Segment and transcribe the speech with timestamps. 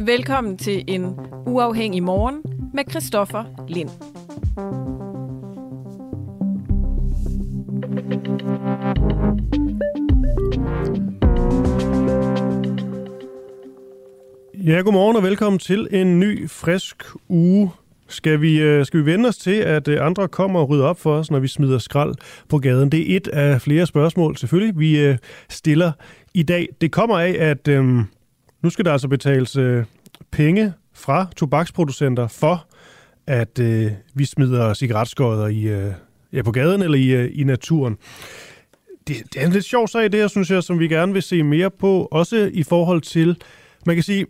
[0.00, 1.16] Velkommen til en
[1.46, 2.42] uafhængig morgen
[2.74, 3.90] med Christoffer Lind.
[14.64, 17.70] Ja, godmorgen og velkommen til en ny, frisk uge.
[18.08, 21.00] Skal vi, øh, skal vi vende os til, at øh, andre kommer og rydder op
[21.00, 22.14] for os, når vi smider skrald
[22.48, 22.92] på gaden?
[22.92, 25.92] Det er et af flere spørgsmål, selvfølgelig, vi øh, stiller
[26.34, 26.68] i dag.
[26.80, 28.04] Det kommer af, at øhm,
[28.64, 29.84] nu skal der altså betales øh,
[30.30, 32.66] penge fra tobaksproducenter for,
[33.26, 35.92] at øh, vi smider cigaretskodder i, øh,
[36.32, 37.96] ja, på gaden eller i, øh, i naturen.
[39.08, 41.22] Det, det er en lidt sjov sag, det her, synes jeg, som vi gerne vil
[41.22, 43.36] se mere på, også i forhold til,
[43.86, 44.26] man kan sige,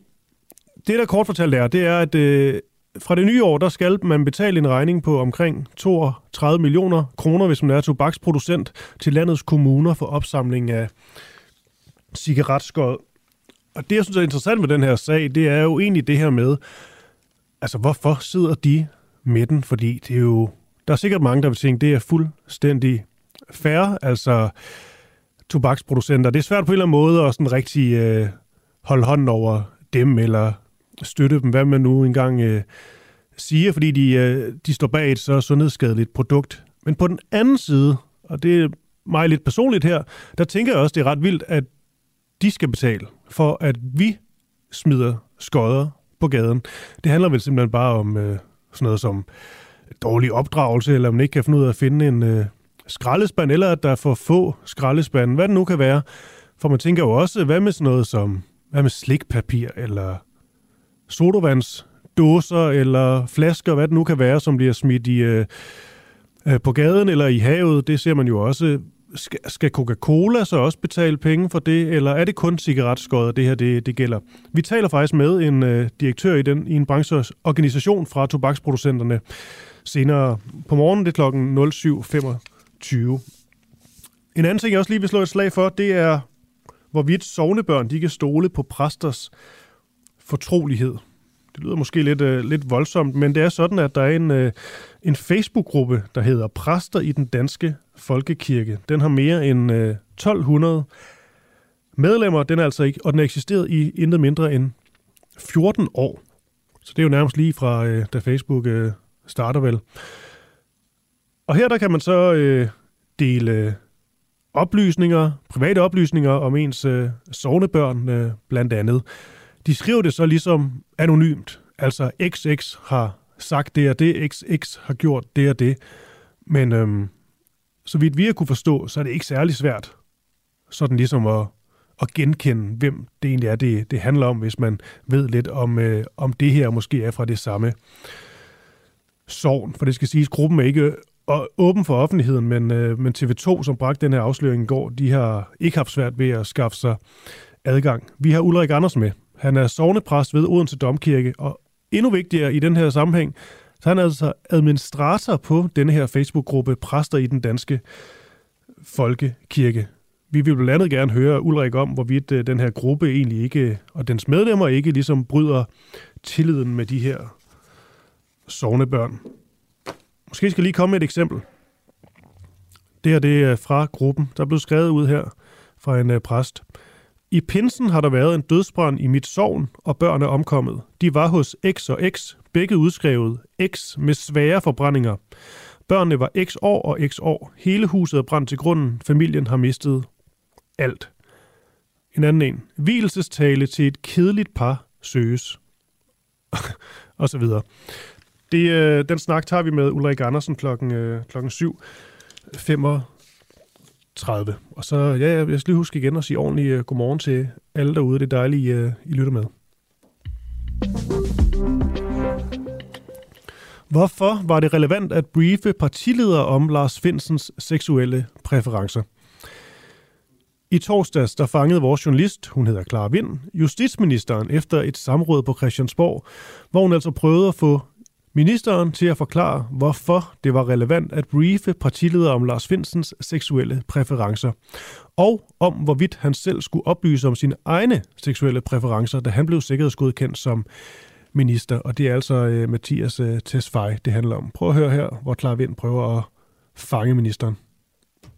[0.86, 2.60] det der kort fortalt er, det er, at øh,
[2.98, 7.46] fra det nye år, der skal man betale en regning på omkring 32 millioner kroner,
[7.46, 10.88] hvis man er tobaksproducent, til landets kommuner for opsamling af
[12.16, 13.13] cigaretskod.
[13.74, 16.18] Og det, jeg synes er interessant med den her sag, det er jo egentlig det
[16.18, 16.56] her med,
[17.62, 18.86] altså hvorfor sidder de
[19.24, 19.62] med den?
[19.62, 20.50] Fordi det er jo,
[20.88, 23.04] der er sikkert mange, der vil tænke, det er fuldstændig
[23.50, 24.48] fair, altså
[25.50, 26.30] tobaksproducenter.
[26.30, 28.28] Det er svært på en eller anden måde at sådan rigtig øh,
[28.84, 30.52] holde hånden over dem, eller
[31.02, 32.62] støtte dem, hvad man nu engang øh,
[33.36, 36.64] siger, fordi de, øh, de står bag et så sundhedsskadeligt produkt.
[36.86, 38.68] Men på den anden side, og det er
[39.06, 40.02] mig lidt personligt her,
[40.38, 41.64] der tænker jeg også, det er ret vildt, at
[42.42, 44.16] de skal betale for, at vi
[44.72, 45.86] smider skodder
[46.20, 46.62] på gaden.
[47.04, 48.38] Det handler vel simpelthen bare om øh,
[48.72, 49.24] sådan noget som
[50.02, 52.46] dårlig opdragelse, eller man ikke kan finde ud af at finde en øh,
[52.86, 56.02] skraldespand, eller at der er for få skraldespande, hvad det nu kan være.
[56.58, 60.16] For man tænker jo også, hvad med sådan noget som, hvad med slikpapir, eller
[61.08, 65.46] sodavandsdåser, eller flasker, hvad det nu kan være, som bliver smidt i, øh,
[66.46, 67.86] øh, på gaden eller i havet.
[67.86, 68.78] Det ser man jo også
[69.46, 73.54] skal Coca-Cola så også betale penge for det, eller er det kun cigaretskodder, det her
[73.54, 74.20] det, det gælder?
[74.52, 79.20] Vi taler faktisk med en øh, direktør i, den, i en brancheorganisation fra tobaksproducenterne
[79.84, 80.38] senere
[80.68, 82.96] på morgenen, det er klokken 07.25.
[84.36, 86.20] En anden ting, jeg også lige vil slå et slag for, det er,
[86.90, 89.30] hvorvidt sovnebørn de kan stole på præsters
[90.18, 90.94] fortrolighed.
[91.54, 94.30] Det lyder måske lidt, øh, lidt voldsomt, men det er sådan, at der er en,
[94.30, 94.52] øh,
[95.02, 98.78] en Facebook-gruppe, der hedder Præster i den Danske Folkekirke.
[98.88, 100.84] Den har mere end øh, 1200
[101.96, 104.70] medlemmer, den er altså ikke, og den har eksisteret i intet mindre end
[105.38, 106.20] 14 år.
[106.82, 108.92] Så det er jo nærmest lige fra, øh, da Facebook øh,
[109.26, 109.78] starter vel.
[111.46, 112.68] Og her der kan man så øh,
[113.18, 113.72] dele øh,
[114.54, 119.02] oplysninger, private oplysninger om ens øh, sovnebørn øh, blandt andet.
[119.66, 121.60] De skriver det så ligesom anonymt.
[121.78, 125.76] Altså XX har sagt det og det, XX har gjort det og det.
[126.46, 127.08] Men øhm,
[127.86, 129.92] så vidt vi har kunne forstå, så er det ikke særlig svært
[130.70, 131.46] sådan ligesom at,
[132.02, 135.78] at genkende, hvem det egentlig er, det, det handler om, hvis man ved lidt om,
[135.78, 137.72] øh, om det her måske er fra det samme
[139.28, 139.74] sovn.
[139.74, 140.94] For det skal siges, gruppen er ikke
[141.26, 144.88] og åben for offentligheden, men, øh, men TV2, som bragte den her afsløring i går,
[144.88, 146.96] de har ikke haft svært ved at skaffe sig
[147.64, 148.10] adgang.
[148.18, 149.10] Vi har Ulrik Anders med.
[149.38, 151.60] Han er sovnepræst ved Odense Domkirke, og
[151.92, 153.34] endnu vigtigere i den her sammenhæng,
[153.80, 157.80] så han er altså administrator på denne her Facebook-gruppe Præster i den Danske
[158.82, 159.88] Folkekirke.
[160.30, 163.78] Vi vil blandt andet gerne høre Ulrik om, hvorvidt øh, den her gruppe egentlig ikke,
[163.94, 165.64] og dens medlemmer ikke ligesom bryder
[166.22, 167.36] tilliden med de her
[168.48, 169.20] sovnebørn.
[170.28, 171.40] Måske skal jeg lige komme med et eksempel.
[173.04, 175.34] Det her det er fra gruppen, der blev skrevet ud her
[175.78, 176.62] fra en øh, præst.
[177.34, 180.80] I pinsen har der været en dødsbrand i mit sovn, og børn er omkommet.
[181.00, 183.40] De var hos X og X, begge udskrevet.
[183.66, 185.16] X med svære forbrændinger.
[185.88, 187.52] Børnene var X år og X år.
[187.56, 189.00] Hele huset er brændt til grunden.
[189.06, 190.04] Familien har mistet
[190.78, 191.10] alt.
[192.12, 192.62] En anden en.
[192.76, 195.60] Hvilelsestale til et kedeligt par søges.
[197.18, 197.62] og så videre.
[198.52, 202.82] Det, øh, den snak tager vi med Ulrik Andersen klokken, øh, klokken 7.35.
[202.86, 203.00] Og
[204.16, 204.54] 30.
[204.70, 207.48] Og så, ja, jeg skal lige huske igen at sige ordentligt uh, øh, godmorgen til
[207.74, 208.18] alle derude.
[208.18, 209.44] Det er dejligt, uh, I lytter med.
[213.88, 219.02] Hvorfor var det relevant at briefe partiledere om Lars Finsens seksuelle præferencer?
[220.70, 225.54] I torsdags der fangede vores journalist, hun hedder Clara Vind, justitsministeren efter et samråd på
[225.54, 226.26] Christiansborg,
[226.70, 227.80] hvor hun altså prøvede at få
[228.34, 233.82] ministeren til at forklare, hvorfor det var relevant at briefe partileder om Lars Finsens seksuelle
[233.88, 234.52] præferencer,
[235.16, 239.60] og om hvorvidt han selv skulle oplyse om sine egne seksuelle præferencer, da han blev
[239.60, 240.66] sikkerhedsgodkendt som
[241.32, 241.78] minister.
[241.78, 244.50] Og det er altså uh, Mathias uh, Tesfaye, det handler om.
[244.54, 246.24] Prøv at høre her, hvor Clara Vind prøver at
[246.74, 247.56] fange ministeren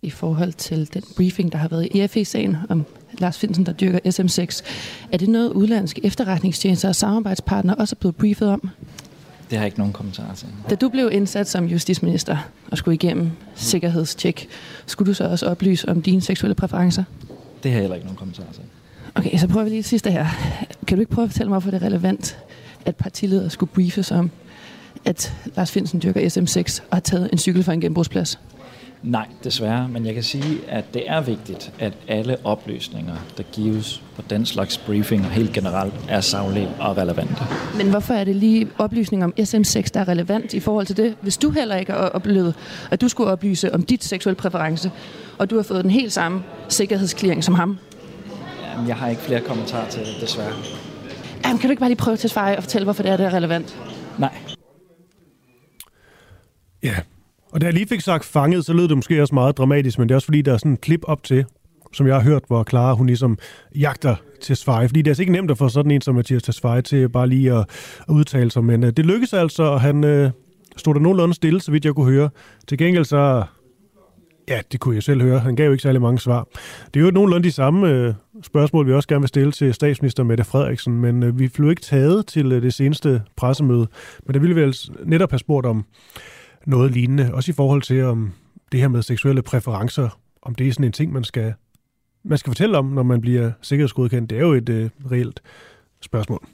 [0.02, 2.84] i forhold til den briefing, der har været i EFE-sagen om
[3.18, 4.64] Lars Finsen, der dyrker SM6.
[5.12, 8.70] Er det noget, udlandske efterretningstjenester og samarbejdspartnere også er blevet briefet om?
[9.50, 10.48] Det har jeg ikke nogen kommentarer til.
[10.70, 12.36] Da du blev indsat som justitsminister
[12.70, 14.48] og skulle igennem sikkerhedstjek,
[14.86, 17.04] skulle du så også oplyse om dine seksuelle præferencer?
[17.62, 18.62] Det har jeg heller ikke nogen kommentarer til.
[19.14, 20.26] Okay, så prøver vi lige det sidste her.
[20.86, 22.38] Kan du ikke prøve at fortælle mig, hvorfor det er relevant,
[22.86, 24.30] at partiledere skulle briefes om,
[25.04, 28.38] at Lars Finsen dyrker SM6 og har taget en cykel fra en genbrugsplads?
[29.06, 34.02] Nej, desværre, men jeg kan sige, at det er vigtigt, at alle oplysninger, der gives
[34.16, 37.42] på den slags briefinger helt generelt, er savlige og relevante.
[37.76, 41.16] Men hvorfor er det lige oplysning om SM6, der er relevant i forhold til det,
[41.20, 42.54] hvis du heller ikke har oplevet,
[42.90, 44.90] at du skulle oplyse om dit seksuelle præference,
[45.38, 47.78] og du har fået den helt samme sikkerhedsklæring som ham?
[48.72, 50.52] Jamen, jeg har ikke flere kommentarer til det, desværre.
[51.44, 53.34] Jamen, kan du ikke bare lige prøve til at fortælle, hvorfor det er, det er
[53.34, 53.78] relevant?
[54.18, 54.34] Nej.
[56.82, 56.94] Ja,
[57.52, 60.08] og da jeg lige fik sagt fanget, så lød det måske også meget dramatisk, men
[60.08, 61.44] det er også fordi, der er sådan en klip op til,
[61.92, 63.38] som jeg har hørt, hvor Clara hun ligesom
[63.74, 64.88] jagter til Tesfaye.
[64.88, 67.28] Fordi det er altså ikke nemt at få sådan en som Mathias Tesfaye til bare
[67.28, 67.64] lige at,
[68.08, 68.64] at udtale sig.
[68.64, 70.30] Men uh, det lykkedes altså, og han uh,
[70.76, 72.30] stod der nogenlunde stille, så vidt jeg kunne høre.
[72.68, 73.44] Til gengæld så...
[74.48, 75.38] Ja, det kunne jeg selv høre.
[75.38, 76.46] Han gav jo ikke særlig mange svar.
[76.94, 80.24] Det er jo nogenlunde de samme uh, spørgsmål, vi også gerne vil stille til statsminister
[80.24, 83.86] Mette Frederiksen, men uh, vi blev ikke taget til uh, det seneste pressemøde.
[84.26, 85.84] Men der ville vi altså netop have spurgt om,
[86.66, 87.34] noget lignende.
[87.34, 88.32] Også i forhold til om
[88.72, 91.54] det her med seksuelle præferencer, om det er sådan en ting, man skal,
[92.22, 94.30] man skal fortælle om, når man bliver sikkerhedsgodkendt.
[94.30, 95.42] Det er jo et øh, reelt
[96.00, 96.46] spørgsmål.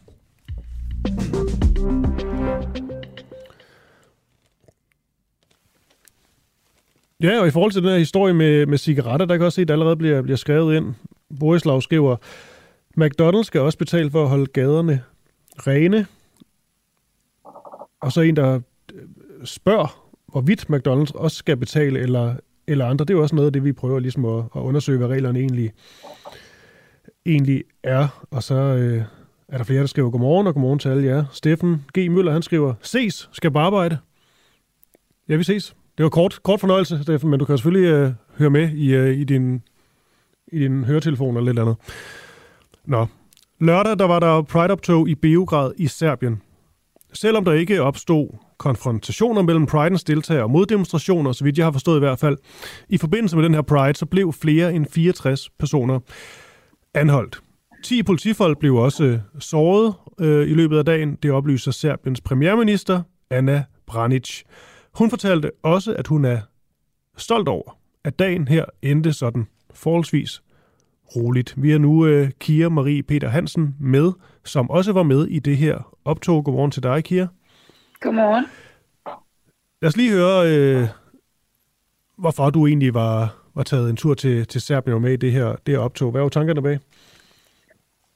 [7.23, 9.63] Ja, og i forhold til den her historie med, med cigaretter, der kan også se,
[9.63, 10.95] at der allerede bliver, bliver skrevet ind.
[11.41, 12.17] Borislav skriver,
[13.01, 15.03] McDonald's skal også betale for at holde gaderne
[15.67, 16.07] rene.
[18.01, 18.61] Og så en, der
[18.95, 19.03] øh,
[19.45, 20.02] spørger,
[20.33, 22.35] hvorvidt McDonald's også skal betale, eller,
[22.67, 23.05] eller andre.
[23.05, 25.39] Det er jo også noget af det, vi prøver ligesom at, at undersøge, hvad reglerne
[25.39, 25.73] egentlig,
[27.27, 28.27] egentlig er.
[28.31, 29.03] Og så øh,
[29.49, 31.25] er der flere, der skriver godmorgen, og godmorgen til alle jer.
[31.33, 32.11] Steffen G.
[32.11, 33.99] Møller, han skriver, ses, skal bare arbejde.
[35.29, 35.77] Ja, vi ses.
[35.99, 39.19] Det var kort, kort fornøjelse, Steffen, men du kan selvfølgelig øh, høre med i, øh,
[39.19, 39.63] i, din,
[40.53, 41.77] i din høretelefon eller lidt andet.
[42.85, 43.07] Nå.
[43.61, 46.43] Lørdag, der var der Pride-optog i Beograd i Serbien.
[47.13, 48.29] Selvom der ikke opstod
[48.63, 52.39] konfrontationer mellem Pride'ens deltagere og moddemonstrationer, så vidt jeg har forstået i hvert fald.
[52.89, 56.01] I forbindelse med den her Pride, så blev flere end 64 personer
[56.95, 57.41] anholdt.
[57.85, 61.19] 10 politifolk blev også øh, såret øh, i løbet af dagen.
[61.23, 64.43] Det oplyser Serbiens premierminister, Anna Branic.
[64.95, 66.41] Hun fortalte også, at hun er
[67.17, 70.43] stolt over, at dagen her endte sådan forholdsvis
[71.17, 71.55] roligt.
[71.57, 74.13] Vi har nu øh, Kira Marie Peter Hansen med,
[74.45, 76.45] som også var med i det her optog.
[76.45, 77.27] Godmorgen til dig, Kira.
[78.03, 78.47] Godmorgen.
[79.83, 80.89] Lad os lige høre, øh,
[82.17, 85.57] hvorfor du egentlig var, var taget en tur til, til Serbien med i det her,
[85.67, 86.11] det her optog.
[86.11, 86.79] Hvad var tankerne bag?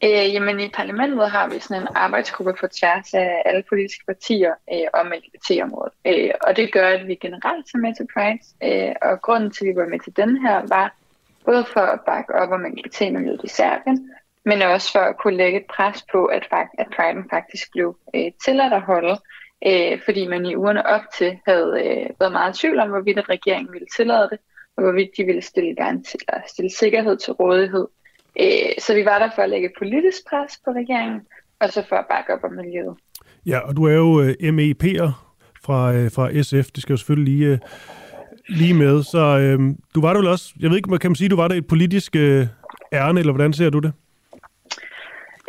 [0.05, 4.55] Øh, jamen i parlamentet har vi sådan en arbejdsgruppe på tværs af alle politiske partier
[4.73, 5.93] øh, om LGBT-området.
[6.07, 8.39] Øh, og det gør, at vi generelt tager med til Pride.
[8.67, 10.95] Øh, og grunden til, at vi var med til den her, var
[11.45, 14.11] både for at bakke op om LGBT-miljøet i Serbien,
[14.45, 16.47] men også for at kunne lægge et pres på, at,
[16.79, 19.17] at Pride faktisk blev øh, tilladt at holde
[19.67, 23.19] øh, fordi man i ugerne op til havde øh, været meget i tvivl om, hvorvidt
[23.19, 24.39] at regeringen ville tillade det,
[24.77, 27.87] og hvorvidt de ville stille, garanti, stille sikkerhed til rådighed.
[28.41, 31.21] Øh, så vi var der for at lægge politisk pres på regeringen,
[31.61, 32.97] og så for at bakke op om miljøet.
[33.47, 35.11] Ja, og du er jo øh, MEP'er
[35.65, 37.59] fra, øh, fra SF, det skal jo selvfølgelig lige, øh,
[38.49, 39.03] lige med.
[39.03, 41.49] Så øh, du var der vel også, jeg ved ikke, kan man sige, du var
[41.49, 42.47] der et politisk øh,
[42.93, 43.93] ærne, eller hvordan ser du det?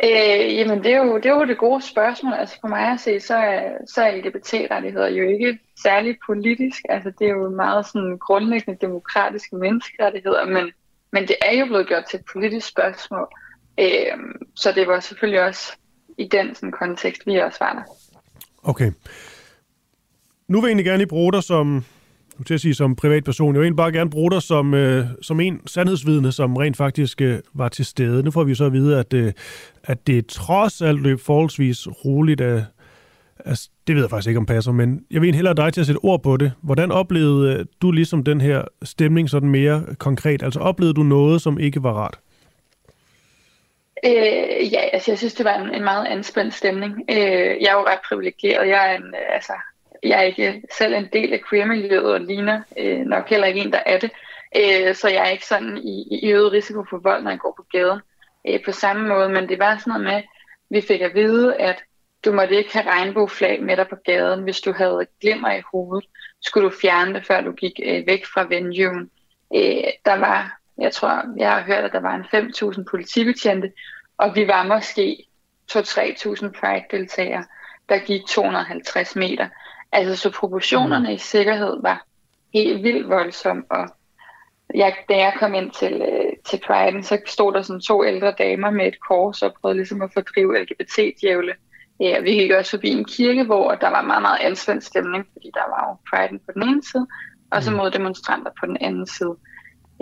[0.04, 2.32] Øh, jamen, det er, jo, det er jo det gode spørgsmål.
[2.32, 6.82] Altså for mig at se, så er, så er LGBT-rettigheder jo ikke særlig politisk.
[6.88, 10.72] Altså det er jo meget sådan grundlæggende demokratiske menneskerettigheder, men,
[11.12, 13.28] men det er jo blevet gjort til et politisk spørgsmål.
[13.80, 14.18] Øh,
[14.56, 15.72] så det var selvfølgelig også
[16.18, 17.82] i den sådan, kontekst, vi også var der.
[18.62, 18.92] Okay.
[20.48, 21.84] nu vil jeg egentlig gerne lige bruge dig som,
[22.38, 25.04] nu til at sige som privatperson, jeg vil egentlig bare gerne bruge dig som, øh,
[25.22, 28.22] som en sandhedsvidne, som rent faktisk øh, var til stede.
[28.22, 29.32] Nu får vi så at vide, at, øh,
[29.84, 32.64] at det trods alt løb forholdsvis roligt af,
[33.44, 35.86] altså, det ved jeg faktisk ikke om passer, men jeg vil hellere dig til at
[35.86, 36.52] sætte ord på det.
[36.62, 40.42] Hvordan oplevede øh, du ligesom den her stemning sådan mere konkret?
[40.42, 42.18] Altså oplevede du noget, som ikke var rart?
[44.04, 46.92] Øh, ja, altså jeg synes, det var en, en meget anspændt stemning.
[47.10, 47.16] Øh,
[47.60, 48.68] jeg er jo ret privilegeret.
[48.68, 49.52] Jeg er, en, øh, altså,
[50.02, 53.72] jeg er ikke selv en del af queer-miljøet og ligner øh, nok heller ikke en,
[53.72, 54.10] der er det.
[54.56, 57.54] Øh, så jeg er ikke sådan i, i øget risiko for vold, når jeg går
[57.56, 58.00] på gaden
[58.48, 59.28] øh, på samme måde.
[59.28, 60.22] Men det var sådan noget med,
[60.70, 61.84] vi fik at vide, at
[62.24, 64.42] du måtte ikke have regnbueflag med dig på gaden.
[64.42, 66.08] Hvis du havde glimmer i hovedet,
[66.42, 69.10] skulle du fjerne det, før du gik øh, væk fra venuen.
[69.54, 73.72] Øh, der var, jeg tror, jeg har hørt, at der var en 5.000 politibetjente,
[74.18, 75.24] og vi var måske
[75.72, 77.44] 2-3.000 Pride-deltagere,
[77.88, 79.48] der gik 250 meter.
[79.92, 81.14] Altså, så proportionerne mm.
[81.14, 82.06] i sikkerhed var
[82.54, 83.88] helt vildt voldsomme, og
[84.74, 88.34] jeg, da jeg kom ind til, øh, til Pride'en, så stod der sådan to ældre
[88.38, 91.54] damer med et kors og prøvede ligesom at fordrive LGBT-djævle
[92.00, 95.50] Ja, vi gik også forbi en kirke, hvor der var meget, meget anspændt stemning, fordi
[95.54, 97.06] der var jo Pride på den ene side,
[97.50, 97.76] og så mm.
[97.76, 99.36] mod demonstranter på den anden side.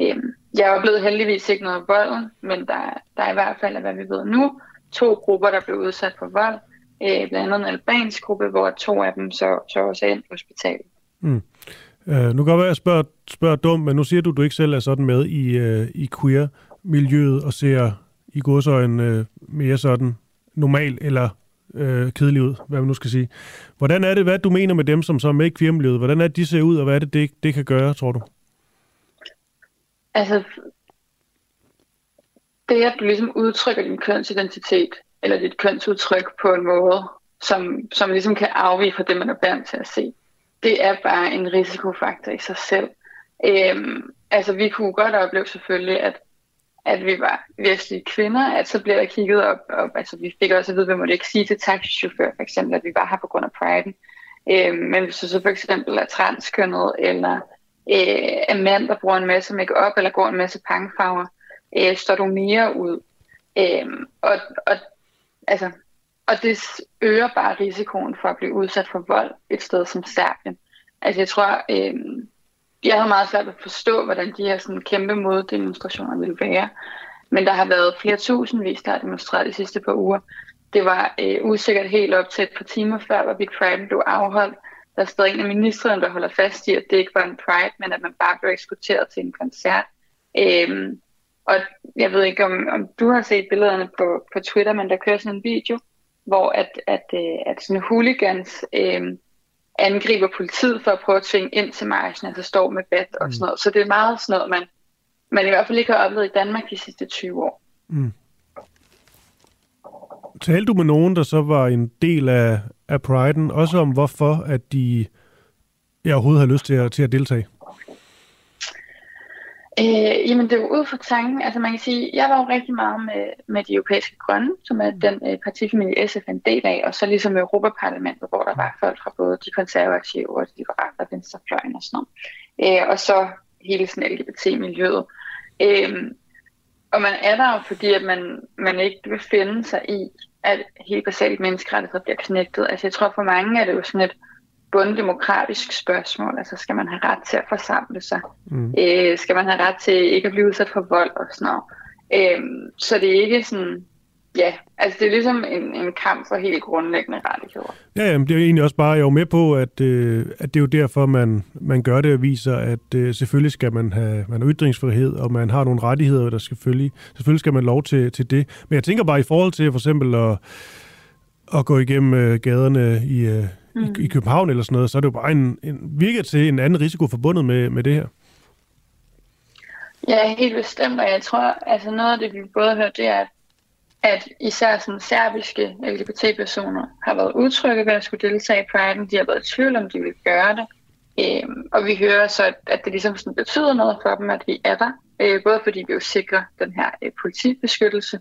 [0.00, 3.94] Øhm, jeg oplevede heldigvis ikke noget vold, men der, der er i hvert fald, hvad
[3.94, 4.60] vi ved nu,
[4.92, 6.58] to grupper, der blev udsat for vold.
[7.02, 10.22] Øh, blandt andet en albansk gruppe, hvor to af dem så, så også er ind
[10.22, 10.86] på hospitalet.
[11.20, 11.42] Mm.
[12.06, 14.36] Uh, nu kan godt være, at jeg spørger, spørger dumt, men nu siger du, at
[14.36, 17.92] du ikke selv er sådan med i, uh, i queer-miljøet og ser
[18.28, 20.14] i godsøjen uh, mere sådan
[20.54, 21.28] normal eller
[21.74, 23.28] øh, kedelig ud, hvad man nu skal sige.
[23.78, 25.98] Hvordan er det, hvad du mener med dem, som så er med i queermiljøet?
[25.98, 28.12] Hvordan er det, de ser ud, og hvad er det, det, det kan gøre, tror
[28.12, 28.20] du?
[30.14, 30.42] Altså,
[32.68, 34.90] det at du ligesom udtrykker din kønsidentitet,
[35.26, 37.08] eller dit kønsudtryk på en måde,
[37.42, 40.12] som, som ligesom kan afvige fra det, man er vant til at se,
[40.62, 42.88] det er bare en risikofaktor i sig selv.
[43.44, 46.20] Øhm, altså, vi kunne godt opleve selvfølgelig, at
[46.86, 50.50] at vi var vestlige kvinder, at så blev der kigget op, op altså vi fik
[50.50, 53.06] også at vide, at vi måtte ikke sige til taxichauffør, for eksempel, at vi var
[53.10, 53.94] her på grund af priden.
[54.50, 57.34] Øhm, men hvis du så for eksempel er transkønnet, eller
[57.90, 61.26] øh, er mand, der bruger en masse makeup eller går en masse pangfarver,
[61.78, 63.00] øh, står du mere ud.
[63.58, 64.76] Øhm, og, og,
[65.46, 65.70] altså,
[66.26, 66.58] og det
[67.00, 70.58] øger bare risikoen for at blive udsat for vold et sted som Serbien.
[71.02, 71.94] Altså jeg tror, øh,
[72.84, 76.68] jeg havde meget svært at forstå, hvordan de her sådan, kæmpe moddemonstrationer ville være.
[77.30, 80.18] Men der har været flere tusindvis, der har demonstreret de sidste par uger.
[80.72, 84.02] Det var øh, usikkert helt op til et par timer før, hvor Big Pride blev
[84.06, 84.54] afholdt.
[84.96, 87.38] Der er stadig en af ministeren, der holder fast i, at det ikke var en
[87.44, 89.84] Pride, men at man bare blev eksporteret til en koncert.
[90.38, 90.92] Øh,
[91.46, 91.54] og
[91.96, 95.18] jeg ved ikke, om, om du har set billederne på, på Twitter, men der kører
[95.18, 95.78] sådan en video,
[96.24, 99.02] hvor at, at, øh, at sådan hooligans øh,
[99.78, 103.32] angriber politiet for at prøve at tvinge ind til marchen, altså står med bat og
[103.32, 103.46] sådan mm.
[103.46, 103.60] noget.
[103.60, 104.62] Så det er meget sådan noget, man,
[105.30, 107.62] man i hvert fald ikke har oplevet i Danmark de sidste 20 år.
[107.88, 108.12] Mm.
[110.40, 114.34] Talte du med nogen, der så var en del af, af Pride'en, også om hvorfor,
[114.46, 115.06] at de
[116.04, 117.46] jeg overhovedet har lyst til at, til at deltage?
[119.80, 122.48] Øh, jamen det er jo ud fra tanken, altså man kan sige, jeg var jo
[122.48, 126.66] rigtig meget med, med de europæiske grønne, som er den øh, partifamilie SF en del
[126.66, 130.52] af, og så ligesom Europaparlamentet, hvor der var folk fra både de konservative og de
[130.56, 132.04] liberale og venstrefløjen og sådan
[132.58, 132.82] noget.
[132.82, 133.28] Øh, og så
[133.60, 135.04] hele sådan LGBT-miljøet.
[135.62, 136.12] Øh,
[136.92, 140.08] og man er der jo, fordi at man, man ikke vil finde sig i,
[140.42, 142.66] at helt basalt menneskerettigheder bliver knægtet.
[142.70, 144.16] Altså jeg tror for mange er det jo sådan et,
[144.76, 146.34] bunddemokratisk spørgsmål.
[146.38, 148.20] Altså skal man have ret til at forsamle sig?
[148.46, 148.74] Mm.
[148.78, 151.64] Øh, skal man have ret til ikke at blive udsat for vold og sådan noget?
[152.16, 152.40] Øh,
[152.76, 153.84] så det er ikke sådan,
[154.36, 157.74] ja, altså det er ligesom en, en kamp for helt grundlæggende rettigheder.
[157.96, 160.54] Ja, jamen, det er egentlig også bare, jeg er jo med på, at, øh, at
[160.54, 163.92] det er jo derfor, man, man gør det og viser, at øh, selvfølgelig skal man
[163.92, 167.82] have man har ytringsfrihed, og man har nogle rettigheder, der selvfølgelig, selvfølgelig skal man lov
[167.82, 168.64] til, til det.
[168.68, 170.38] Men jeg tænker bare i forhold til for eksempel at,
[171.58, 173.44] at gå igennem øh, gaderne i, øh,
[173.76, 173.94] mm.
[173.98, 176.48] i, i København eller sådan noget, så er det jo bare en, en virker til
[176.48, 178.06] en anden risiko forbundet med, med det her.
[180.08, 183.06] Ja, helt bestemt, og jeg tror, altså noget af det, vi både har hørt, det
[183.06, 183.26] er,
[184.02, 189.06] at især sådan serbiske LGBT-personer har været utrygge ved at skulle deltage i Pride.
[189.10, 190.66] De har været i tvivl om, de vil gøre det.
[191.20, 194.42] Øhm, og vi hører så, at, at det ligesom sådan betyder noget for dem, at
[194.46, 194.92] vi er der.
[195.20, 198.20] Øh, både fordi vi jo sikrer den her øh, politibeskyttelse,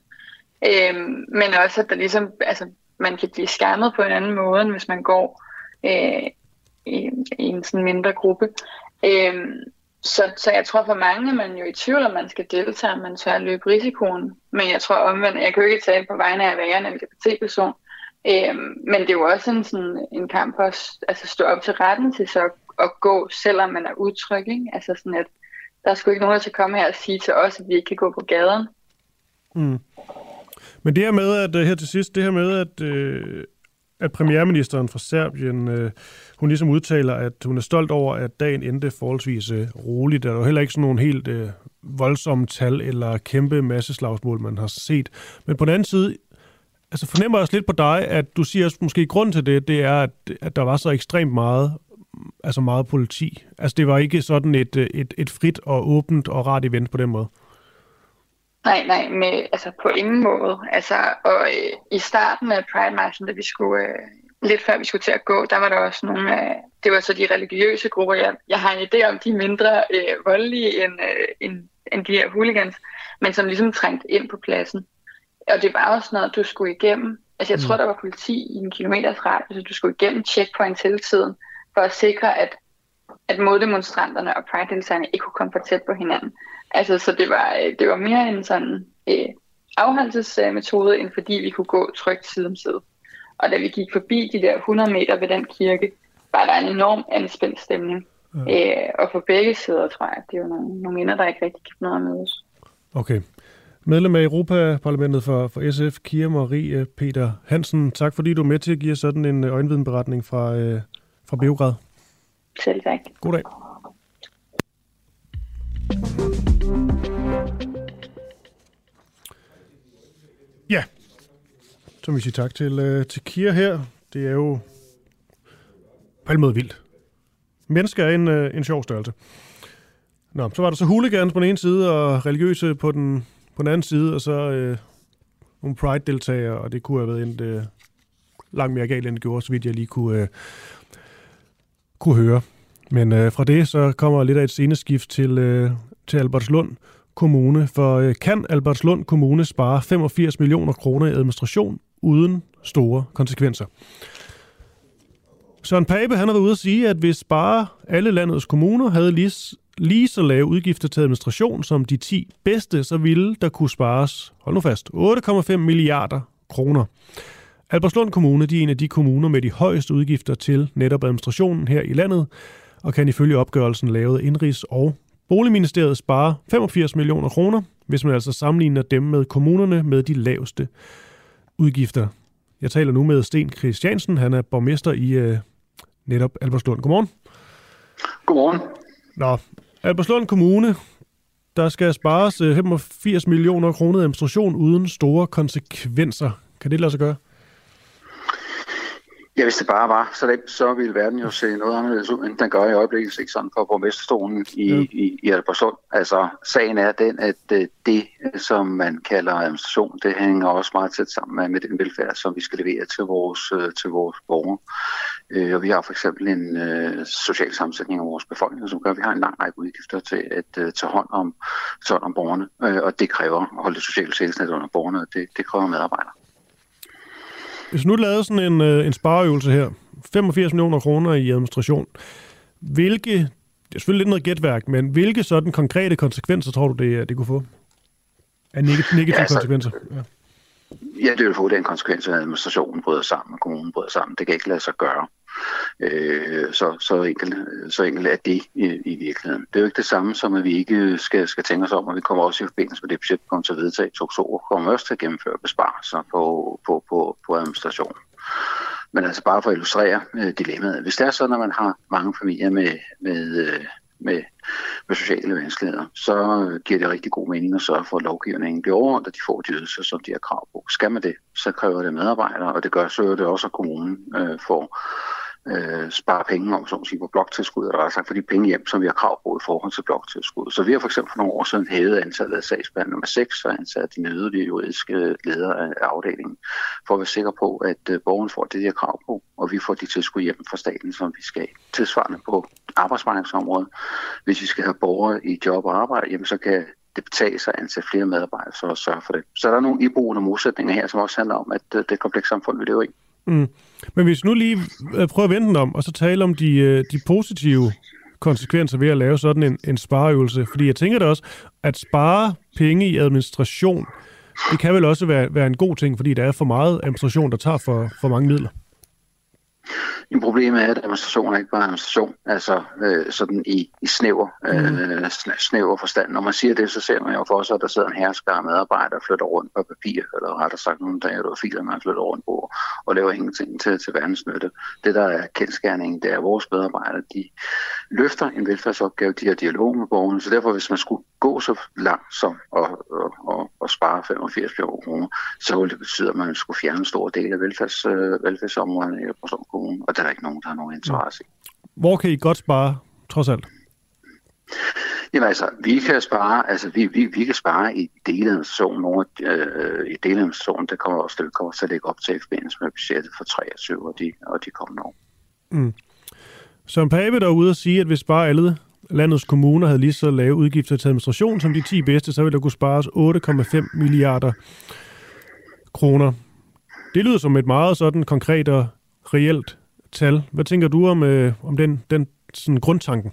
[0.67, 0.95] øh,
[1.39, 2.65] men også at der ligesom, altså,
[3.00, 5.44] man kan blive skærmet på en anden måde, end hvis man går
[5.85, 6.31] øh,
[6.85, 8.49] i, i en sådan mindre gruppe.
[9.05, 9.33] Øh,
[10.01, 12.93] så, så jeg tror for mange, at man jo i tvivl, om man skal deltage,
[12.93, 14.33] om man tør løbe risikoen.
[14.51, 16.93] Men jeg tror omvendt, jeg kan jo ikke tale på vegne af at være en
[16.93, 17.73] LGBT-person,
[18.27, 18.55] øh,
[18.91, 22.13] men det er jo også en, sådan, en kamp at altså, stå op til retten
[22.13, 22.49] til så
[22.79, 24.47] at gå, selvom man er utryg.
[24.47, 24.69] Ikke?
[24.73, 25.25] Altså sådan, at
[25.83, 27.75] der er sgu ikke nogen, der skal komme her og sige til os, at vi
[27.75, 28.67] ikke kan gå på gaden.
[29.55, 29.79] Mm.
[30.83, 33.43] Men det her med, at øh, her til sidst, det her med, at, øh,
[33.99, 35.91] at premierministeren fra Serbien, øh,
[36.37, 40.23] hun ligesom udtaler, at hun er stolt over, at dagen endte forholdsvis øh, roligt.
[40.23, 41.49] Der er jo heller ikke sådan nogle helt øh,
[41.83, 45.09] voldsomme tal eller kæmpe masse slagsmål, man har set.
[45.45, 46.15] Men på den anden side,
[46.91, 49.67] altså fornemmer jeg også lidt på dig, at du siger at måske grund til det,
[49.67, 50.11] det er, at,
[50.41, 51.73] at der var så ekstremt meget
[52.43, 53.43] altså meget politi.
[53.57, 56.91] Altså det var ikke sådan et, øh, et, et frit og åbent og rart event
[56.91, 57.27] på den måde.
[58.65, 60.60] Nej, nej, med, altså på ingen måde.
[60.72, 64.00] Altså, og øh, i starten af Pride Marchen, da vi skulle, øh,
[64.41, 67.00] lidt før vi skulle til at gå, der var der også nogle af, det var
[67.00, 70.84] så de religiøse grupper, jeg, jeg har en idé om, de er mindre øh, voldelige
[70.84, 72.75] end, øh, end, end de her hooligans,
[73.22, 74.86] men som ligesom trængte ind på pladsen.
[75.48, 77.17] Og det var også noget, du skulle igennem.
[77.39, 77.67] Altså jeg mm.
[77.67, 81.36] tror, der var politi i en kilometers radius, så du skulle igennem checkpoints hele tiden,
[81.74, 82.55] for at sikre, at,
[83.27, 86.34] at moddemonstranterne og pride ikke kunne komme for tæt på hinanden.
[86.72, 89.29] Altså, så det var, øh, det var mere en sådan øh,
[89.77, 92.82] afholdelsesmetode, end fordi vi kunne gå trygt side om side.
[93.38, 95.91] Og da vi gik forbi de der 100 meter ved den kirke,
[96.32, 98.08] var der en enorm anspændt stemning.
[98.48, 98.86] Ja.
[98.86, 101.63] Øh, og for begge sider, tror jeg, det var nogle, nogle minder, der ikke rigtig
[101.63, 102.44] kan noget at mødes.
[102.94, 103.22] Okay.
[103.86, 107.91] Medlem af Europaparlamentet for, for SF, Kira Marie Peter Hansen.
[107.91, 110.82] Tak fordi du er med til at give sådan en øjenvidenberetning fra, øh,
[111.29, 111.74] fra Beograd.
[112.63, 113.00] Selv tak.
[113.21, 113.41] God dag.
[120.69, 120.83] Ja,
[122.03, 123.79] så vil vi sige tak til, øh, til Kira her.
[124.13, 124.59] Det er jo
[126.25, 126.81] på en måde vildt.
[127.67, 129.13] Mennesker er en, øh, en sjov størrelse.
[130.33, 133.63] Nå, så var der så hooligans på den ene side, og religiøse på den, på
[133.63, 134.77] den anden side, og så øh,
[135.62, 137.63] nogle Pride-deltagere, og det kunne have været en øh,
[138.51, 140.27] langt mere galt, end det gjorde, så vidt jeg lige kunne, øh,
[141.99, 142.41] kunne høre.
[142.91, 145.72] Men øh, fra det så kommer lidt af et sceneskift til, øh,
[146.07, 146.72] til Albertslund
[147.15, 147.67] Kommune.
[147.75, 153.65] For øh, kan Albertslund Kommune spare 85 millioner kroner i administration uden store konsekvenser?
[155.63, 159.11] Søren Pape han har været ude at sige, at hvis bare alle landets kommuner havde
[159.11, 159.31] lige,
[159.77, 164.33] lige så lave udgifter til administration som de 10 bedste, så ville der kunne spares,
[164.41, 166.85] hold nu fast, 8,5 milliarder kroner.
[167.69, 171.67] Albertslund Kommune de er en af de kommuner med de højeste udgifter til netop administrationen
[171.67, 172.27] her i landet,
[172.83, 174.95] og kan ifølge opgørelsen lavet indrigs- og
[175.29, 180.67] Boligministeriet spare 85 millioner kroner, hvis man altså sammenligner dem med kommunerne med de laveste
[181.57, 182.07] udgifter.
[182.61, 185.37] Jeg taler nu med Sten Christiansen, han er borgmester i øh,
[186.05, 186.81] netop Albertslund.
[186.81, 187.09] Godmorgen.
[188.25, 188.59] Godmorgen.
[189.17, 189.37] Nå,
[189.83, 190.75] Albertslund Kommune,
[191.55, 196.31] der skal spares 85 øh, millioner kroner administration uden store konsekvenser.
[196.61, 197.15] Kan det lade sig gøre?
[199.37, 202.25] Ja, hvis det bare var så det, så ville verden jo se noget anderledes ud,
[202.25, 204.85] end den gør i øjeblikket, ikke sådan på borgmesterstolen i, ja.
[204.91, 205.31] i, i.
[205.91, 210.91] Altså, sagen er den, at øh, det, som man kalder administration, det hænger også meget
[210.93, 214.17] tæt sammen med, med den velfærd, som vi skal levere til vores, øh, til vores
[214.27, 214.57] borgere.
[215.29, 218.98] Øh, og vi har for eksempel en social sammensætning af vores befolkning, som gør, at
[218.98, 221.35] vi har en lang række udgifter til at tage hånd om,
[221.87, 222.83] tage hånd om borgerne.
[222.83, 226.11] Og det kræver at holde det sociale sikkerhedsnet under borgerne, og det, det kræver medarbejdere.
[227.71, 229.69] Hvis nu lavede sådan en, øh, en spareøvelse her,
[230.13, 231.87] 85 millioner kroner i administration,
[232.59, 237.09] hvilke, det er selvfølgelig lidt noget gætværk, men hvilke sådan konkrete konsekvenser tror du, det,
[237.09, 237.43] det kunne få?
[238.53, 239.71] Af negative, negative ja, altså, konsekvenser?
[239.91, 240.01] Ja.
[241.03, 244.15] Ja, det vil få den konsekvens, at administrationen bryder sammen, og kommunen bryder sammen.
[244.19, 245.07] Det kan ikke lade sig gøre.
[245.79, 247.35] Øh, så, så, enkelt,
[247.74, 249.45] så enkelt er det i, i virkeligheden.
[249.53, 251.87] Det er jo ikke det samme som, at vi ikke skal, skal tænke os om,
[251.87, 254.01] og vi kommer også i forbindelse med det budget, vi kommer til at vedtage i
[254.01, 256.24] oktober, kommer også til at gennemføre besparelser på,
[256.67, 257.93] på, på, på administration.
[258.91, 260.81] Men altså bare for at illustrere øh, dilemmaet.
[260.81, 263.65] Hvis det er sådan, at man har mange familier med, med, øh,
[264.00, 264.24] med,
[264.87, 266.15] med sociale vanskeligheder, så
[266.65, 269.41] giver det rigtig god mening at sørge for, at lovgivningen bliver overholdt, og de får
[269.41, 270.65] de ydelser, som de har krav på.
[270.69, 274.05] Skal man det, så kræver det medarbejdere, og det gør så det også, at kommunen
[274.15, 274.77] øh, får
[275.48, 278.81] øh, spare penge om, så sige, på bloktilskud, eller sagt for de penge hjem, som
[278.81, 280.51] vi har krav på i forhold til bloktilskud.
[280.51, 283.46] Så vi har for eksempel for nogle år siden hævet antallet af sagsbehandlere med 6
[283.46, 286.38] og ansat de nødvendige juridiske ledere af afdelingen,
[286.88, 289.51] for at være sikre på, at øh, borgeren får det, de har krav på, og
[289.51, 293.68] vi får de tilskud hjem fra staten, som vi skal tilsvarende på arbejdsmarkedsområdet.
[294.25, 297.53] Hvis vi skal have borgere i job og arbejde, jamen så kan det betale sig
[297.58, 299.24] at ansætte flere medarbejdere for at sørge for det.
[299.36, 302.29] Så der er nogle iboende modsætninger her, som også handler om, at øh, det komplekse
[302.29, 302.90] samfund, vi lever i.
[303.27, 303.48] Mm.
[303.96, 304.57] Men hvis nu lige
[304.96, 307.72] øh, prøver at vente den om, og så tale om de, øh, de positive
[308.20, 310.46] konsekvenser ved at lave sådan en, en spareøvelse.
[310.51, 311.24] Fordi jeg tænker da også,
[311.64, 313.85] at spare penge i administration,
[314.51, 317.31] det kan vel også være, være en god ting, fordi der er for meget administration,
[317.31, 318.50] der tager for, for mange midler.
[320.11, 324.27] Men problemet er, at administration er ikke bare administration, altså øh, sådan i, i snæver,
[324.47, 326.11] øh, snæver forstand.
[326.11, 328.31] Når man siger det, så ser man jo for sig, at der sidder en hersker
[328.31, 331.81] af medarbejdere og flytter rundt på papir, eller rettere sagt nogle dage, der filer, man
[331.81, 332.49] flytter rundt på,
[332.85, 334.51] og laver ingenting til, til verdens nytte.
[334.83, 337.29] Det, der er kendskærningen, det er, at vores medarbejdere, de
[337.89, 341.59] løfter en velfærdsopgave, de har dialog med borgerne, så derfor, hvis man skulle gå så
[341.77, 345.07] langt som at, at, at, at spare 85 millioner kroner,
[345.39, 349.01] så ville det betyde, at man skulle fjerne en stor del af velfærds, øh, velfærdsområderne
[349.01, 351.27] i Roskilde Kommune, og det er der ikke nogen, der har nogen interesse i.
[351.75, 352.77] Hvor kan I godt spare,
[353.09, 353.45] trods alt?
[355.13, 359.87] Jamen altså, vi kan spare, altså vi, vi, vi kan spare i deladministrationen, nogle øh,
[359.87, 362.71] i deladministrationen, det kommer også, det kommer til at lægge op til i forbindelse med
[362.71, 364.95] budgettet for 23 og de, og de kommende år.
[365.51, 365.73] Mm.
[366.65, 368.57] Søren Pape der er ude og sige, at hvis bare alle
[368.89, 372.33] landets kommuner havde lige så lave udgifter til administration som de 10 bedste, så ville
[372.33, 374.31] der kunne spares 8,5 milliarder
[375.74, 376.13] kroner.
[376.93, 378.67] Det lyder som et meget sådan konkret og
[379.13, 379.57] reelt
[379.91, 380.24] tal.
[380.31, 383.11] Hvad tænker du om, øh, om den, den sådan grundtanken?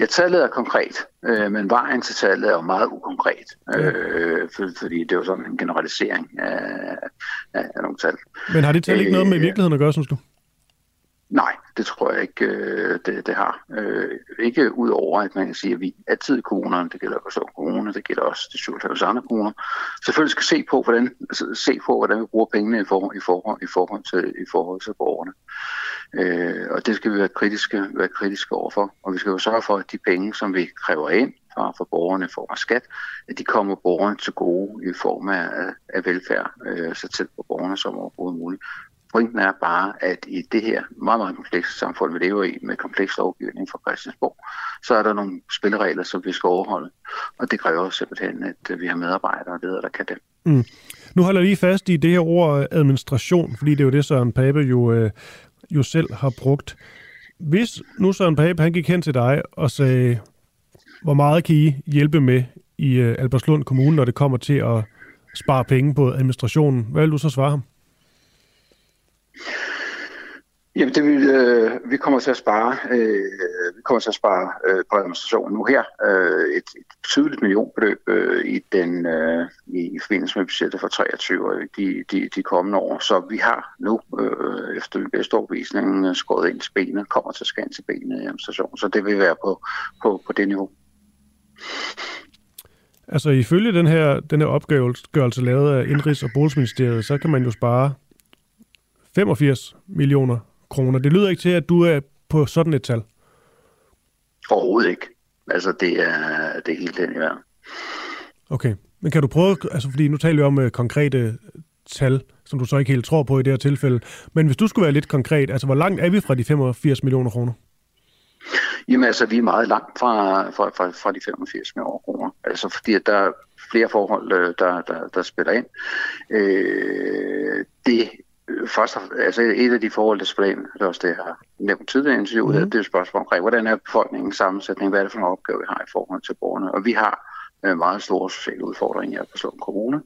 [0.00, 4.68] Ja, tallet er konkret, øh, men vejen til tallet er jo meget ukonkret, øh, for,
[4.80, 6.96] fordi det er jo sådan en generalisering af,
[7.54, 8.16] af, af nogle tal.
[8.54, 10.16] Men har det tal ikke noget med virkeligheden at gøre, synes du?
[11.30, 13.64] Nej, det tror jeg ikke, øh, det, det har.
[13.70, 17.16] Øh, ikke ud over, at man kan sige, at vi altid i kommunerne, det gælder
[17.16, 19.52] også kommuner, det gælder også de 97 andre kommuner,
[20.04, 23.20] selvfølgelig skal se på, hvordan, altså, se på, hvordan vi bruger pengene i forhold, i
[23.20, 25.32] forhold, i forhold, til, i forhold til borgerne.
[26.14, 28.94] Øh, og det skal vi være kritiske, være kritiske overfor.
[29.02, 31.84] Og vi skal jo sørge for, at de penge, som vi kræver ind fra, fra
[31.90, 32.84] borgerne i form af skat,
[33.28, 35.48] at de kommer borgerne til gode i form af,
[35.88, 38.62] af velfærd, øh, så tæt på borgerne som overhovedet muligt.
[39.12, 42.76] Pointen er bare, at i det her meget, meget komplekse samfund, vi lever i, med
[42.76, 44.36] kompleks lovgivning fra Christiansborg,
[44.86, 46.90] så er der nogle spilleregler, som vi skal overholde.
[47.38, 50.18] Og det kræver simpelthen, at øh, vi har medarbejdere og ledere, der kan det.
[50.44, 50.64] Mm.
[51.14, 53.90] Nu holder jeg lige fast i det her ord øh, administration, fordi det er jo
[53.90, 55.10] det, Søren Pape jo, øh,
[55.70, 56.76] jo selv har brugt.
[57.38, 60.20] Hvis nu Søren Pape han gik hen til dig og sagde,
[61.02, 62.44] hvor meget kan I hjælpe med
[62.78, 64.84] i øh, Albertslund Kommune, når det kommer til at
[65.34, 67.62] spare penge på administrationen, hvad vil du så svare ham?
[70.76, 73.24] Jamen, det vil, øh, vi kommer til at spare, øh,
[73.76, 77.98] vi kommer til at spare øh, på administrationen nu her øh, et, et betydeligt millionbeløb
[78.08, 82.42] øh, i den øh, i, i forbindelse med budgettet for 23 og de, de, de
[82.42, 82.98] kommende år.
[82.98, 87.32] Så vi har nu øh, efter den bedste overvisning øh, skåret ind til benet, kommer
[87.32, 88.76] til at skære ind til benet i administrationen.
[88.76, 89.62] Så det vil være på,
[90.02, 90.70] på, på det niveau.
[93.08, 97.44] Altså ifølge den her, den her opgørelse lavet af Indrigs- og Boligministeriet, så kan man
[97.44, 97.92] jo spare
[99.14, 100.38] 85 millioner
[100.70, 100.98] kroner.
[100.98, 103.02] Det lyder ikke til, at du er på sådan et tal.
[104.50, 105.06] Overhovedet ikke.
[105.50, 107.38] Altså, det er, det er helt den i verden.
[108.50, 108.74] Okay.
[109.00, 111.38] Men kan du prøve, altså fordi nu taler vi om uh, konkrete
[111.86, 114.00] tal, som du så ikke helt tror på i det her tilfælde.
[114.32, 117.02] Men hvis du skulle være lidt konkret, altså hvor langt er vi fra de 85
[117.02, 117.52] millioner kroner?
[118.88, 122.30] Jamen altså, vi er meget langt fra, fra, fra, fra de 85 millioner kroner.
[122.44, 123.32] Altså fordi at der er
[123.70, 125.66] flere forhold, øh, der, der, der spiller ind.
[126.30, 128.10] Øh, det
[128.66, 131.88] først, altså et af de forhold, der ind, det er også det, jeg har nævnt
[131.88, 132.70] tidligere i interviewet, mm.
[132.70, 135.58] det er et spørgsmål omkring, hvordan er befolkningens sammensætning, hvad er det for en opgave,
[135.58, 136.74] vi har i forhold til borgerne.
[136.74, 137.29] Og vi har
[137.62, 140.02] meget store sociale udfordringer på Slum Kommune,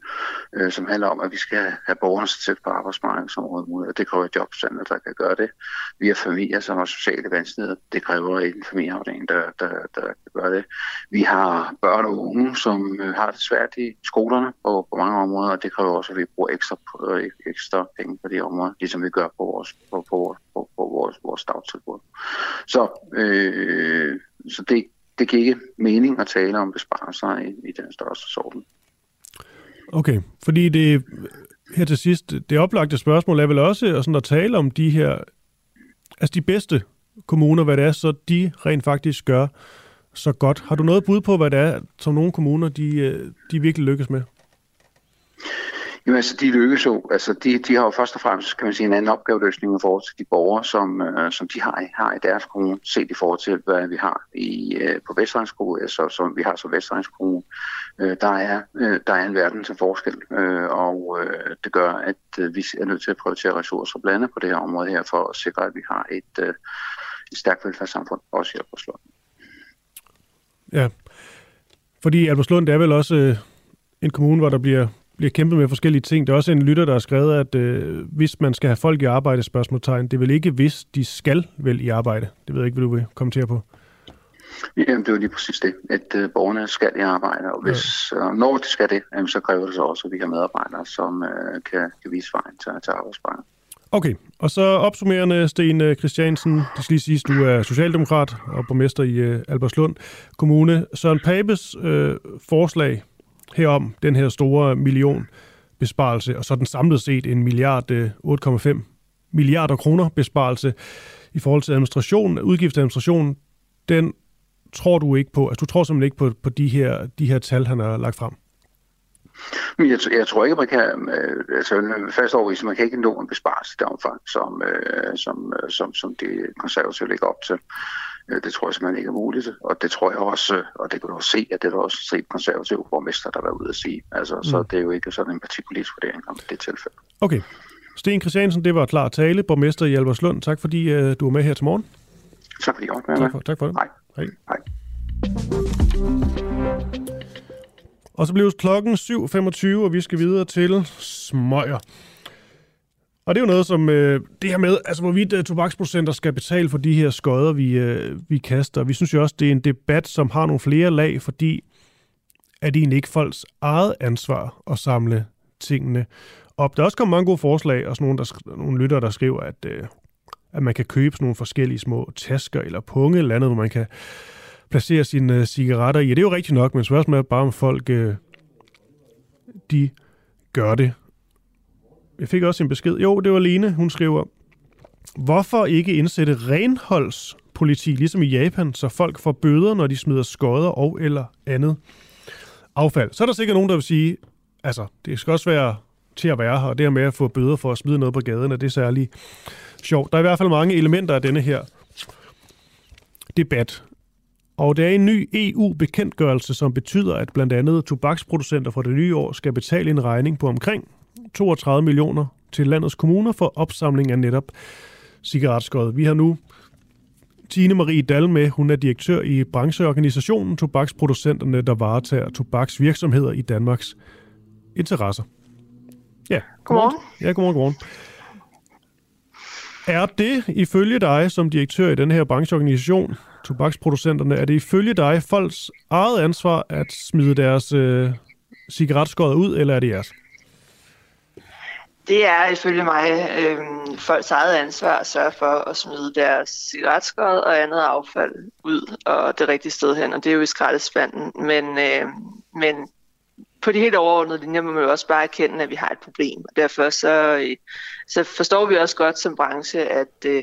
[0.53, 3.99] øh, som handler om, at vi skal have borgerne så tæt på arbejdsmarkedsområdet muligt, og
[3.99, 5.51] det kræver jobcenter, der kan gøre det.
[5.99, 7.77] Vi har familier, som har sociale vanskeligheder.
[7.93, 10.65] Det kræver en familieafdeling, der, der, der kan gøre det.
[11.11, 15.19] Vi har børn og unge, som øh, har det svært i skolerne på, på mange
[15.19, 16.77] områder, og det kræver også, at vi bruger ekstra,
[17.11, 20.83] øh, ekstra penge på det område, ligesom vi gør på vores, på, på, på, på
[20.83, 21.99] vores, vores dagtilbud.
[22.67, 24.85] Så, øh, så det,
[25.19, 28.65] det giver ikke mening at tale om besparelser i, i den største sorten.
[29.93, 31.05] Okay, fordi det
[31.77, 34.91] her til sidst, det oplagte spørgsmål er vel også at, sådan at tale om de
[34.91, 35.19] her,
[36.21, 36.83] altså de bedste
[37.27, 39.47] kommuner, hvad det er, så de rent faktisk gør
[40.15, 40.61] så godt.
[40.61, 43.87] Har du noget bud på, hvad det er, som nogle kommuner, de, øh, de virkelig
[43.87, 44.23] lykkes med?
[46.07, 47.03] Jamen altså, de lykkes jo.
[47.11, 49.79] Altså, de, de har jo først og fremmest, kan man sige, en anden opgaveløsning i
[49.81, 53.15] forhold til de borgere, som, øh, som de har, har i deres kommune, set i
[53.15, 56.73] forhold til, hvad vi har i, øh, på Vestlands Kommune, altså som vi har som
[56.73, 57.43] Vestlands Kommune.
[58.01, 61.93] Øh, der, er, øh, der er en verden til forskel, øh, og øh, det gør,
[61.93, 64.91] at øh, vi er nødt til at prioritere ressourcer blandt andet på det her område
[64.91, 66.55] her, for at sikre, at vi har et, øh,
[67.33, 69.01] et stærkt velfærdssamfund, også her på Slund.
[70.73, 70.89] Ja,
[72.03, 73.37] fordi Albertslund er vel også øh,
[74.03, 76.27] en kommune, hvor der bliver bliver kæmpet med forskellige ting.
[76.27, 79.03] Der er også en lytter, der har skrevet, at øh, hvis man skal have folk
[79.03, 82.29] i arbejde, spørgsmålstegn, det er vel ikke, hvis de skal vel i arbejde.
[82.47, 83.61] Det ved jeg ikke, hvad du vil kommentere på.
[84.77, 88.13] Jamen, det er jo lige præcis det, at uh, borgerne skal i arbejde, og hvis,
[88.13, 88.29] ja.
[88.29, 90.87] uh, når de skal det, jamen, så kræver det så også, at vi har medarbejdere,
[90.87, 91.29] som uh,
[91.71, 93.45] kan, kan vise vejen til, til arbejdsmarkedet.
[93.93, 99.03] Okay, og så opsummerende, Sten Christiansen, det skal lige siges, du er socialdemokrat og borgmester
[99.03, 99.97] i uh, Alberslund
[100.39, 100.87] Kommune.
[100.95, 101.83] Søren Papes uh,
[102.49, 103.03] forslag
[103.55, 105.27] herom, den her store million
[105.79, 108.83] besparelse, og så den samlet set en milliard, øh, 8,5
[109.33, 110.75] milliarder kroner besparelse
[111.33, 113.37] i forhold til administration, udgiftsadministration,
[113.89, 114.15] den
[114.73, 115.49] tror du ikke på?
[115.49, 118.17] Altså, du tror simpelthen ikke på, på de, her, de her tal, han har lagt
[118.17, 118.33] frem?
[119.79, 123.21] Men jeg, jeg tror ikke, man kan, øh, altså fast overvist, man kan ikke nå
[123.21, 127.43] en besparelse i det omfang, som, øh, som, øh, som, som det konservative lægger op
[127.47, 127.59] til.
[128.29, 131.01] Øh, det tror jeg simpelthen ikke er muligt, og det tror jeg også, og det
[131.01, 133.75] kan du også se, at det er også set konservative borgmester, der var ude at
[133.75, 134.03] sige.
[134.13, 134.45] Altså, mm.
[134.45, 136.97] Så det er jo ikke sådan en partipolitisk vurdering om det tilfælde.
[137.21, 137.41] Okay.
[137.97, 140.43] Sten Christiansen, det var klar tale, borgmester i Alberslund.
[140.43, 141.87] Tak fordi uh, du var med her til morgen.
[142.65, 143.17] Tak fordi jeg var med.
[143.17, 143.77] Tak for, tak for det.
[143.77, 143.89] Hej.
[144.17, 144.27] Hej.
[144.49, 144.59] Hej.
[148.15, 151.79] Og så blev klokken 7.25, og vi skal videre til smøger.
[153.27, 156.33] Og det er jo noget som øh, det her med, altså hvorvidt øh, tobaksproducenter skal
[156.33, 158.85] betale for de her skodder, vi, øh, vi kaster.
[158.85, 161.65] Vi synes jo også, det er en debat, som har nogle flere lag, fordi
[162.63, 165.27] er det egentlig ikke folks eget ansvar at samle
[165.61, 166.07] tingene
[166.57, 166.77] op.
[166.77, 169.41] Der er også kommet mange gode forslag, og sådan nogle, der, nogle lyttere, der skriver,
[169.41, 169.85] at, øh,
[170.53, 173.71] at man kan købe sådan nogle forskellige små tasker eller punge eller andet, hvor man
[173.71, 173.87] kan
[174.71, 176.05] placere sine øh, cigaretter i.
[176.05, 178.15] Ja, det er jo rigtigt nok, men spørgsmålet er bare, om folk øh,
[179.71, 179.91] de
[180.53, 180.93] gør det.
[182.19, 182.97] Jeg fik også en besked.
[182.97, 183.73] Jo, det var Lene.
[183.73, 184.25] Hun skriver,
[185.19, 190.69] hvorfor ikke indsætte renholdspoliti, ligesom i Japan, så folk får bøder, når de smider skodder
[190.69, 191.77] og eller andet
[192.77, 193.13] affald.
[193.13, 194.17] Så er der sikkert nogen, der vil sige,
[194.65, 195.77] altså, det skal også være
[196.17, 198.15] til at være her, og det her med at få bøder for at smide noget
[198.15, 199.09] på gaden, er det særlig
[199.83, 200.13] sjovt.
[200.13, 201.63] Der er i hvert fald mange elementer af denne her
[203.37, 203.85] debat.
[204.57, 209.17] Og det er en ny EU-bekendtgørelse, som betyder, at blandt andet tobaksproducenter fra det nye
[209.17, 210.89] år skal betale en regning på omkring
[211.35, 214.45] 32 millioner til landets kommuner for opsamling af netop
[215.23, 215.93] cigaretskod.
[215.93, 216.39] Vi har nu
[217.51, 218.49] Tine Marie Dahl med.
[218.49, 223.97] Hun er direktør i brancheorganisationen Tobaksproducenterne, der varetager tobaksvirksomheder i Danmarks
[224.77, 225.23] interesser.
[226.31, 226.97] Ja, godmorgen.
[227.21, 227.77] Ja, godmorgen, godmorgen.
[229.87, 235.23] Er det ifølge dig som direktør i den her brancheorganisation, tobaksproducenterne, er det ifølge dig
[235.23, 238.11] folks eget ansvar at smide deres øh,
[238.71, 240.13] cigaretskod ud, eller er det jeres?
[242.09, 243.59] Det er ifølge mig øh,
[243.99, 248.33] folks eget ansvar at sørge for at smide deres cigaretskod og andet affald
[248.65, 251.33] ud og det rigtige sted hen, og det er jo i skraldespanden.
[251.35, 252.07] Men, øh,
[252.55, 252.89] men
[253.63, 255.99] på de helt overordnede linjer må man jo også bare erkende, at vi har et
[255.99, 256.39] problem.
[256.39, 257.57] Og derfor så, øh,
[258.09, 260.43] så forstår vi også godt som branche, at, øh,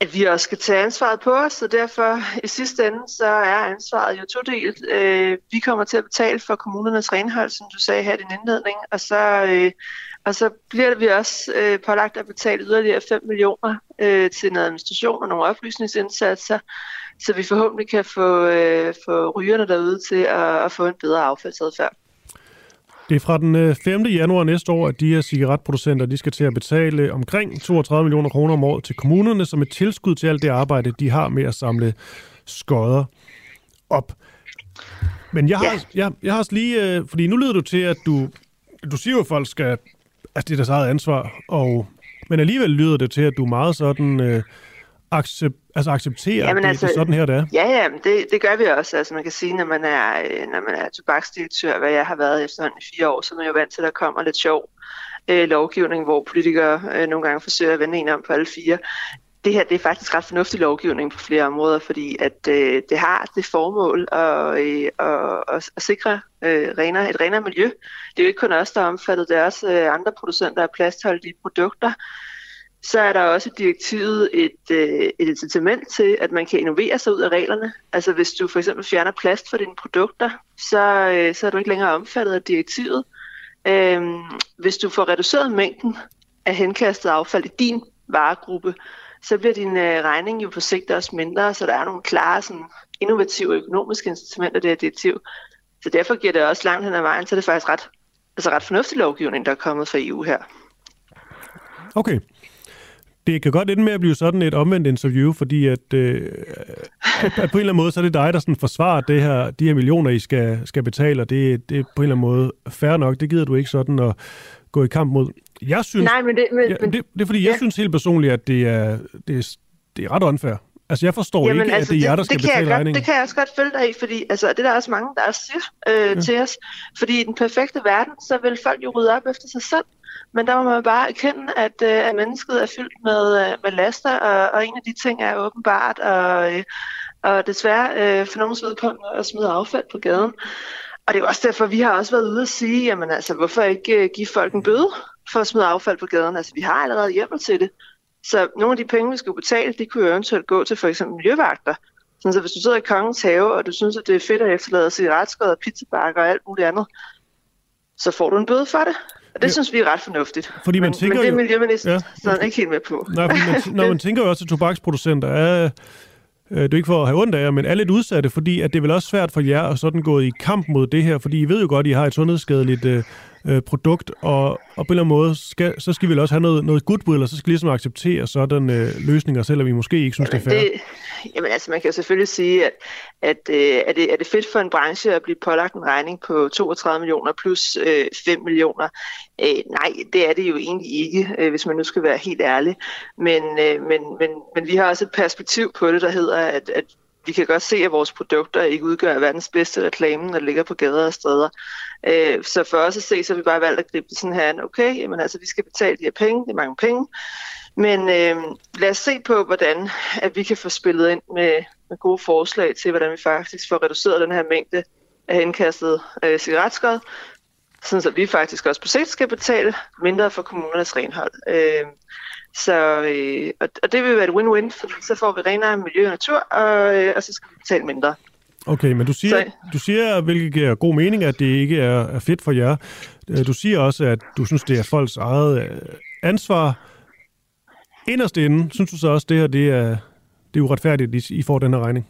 [0.00, 3.56] at vi også skal tage ansvaret på os, og derfor i sidste ende, så er
[3.56, 4.84] ansvaret jo todelt.
[4.90, 8.38] Øh, vi kommer til at betale for kommunernes renhold, som du sagde her i din
[8.40, 9.72] indledning, og så, øh,
[10.28, 11.52] og så bliver vi også
[11.86, 13.74] pålagt at betale yderligere 5 millioner
[14.28, 16.58] til en administration og nogle oplysningsindsatser,
[17.20, 18.46] så vi forhåbentlig kan få,
[19.06, 21.96] få rygerne derude til at, at få en bedre affaldsadfærd.
[23.08, 24.06] Det er fra den 5.
[24.06, 28.04] Øh, januar næste år, at de her cigaretproducenter de skal til at betale omkring 32
[28.04, 31.28] millioner kroner om året til kommunerne som et tilskud til alt det arbejde, de har
[31.28, 31.94] med at samle
[32.44, 33.04] skodder
[33.90, 34.12] op.
[35.32, 35.80] Men jeg har, ja.
[35.94, 38.28] jeg, jeg har også lige, øh, fordi nu lyder du til, at du,
[38.90, 39.78] du siger jo, at folk skal,
[40.34, 41.86] at det er deres eget ansvar, og,
[42.30, 44.42] men alligevel lyder det til, at du er meget sådan, øh,
[45.10, 47.46] accept, altså accepterer, Jamen, det, altså, det er sådan her, det er?
[47.52, 48.96] Ja, ja, det, det gør vi også.
[48.96, 52.16] Altså man kan sige, når man er, øh, når man er tobaksdirektør, hvad jeg har
[52.16, 54.36] været efterhånden i fire år, så er man jo vant til, at der kommer lidt
[54.36, 54.70] sjov
[55.28, 58.78] øh, lovgivning, hvor politikere øh, nogle gange forsøger at vende en om på alle fire.
[59.44, 62.98] Det her det er faktisk ret fornuftig lovgivning på flere områder, fordi at øh, det
[62.98, 67.64] har det formål at, øh, at, at, at sikre øh, renere, et renere miljø.
[67.64, 70.62] Det er jo ikke kun os, der er omfattet, det er også øh, andre producenter
[70.62, 71.92] af plastholdige produkter,
[72.82, 76.98] så er der også i direktivet et, øh, et incitament til, at man kan innovere
[76.98, 77.72] sig ud af reglerne.
[77.92, 80.80] Altså hvis du for eksempel fjerner plast fra dine produkter, så,
[81.14, 83.04] øh, så er du ikke længere omfattet af direktivet.
[83.66, 84.02] Øh,
[84.56, 85.96] hvis du får reduceret mængden
[86.44, 88.74] af henkastet affald i din varegruppe,
[89.22, 92.42] så bliver din øh, regning jo på sigt også mindre, så der er nogle klare
[92.42, 92.64] sådan,
[93.00, 95.20] innovative økonomiske incitamenter af det her direktiv.
[95.82, 97.90] Så derfor giver det også langt hen ad vejen, så det er faktisk ret,
[98.36, 100.38] altså ret fornuftig lovgivning, der er kommet fra EU her.
[101.94, 102.20] Okay
[103.28, 106.32] det kan godt ende med at blive sådan et omvendt interview, fordi at, øh,
[107.22, 109.50] at på en eller anden måde, så er det dig, der sådan forsvarer det her,
[109.50, 112.30] de her millioner, I skal, skal betale, og det, det er på en eller anden
[112.30, 113.20] måde fair nok.
[113.20, 114.16] Det gider du ikke sådan at
[114.72, 115.26] gå i kamp mod.
[115.62, 117.56] Jeg synes, Nej, men det, men, ja, det, det er fordi, jeg ja.
[117.56, 119.56] synes helt personligt, at det er, det er,
[119.96, 120.56] det er ret unfair,
[120.90, 122.74] Altså, jeg forstår Jamen, ikke, altså, at det er jer, der skal det, det betale
[122.74, 122.94] regningen.
[122.94, 125.08] Det kan jeg også godt følge dig i, fordi altså, det er der også mange,
[125.16, 126.20] der siger øh, ja.
[126.20, 126.56] til os.
[126.98, 129.84] Fordi i den perfekte verden, så vil folk jo rydde op efter sig selv.
[130.34, 133.72] Men der må man bare erkende, at, øh, at mennesket er fyldt med, øh, med
[133.72, 136.62] laster, og, og en af de ting er åbenbart, og, øh,
[137.22, 140.32] og desværre øh, for nogens vedkommende at smide affald på gaden.
[141.08, 143.62] Og det er også derfor, vi har også været ude at sige, jamen altså, hvorfor
[143.62, 144.88] ikke øh, give folk en bøde
[145.32, 146.36] for at smide affald på gaden?
[146.36, 147.70] Altså, vi har allerede hjemmel til det.
[148.26, 150.88] Så nogle af de penge, vi skal betale, de kunne jo eventuelt gå til for
[150.88, 151.74] eksempel miljøvagter.
[152.20, 154.54] Så hvis du sidder i kongens have, og du synes, at det er fedt at
[154.54, 156.86] efterlade cigaretskod og pizzabakker og alt muligt andet,
[157.98, 158.96] så får du en bøde for det.
[159.34, 159.52] Og det ja.
[159.52, 160.52] synes vi er ret fornuftigt.
[160.64, 161.98] Fordi man men, tænker men det er miljøminister ja.
[162.22, 163.06] så ikke helt med på.
[163.14, 165.70] Nej, fordi man, når man tænker jo også, at tobaksproducenter er,
[166.50, 168.60] øh, det er ikke for at have ondt af jer, men er lidt udsatte, fordi
[168.60, 171.02] at det er vel også svært for jer at sådan gå i kamp mod det
[171.02, 173.02] her, fordi I ved jo godt, at I har et sundhedsskadeligt øh,
[173.48, 176.40] øh, produkt, og, og på en eller anden måde, skal, så skal vi også have
[176.40, 179.98] noget, noget goodwill, og så skal vi ligesom acceptere sådan øh, løsninger, selvom vi måske
[180.04, 180.70] ikke synes, jamen, det er fair.
[180.70, 180.80] Det,
[181.34, 182.72] jamen altså, man kan jo selvfølgelig sige, at,
[183.22, 186.20] at øh, er, det, er det fedt for en branche at blive pålagt en regning
[186.20, 188.88] på 32 millioner plus øh, 5 millioner?
[189.42, 192.40] Øh, nej, det er det jo egentlig ikke, øh, hvis man nu skal være helt
[192.40, 192.76] ærlig.
[193.18, 196.68] Men, øh, men, men, men vi har også et perspektiv på det, der hedder, at,
[196.68, 196.84] at
[197.28, 200.62] vi kan godt se, at vores produkter ikke udgør verdens bedste reklame, når det ligger
[200.62, 201.48] på gader og steder.
[202.06, 204.34] Øh, så for os at se, så har vi bare valgt at gribe det sådan
[204.34, 207.06] her, okay, jamen altså, vi skal betale de her penge, det er mange penge,
[207.76, 208.36] men øh,
[208.78, 209.90] lad os se på, hvordan
[210.22, 213.82] at vi kan få spillet ind med, med gode forslag til, hvordan vi faktisk får
[213.84, 214.82] reduceret den her mængde
[215.28, 216.98] af indkastet øh, cigaretskod,
[217.84, 221.32] sådan så vi faktisk også på sigt skal betale mindre for kommunernes renhold.
[221.48, 221.86] Øh,
[222.54, 226.04] så, øh, og, og det vil være et win-win, for så får vi renere miljø
[226.04, 228.14] og natur, og, øh, og så skal vi betale mindre.
[228.66, 229.50] Okay, men du siger, så...
[229.72, 232.76] du siger, hvilket giver god mening, at det ikke er, er fedt for jer.
[233.30, 235.78] Øh, du siger også, at du synes, det er folks eget øh,
[236.22, 236.78] ansvar.
[238.08, 239.96] Inderst inden, synes du så også, at det her det er,
[240.54, 242.06] det er uretfærdigt, at I får den her regning?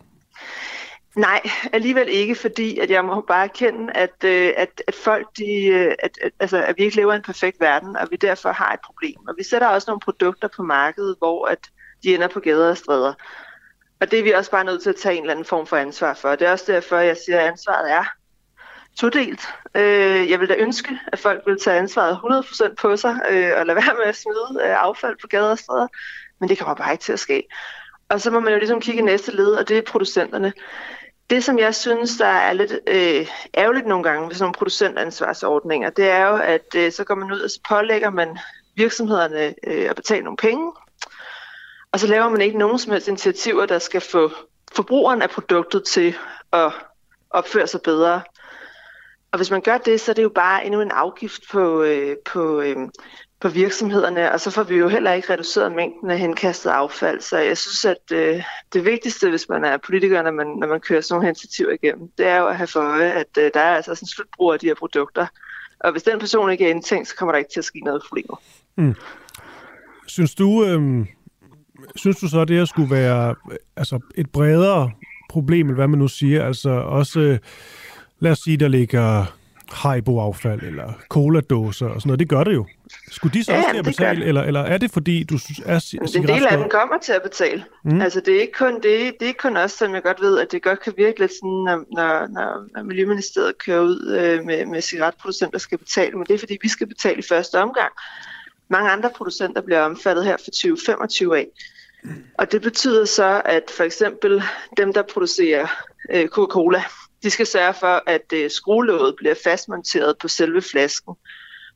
[1.18, 1.40] Nej,
[1.72, 5.94] alligevel ikke, fordi at jeg må bare erkende, at, øh, at, at folk, de, øh,
[5.98, 8.72] at, at, altså, at vi ikke lever i en perfekt verden, og vi derfor har
[8.72, 9.28] et problem.
[9.28, 11.58] Og vi sætter også nogle produkter på markedet, hvor at
[12.02, 13.14] de ender på gader og stræder.
[14.00, 15.76] Og det er vi også bare nødt til at tage en eller anden form for
[15.76, 16.34] ansvar for.
[16.34, 18.04] Det er også derfor, jeg siger, at ansvaret er
[18.98, 19.48] todelt.
[19.74, 23.66] Øh, jeg vil da ønske, at folk vil tage ansvaret 100% på sig øh, og
[23.66, 25.88] lade være med at smide øh, affald på gader og stræder.
[26.40, 27.42] Men det kommer bare ikke til at ske.
[28.08, 30.52] Og så må man jo ligesom kigge i næste led, og det er producenterne.
[31.30, 35.90] Det, som jeg synes, der er lidt øh, ærgerligt nogle gange ved sådan nogle producentansvarsordninger,
[35.90, 38.38] det er jo, at øh, så går man ud og så pålægger man
[38.76, 40.72] virksomhederne øh, at betale nogle penge,
[41.92, 44.30] og så laver man ikke nogen som helst initiativer, der skal få
[44.72, 46.16] forbrugeren af produktet til
[46.52, 46.72] at
[47.30, 48.22] opføre sig bedre.
[49.32, 52.16] Og hvis man gør det, så er det jo bare endnu en afgift på, øh,
[52.32, 52.76] på, øh,
[53.40, 57.20] på virksomhederne, og så får vi jo heller ikke reduceret mængden af henkastet affald.
[57.20, 60.80] Så jeg synes, at øh, det vigtigste, hvis man er politiker, når man, når man
[60.80, 63.60] kører sådan nogle initiativer igennem, det er jo at have for øje, at øh, der
[63.60, 65.26] er altså sådan en slutbrug af de her produkter.
[65.80, 68.02] Og hvis den person ikke er indtænkt, så kommer der ikke til at ske noget
[68.08, 68.40] problemer.
[68.76, 68.94] Mm.
[70.06, 71.06] Synes du, øh,
[71.96, 74.90] synes du så, at det her skulle være øh, altså et bredere
[75.30, 76.46] problem, eller hvad man nu siger?
[76.46, 77.38] Altså også, øh,
[78.18, 79.26] lad os sige, der ligger
[79.72, 82.18] Haibo-affald eller cola-dåser og sådan noget.
[82.18, 82.66] Det gør det jo.
[83.10, 85.94] Skulle de så ja, også til at betale, eller, eller er det fordi, du er
[86.16, 87.64] En del af dem kommer til at betale.
[87.84, 88.00] Mm.
[88.00, 90.38] Altså det er, ikke kun, det, det er ikke kun os, som jeg godt ved,
[90.38, 94.44] at det godt kan virke lidt sådan, når, når, når, når Miljøministeriet kører ud øh,
[94.44, 97.92] med, med cigaretproducenter skal betale, men det er fordi, vi skal betale i første omgang.
[98.68, 101.46] Mange andre producenter bliver omfattet her for 2025 af.
[102.38, 104.42] Og det betyder så, at for eksempel
[104.76, 105.66] dem, der producerer
[106.10, 106.82] øh, Coca-Cola,
[107.22, 111.14] de skal sørge for, at øh, skruelåget bliver fastmonteret på selve flasken.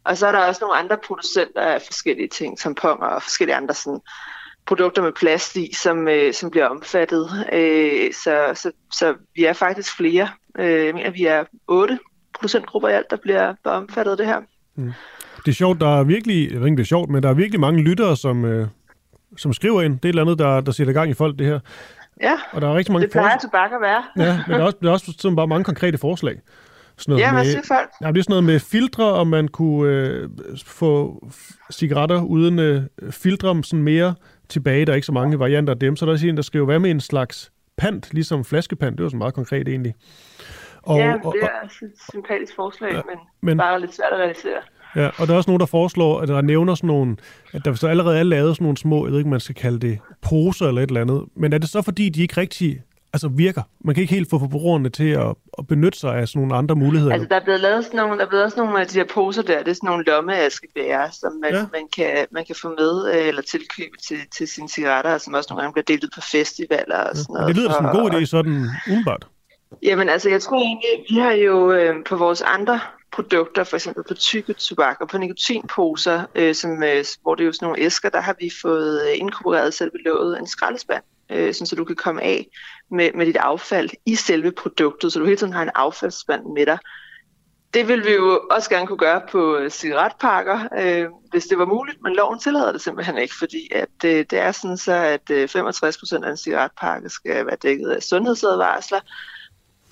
[0.05, 3.75] Og så er der også nogle andre producenter af forskellige ting, tamponer og forskellige andre
[3.75, 4.01] sådan,
[4.67, 7.31] produkter med plast i, som, øh, som bliver omfattet.
[7.53, 10.29] Øh, så, så, så vi er faktisk flere.
[10.59, 11.99] Øh, jeg mener, vi er otte
[12.35, 14.41] producentgrupper i alt, der bliver, bliver omfattet af det her.
[14.75, 14.93] Mm.
[15.47, 17.35] Det er sjovt, der er virkelig, jeg ved ikke, det er sjovt, men der er
[17.35, 18.69] virkelig mange lyttere, som, øh,
[19.37, 19.93] som skriver ind.
[19.93, 21.61] Det er et eller andet, der, der sætter gang i folk, det her.
[22.21, 24.05] Ja, og der er rigtig mange det plejer tobak at være.
[24.17, 26.41] ja, men der er også, der er også sådan bare mange konkrete forslag.
[26.99, 27.91] Sådan noget ja, hvad siger folk?
[28.01, 30.29] Ja, det er sådan noget med filtre, om man kunne øh,
[30.67, 31.25] få
[31.73, 34.15] cigaretter uden øh, filtre sådan mere
[34.49, 34.87] tilbage.
[34.87, 35.97] Der er ikke så mange varianter af dem.
[35.97, 38.99] Så der er også en, der skriver, hvad med en slags pant, ligesom flaskepant?
[38.99, 39.95] Det var så meget konkret egentlig.
[40.83, 44.61] Og, ja, det er et sympatisk forslag, ja, men, men bare lidt svært at realisere.
[44.97, 47.17] Ja, og der er også nogen, der foreslår, at der nævner sådan nogle,
[47.53, 49.79] at der så allerede er lavet sådan nogle små, jeg ved ikke, man skal kalde
[49.81, 52.83] det poser eller et eller andet, men er det så fordi, de ikke rigtig
[53.15, 53.63] altså virker.
[53.85, 56.75] Man kan ikke helt få forbrugerne til at, at benytte sig af sådan nogle andre
[56.75, 57.13] muligheder.
[57.13, 59.05] Altså, der er blevet lavet sådan nogle, der er blevet også nogle af de her
[59.15, 61.63] poser der, det er sådan nogle lommeaskebærer, som man, Ja.
[61.73, 65.47] man, kan, man kan få med øh, eller tilkøbe til, til sine cigaretter, som også
[65.51, 67.49] nogle gange bliver delt ud på festivaler og sådan Men noget.
[67.49, 69.27] det lyder som en god Og- idé, sådan umiddelbart.
[69.83, 72.81] Jamen altså, jeg tror egentlig, vi har jo øh, på vores andre
[73.13, 77.47] produkter, for eksempel på tykke tobak og på nikotinposer, øh, som, øh, hvor det er
[77.47, 81.55] jo sådan nogle æsker, der har vi fået øh, inkorporeret selve låget en skraldespand, øh,
[81.55, 82.47] sådan, så du kan komme af
[82.91, 86.67] med, med dit affald i selve produktet, så du hele tiden har en affaldsspand med
[86.67, 86.79] dig.
[87.75, 91.65] Det vil vi jo også gerne kunne gøre på øh, cigaretpakker, øh, hvis det var
[91.65, 95.31] muligt, men loven tillader det simpelthen ikke, fordi at, øh, det er sådan så, at
[95.31, 99.01] øh, 65% af en cigaretpakke skal være dækket af sundhedsadvarsler,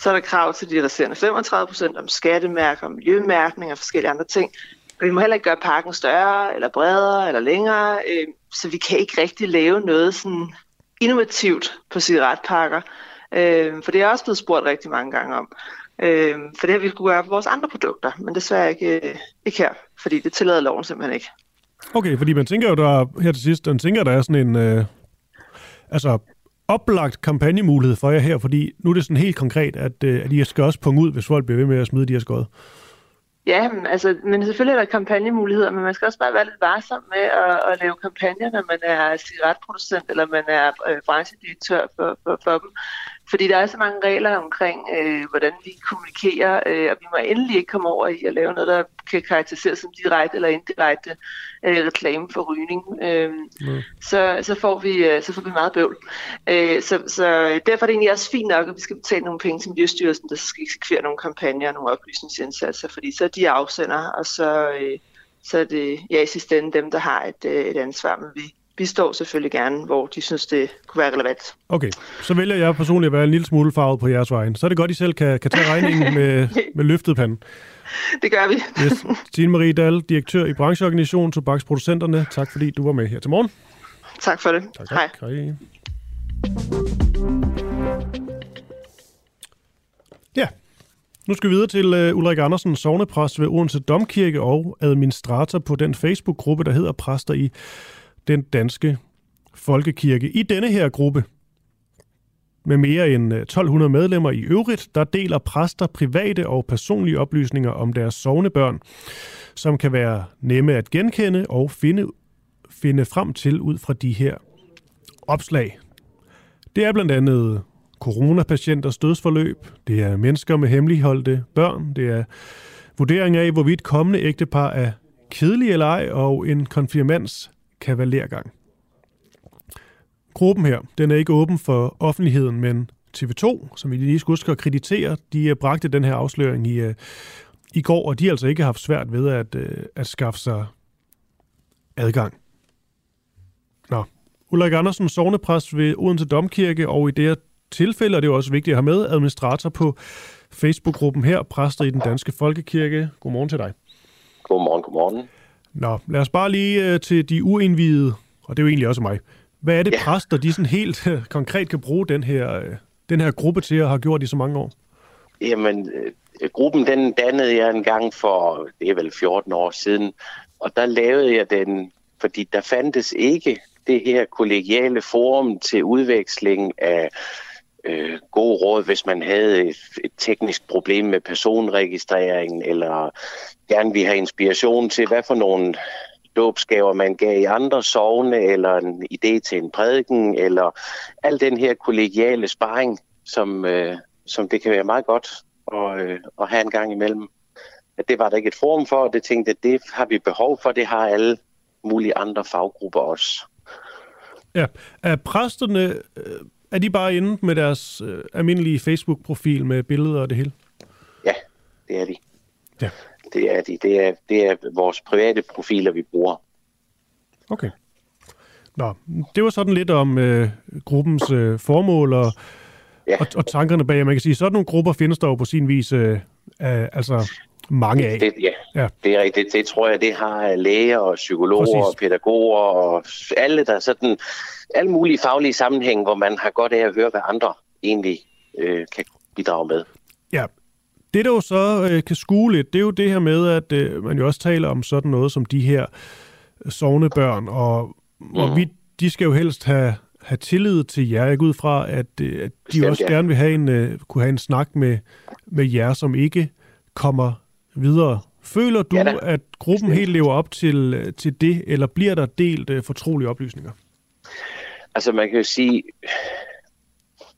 [0.01, 4.11] så er der krav til de resterende 35 procent om skattemærker, om miljømærkning og forskellige
[4.11, 4.51] andre ting.
[5.01, 8.77] Og vi må heller ikke gøre parken større, eller bredere, eller længere, øh, så vi
[8.77, 10.53] kan ikke rigtig lave noget sådan
[11.01, 12.81] innovativt på cigaretpakker.
[13.35, 15.53] Øh, for det er også blevet spurgt rigtig mange gange om.
[16.03, 19.17] Øh, for det har vi skulle gøre på vores andre produkter, men desværre ikke, øh,
[19.47, 19.73] ikke her,
[20.03, 21.27] fordi det tillader loven simpelthen ikke.
[21.95, 24.57] Okay, fordi man tænker jo, der her til sidst, man tænker, der er sådan en,
[24.57, 24.85] øh,
[25.91, 26.19] altså
[26.71, 30.33] oplagt kampagnemulighed for jer her, fordi nu er det sådan helt konkret, at, øh, at
[30.33, 32.45] I skal også punge ud, hvis folk bliver ved med at smide de her skod.
[33.47, 36.61] Ja, men, altså, men selvfølgelig er der kampagnemuligheder, men man skal også bare være lidt
[36.61, 41.87] varsom med at, at lave kampagner, når man er cigaretproducent eller man er øh, branchedirektør
[41.97, 42.71] for, for, for dem.
[43.31, 47.17] Fordi der er så mange regler omkring, øh, hvordan vi kommunikerer, øh, og vi må
[47.25, 51.17] endelig ikke komme over i at lave noget, der kan karakteriseres som direkte eller indirekte
[51.65, 52.83] øh, reklame for rygning.
[53.03, 53.83] Øh, Mm.
[54.03, 55.97] så, så, får vi, øh, så får vi meget bøvl.
[56.49, 57.25] Øh, så, så
[57.67, 60.29] derfor er det egentlig også fint nok, at vi skal betale nogle penge til Miljøstyrelsen,
[60.29, 64.71] der skal eksekvere nogle kampagner og nogle oplysningsindsatser, fordi så er de afsender, og så,
[64.81, 64.99] øh,
[65.45, 68.29] så er det ja, i sidste ende dem, der har et, øh, et ansvar, men
[68.35, 71.55] vi bistår selvfølgelig gerne, hvor de synes, det kunne være relevant.
[71.69, 71.91] Okay,
[72.23, 74.55] så vælger jeg personligt at være en lille smule farvet på jeres vejen.
[74.55, 77.37] Så er det godt, I selv kan, kan tage regningen med, med løftet pande.
[78.23, 78.55] Det gør vi.
[78.85, 79.07] Yes.
[79.35, 82.27] Tine Marie Dahl, direktør i brancheorganisationen Tobaksproducenterne.
[82.31, 83.51] Tak fordi du var med her til morgen.
[84.21, 84.63] tak for det.
[84.79, 85.09] Tak, Hej.
[85.21, 85.31] tak.
[85.31, 85.55] Hej.
[90.37, 90.47] Ja,
[91.29, 95.77] nu skal vi videre til uh, Ulrik Andersen, sovnepræst ved Odense Domkirke og administrator på
[95.77, 97.51] den Facebook-gruppe, der hedder Præster i
[98.29, 98.99] den danske
[99.55, 100.31] folkekirke.
[100.31, 101.25] I denne her gruppe,
[102.65, 107.71] med mere end øh, 1200 medlemmer i øvrigt, der deler præster private og personlige oplysninger
[107.71, 108.81] om deres sovnebørn,
[109.55, 112.07] som kan være nemme at genkende og finde,
[112.71, 114.37] finde frem til ud fra de her
[115.23, 115.79] opslag.
[116.77, 117.63] Det er blandt andet
[118.01, 119.57] coronapatienters dødsforløb,
[119.87, 122.25] det er mennesker med hemmeligholdte børn, det er
[122.99, 124.93] vurdering af, hvorvidt kommende ægtepar er
[125.31, 127.51] kedelige eller ej, og en konfirmands
[127.81, 128.53] kavalergang.
[130.35, 134.53] Gruppen her, den er ikke åben for offentligheden, men TV2, som vi lige skulle huske
[134.53, 136.95] at kreditere, de øh, bragte den her afsløring i, øh,
[137.75, 140.67] i går, og de har altså ikke haft svært ved at, øh, at skaffe sig
[141.97, 142.35] adgang.
[143.91, 144.05] Nå,
[144.51, 147.35] Ulrik Andersen, sovnepræst ved Odense Domkirke, og i det her
[147.71, 149.95] tilfælde, og det er også vigtigt at have med, administrator på
[150.53, 153.09] Facebook-gruppen her, præster i den danske folkekirke.
[153.21, 153.73] Godmorgen til dig.
[154.43, 155.29] Godmorgen, godmorgen.
[155.75, 159.01] Nå, lad os bare lige øh, til de uindvidede, og det er jo egentlig også
[159.01, 159.19] mig.
[159.61, 160.05] Hvad er det, ja.
[160.05, 162.77] Præster, de sådan helt øh, konkret kan bruge den her, øh,
[163.09, 164.73] den her gruppe til at have gjort i så mange år?
[165.41, 166.13] Jamen, øh,
[166.53, 170.13] gruppen den dannede jeg en gang for, det er vel 14 år siden,
[170.61, 176.73] og der lavede jeg den, fordi der fandtes ikke det her kollegiale forum til udveksling
[176.79, 177.11] af
[177.85, 183.11] øh, gode råd, hvis man havde et, et teknisk problem med personregistreringen, eller
[183.69, 185.75] gerne vil have inspiration til, hvad for nogle
[186.37, 190.71] dåbsgaver man gav i andre sovne, eller en idé til en prædiken, eller
[191.23, 195.29] al den her kollegiale sparring, som, øh, som det kan være meget godt
[195.73, 197.29] at, øh, at have en gang imellem.
[197.97, 200.19] At det var der ikke et forum for, og det tænkte at det har vi
[200.19, 201.37] behov for, det har alle
[201.85, 203.47] mulige andre faggrupper også.
[204.55, 204.67] Ja,
[205.03, 210.29] er præsterne, øh, er de bare inde med deres øh, almindelige Facebook-profil med billeder og
[210.31, 210.53] det hele?
[211.25, 211.33] Ja,
[211.89, 212.15] det er de.
[212.83, 212.91] Ja.
[213.33, 213.79] Det er de.
[213.83, 216.43] Det er, det er vores private profiler, vi bruger.
[217.51, 217.71] Okay.
[218.77, 218.95] Nå,
[219.35, 220.49] det var sådan lidt om øh,
[220.85, 222.33] gruppens øh, formål og,
[223.07, 223.17] Ja.
[223.21, 224.07] og, og tankerne bag.
[224.07, 226.19] Man kan sige, sådan nogle grupper findes der jo på sin vis øh, øh,
[226.93, 227.31] altså
[227.71, 228.21] mange af.
[228.21, 228.51] Det, ja,
[228.83, 228.89] Ja.
[229.05, 229.53] det er rigtigt.
[229.53, 231.75] Det tror jeg, det har læger og psykologer Præcis.
[231.75, 233.05] og pædagoger og
[233.37, 234.19] alle, der er sådan,
[234.75, 238.19] alle mulige faglige sammenhænge, hvor man har godt af at høre, hvad andre egentlig
[238.59, 239.05] øh, kan
[239.37, 239.85] bidrage med.
[240.33, 240.45] Ja.
[241.15, 243.73] Det, der jo så øh, kan skue lidt, det er jo det her med, at
[243.73, 245.87] øh, man jo også taler om sådan noget som de her
[246.69, 248.69] sovnebørn, og hvorvidt
[249.01, 251.27] de skal jo helst have have tillid til jer.
[251.27, 253.13] Jeg går ud fra, at, øh, at de Bestemt, også ja.
[253.13, 254.99] gerne vil have en, uh, kunne have en snak med,
[255.47, 256.51] med jer, som ikke
[256.95, 257.40] kommer
[257.75, 258.21] videre.
[258.43, 262.71] Føler du, ja, at gruppen helt lever op til, til det, eller bliver der delt
[262.71, 263.71] uh, fortrolige oplysninger?
[264.95, 265.83] Altså man kan jo sige,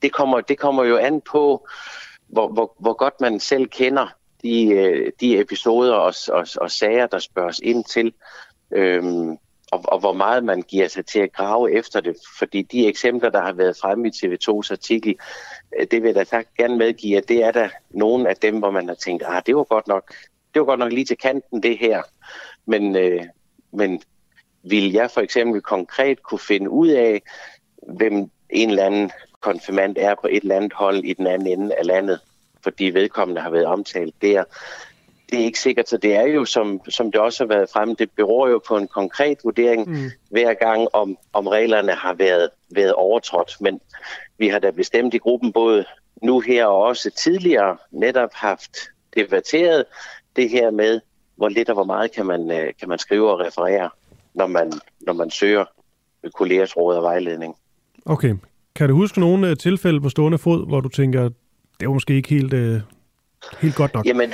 [0.02, 1.68] det kommer, det kommer jo an på,
[2.26, 4.06] hvor, hvor, hvor godt man selv kender
[4.42, 8.12] de, de episoder og, og, og sager, der spørges ind til.
[8.74, 9.36] Øhm,
[9.72, 12.16] og, og hvor meget man giver sig til at grave efter det.
[12.38, 15.16] Fordi de eksempler, der har været fremme i TV2's artikel,
[15.78, 18.70] øh, det vil jeg da gerne medgive, at det er der nogle af dem, hvor
[18.70, 20.14] man har tænkt, ah, det var godt nok,
[20.54, 22.02] det var godt nok lige til kanten, det her.
[22.66, 23.24] Men, øh,
[23.72, 24.02] men
[24.62, 27.22] vil jeg for eksempel konkret kunne finde ud af,
[27.96, 29.10] hvem en eller anden
[29.40, 32.20] konfirmand er på et eller andet hold i den anden ende af landet,
[32.62, 34.44] fordi vedkommende har været omtalt der,
[35.32, 37.94] det er ikke sikkert, så det er jo, som, som det også har været fremme,
[37.98, 40.10] det beror jo på en konkret vurdering mm.
[40.30, 43.56] hver gang, om, om reglerne har været, været overtrådt.
[43.60, 43.80] Men
[44.38, 45.84] vi har da bestemt i gruppen både
[46.22, 48.76] nu her og også tidligere netop haft
[49.16, 49.84] debatteret
[50.36, 51.00] det her med,
[51.36, 53.90] hvor lidt og hvor meget kan man, øh, kan man skrive og referere,
[54.34, 55.64] når man, når man søger
[56.34, 57.56] kollegers råd og vejledning.
[58.06, 58.34] Okay.
[58.74, 61.22] Kan du huske nogle øh, tilfælde på stående fod, hvor du tænker,
[61.80, 62.80] det var måske ikke helt, øh,
[63.60, 64.06] helt godt nok?
[64.06, 64.32] Jamen,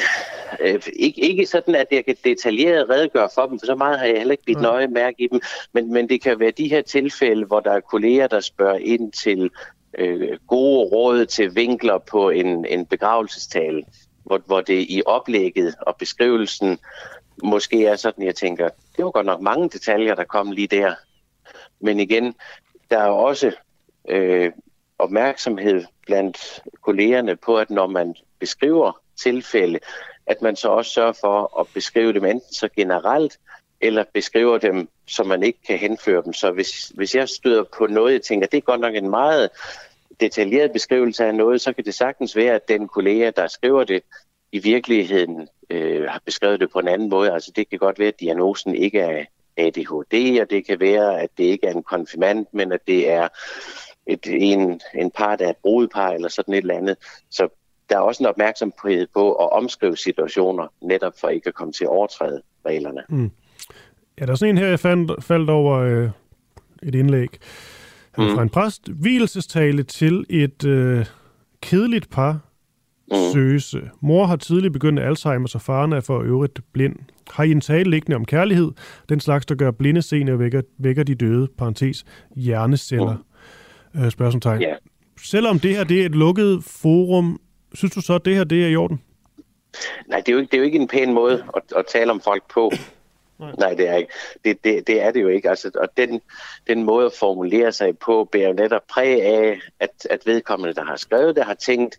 [0.61, 4.07] Øh, ikke, ikke sådan, at jeg kan detaljeret redegøre for dem, for så meget har
[4.07, 5.40] jeg heller ikke blivet nøje mærke i dem,
[5.72, 9.12] men, men det kan være de her tilfælde, hvor der er kolleger, der spørger ind
[9.12, 9.51] til
[9.99, 13.84] øh, gode råd til vinkler på en, en begravelsestale,
[14.24, 16.78] hvor, hvor det i oplægget og beskrivelsen
[17.42, 20.94] måske er sådan, jeg tænker, det var godt nok mange detaljer, der kom lige der.
[21.80, 22.34] Men igen,
[22.90, 23.53] der er også
[24.09, 24.53] øh,
[24.99, 29.79] opmærksomhed blandt kollegerne på, at når man beskriver tilfælde,
[30.27, 33.39] at man så også sørger for at beskrive dem enten så generelt,
[33.81, 36.33] eller beskriver dem, så man ikke kan henføre dem.
[36.33, 39.51] Så hvis, hvis jeg støder på noget, jeg tænker, det er godt nok en meget
[40.21, 44.03] detaljeret beskrivelse af noget, så kan det sagtens være, at den kollega, der skriver det,
[44.53, 47.33] i virkeligheden øh, har beskrevet det på en anden måde.
[47.33, 49.25] Altså det kan godt være, at diagnosen ikke er
[49.57, 53.29] ADHD, og det kan være, at det ikke er en konfirmand, men at det er
[54.07, 56.97] et, en, en der af et brudepar eller sådan et eller andet.
[57.31, 57.49] Så
[57.91, 61.84] der er også en opmærksomhed på at omskrive situationer, netop for ikke at komme til
[61.84, 63.03] at overtræde reglerne.
[63.09, 63.30] Mm.
[64.20, 66.11] Ja, der er sådan en her, jeg fandt, faldt over øh,
[66.82, 67.28] et indlæg
[68.18, 68.34] mm.
[68.34, 68.89] fra en præst.
[68.89, 71.07] Hvilelsestale til et øh,
[71.62, 72.41] kedeligt par
[73.11, 73.16] mm.
[73.32, 73.91] søse.
[74.01, 76.97] Mor har tidligt begyndt Alzheimer, så faren er for øvrigt blind.
[77.30, 78.72] Har I en tale liggende om kærlighed?
[79.09, 82.05] Den slags, der gør blinde sener vækker, vækker de døde, parentes,
[82.36, 83.16] hjerneceller,
[83.95, 84.03] mm.
[84.05, 84.62] øh, spørgsmålstegn.
[84.62, 84.76] Yeah.
[85.24, 87.41] Selvom det her det er et lukket forum,
[87.75, 89.03] Synes du så, at det her det er i orden?
[90.07, 92.11] Nej, det er jo ikke, det er jo ikke en pæn måde at, at tale
[92.11, 92.73] om folk på.
[93.39, 93.53] Nej.
[93.59, 94.12] Nej, det er ikke.
[94.45, 95.51] Det, det, det er det jo ikke.
[95.51, 96.21] Altså, og den,
[96.66, 100.97] den måde at formulere sig på, bærer netop præg af, at, at vedkommende, der har
[100.97, 101.99] skrevet det, har tænkt,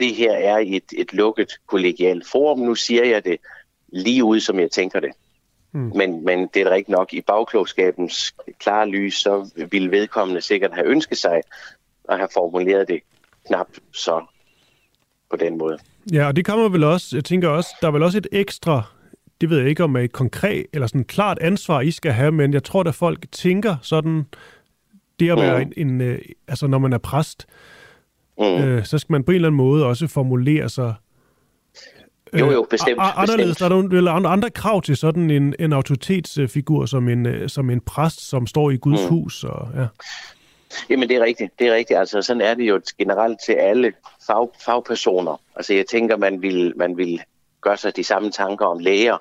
[0.00, 2.58] det her er et, et lukket kollegialt forum.
[2.58, 3.40] Nu siger jeg det
[3.88, 5.12] lige ud, som jeg tænker det.
[5.70, 5.92] Hmm.
[5.94, 7.14] Men, men det er rigtigt nok.
[7.14, 11.42] I bagklogskabens klare lys, så ville vedkommende sikkert have ønsket sig
[12.08, 13.00] at have formuleret det
[13.46, 14.26] knap så
[15.30, 15.78] på den måde.
[16.12, 18.82] Ja, og det kommer vel også, jeg tænker også, der er vel også et ekstra,
[19.40, 22.32] det ved jeg ikke om er et konkret eller sådan klart ansvar, I skal have,
[22.32, 24.26] men jeg tror, at folk tænker sådan,
[25.20, 25.72] det at være mm.
[25.76, 26.18] en, en øh,
[26.48, 27.46] altså når man er præst,
[28.38, 28.44] mm.
[28.44, 30.94] øh, så skal man på en eller anden måde også formulere sig
[32.32, 32.98] øh, jo, jo, bestemt.
[33.00, 33.94] Anderledes, bestemt.
[33.94, 37.80] er der andre, andre krav til sådan en, en autoritetsfigur som en, øh, som en
[37.80, 39.08] præst, som står i Guds mm.
[39.08, 39.44] hus.
[39.44, 39.86] Og, ja.
[40.88, 41.58] Jamen, det er rigtigt.
[41.58, 41.98] Det er rigtigt.
[41.98, 43.92] Altså, sådan er det jo generelt til alle
[44.26, 45.40] fag, fagpersoner.
[45.56, 47.22] Altså, jeg tænker, man vil, man vil
[47.60, 49.18] gøre sig de samme tanker om læger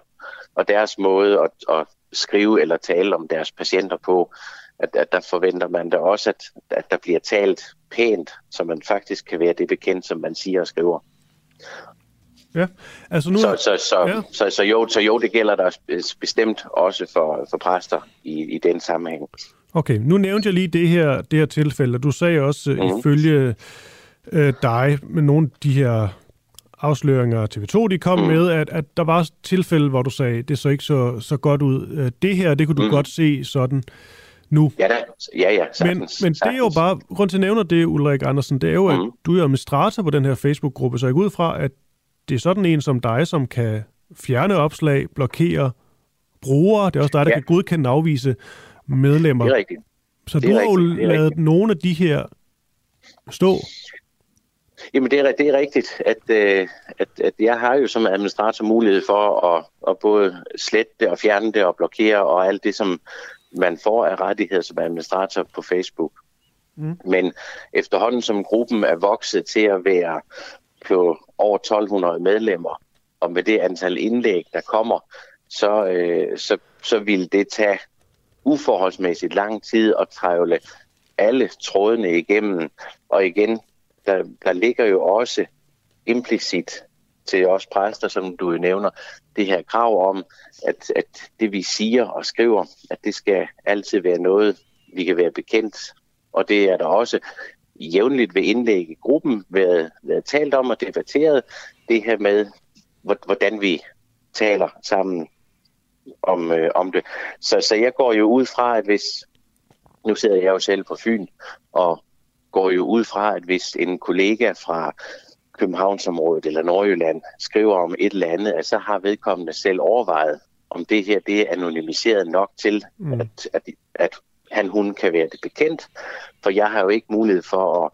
[0.55, 4.31] og deres måde at, at skrive eller tale om deres patienter på.
[4.79, 8.81] At, at der forventer man da også, at, at der bliver talt pænt, så man
[8.81, 10.99] faktisk kan være det bekendt, som man siger og skriver.
[12.55, 12.65] Ja,
[13.09, 13.37] altså nu...
[13.37, 14.21] Så, så, så, ja.
[14.31, 15.69] så, så, jo, så jo, det gælder der
[16.19, 19.29] bestemt også for, for præster i, i den sammenhæng.
[19.73, 22.99] Okay, nu nævnte jeg lige det her, det her tilfælde, du sagde også mm-hmm.
[22.99, 23.55] ifølge
[24.31, 26.07] øh, dig med nogle af de her
[26.81, 28.25] afsløringer TV2, de kom mm.
[28.25, 31.61] med, at, at der var tilfælde, hvor du sagde, det så ikke så, så godt
[31.61, 31.87] ud.
[31.87, 32.89] Øh, det her, det kunne du mm.
[32.89, 33.83] godt se sådan
[34.49, 34.71] nu.
[34.79, 34.97] Ja, da.
[35.37, 38.21] ja, ja, sagtens, Men, men det er jo bare, grund til at nævne det, Ulrik
[38.25, 39.01] Andersen, det er jo, mm.
[39.01, 41.71] at du er administrator på den her Facebook-gruppe, så jeg går ud fra, at
[42.29, 43.83] det er sådan en som dig, som kan
[44.15, 45.71] fjerne opslag, blokere
[46.41, 47.35] brugere, det er også dig, der ja.
[47.35, 48.35] kan godkende afvise
[48.87, 49.45] medlemmer.
[49.45, 49.81] Det er rigtigt.
[50.27, 51.43] Så det du har jo lavet rigtigt.
[51.43, 52.25] nogle af de her
[53.31, 53.57] stå.
[54.93, 56.67] Jamen det er, det er rigtigt, at, øh,
[56.99, 61.19] at, at jeg har jo som administrator mulighed for at, at både slette det og
[61.19, 63.01] fjerne det og blokere og alt det, som
[63.57, 66.11] man får af rettigheder som administrator på Facebook.
[66.75, 66.99] Mm.
[67.05, 67.33] Men
[67.73, 70.21] efterhånden som gruppen er vokset til at være
[70.87, 72.81] på over 1200 medlemmer,
[73.19, 74.99] og med det antal indlæg, der kommer,
[75.49, 77.79] så, øh, så, så vil det tage
[78.43, 80.59] uforholdsmæssigt lang tid at trævle
[81.17, 82.69] alle trådene igennem.
[83.09, 83.59] Og igen,
[84.05, 85.45] der, der ligger jo også
[86.05, 86.83] implicit
[87.25, 88.89] til os præster, som du nævner,
[89.35, 90.23] det her krav om,
[90.67, 94.59] at, at det vi siger og skriver, at det skal altid være noget,
[94.95, 95.77] vi kan være bekendt.
[96.33, 97.19] Og det er der også
[97.87, 101.41] jævnligt ved indlæg i gruppen været, været talt om og debatteret,
[101.89, 102.45] det her med,
[103.01, 103.81] hvordan vi
[104.33, 105.27] taler sammen
[106.21, 107.05] om, øh, om det.
[107.39, 109.03] Så, så jeg går jo ud fra, at hvis,
[110.07, 111.27] nu sidder jeg jo selv på Fyn,
[111.71, 112.03] og
[112.51, 114.95] går jo ud fra, at hvis en kollega fra
[115.51, 120.85] Københavnsområdet eller Nordjylland skriver om et eller andet, at så har vedkommende selv overvejet, om
[120.85, 123.21] det her det er anonymiseret nok til, mm.
[123.21, 123.61] at, at,
[123.95, 124.15] at
[124.53, 125.87] han, hun kan være det bekendt.
[126.43, 127.91] For jeg har jo ikke mulighed for at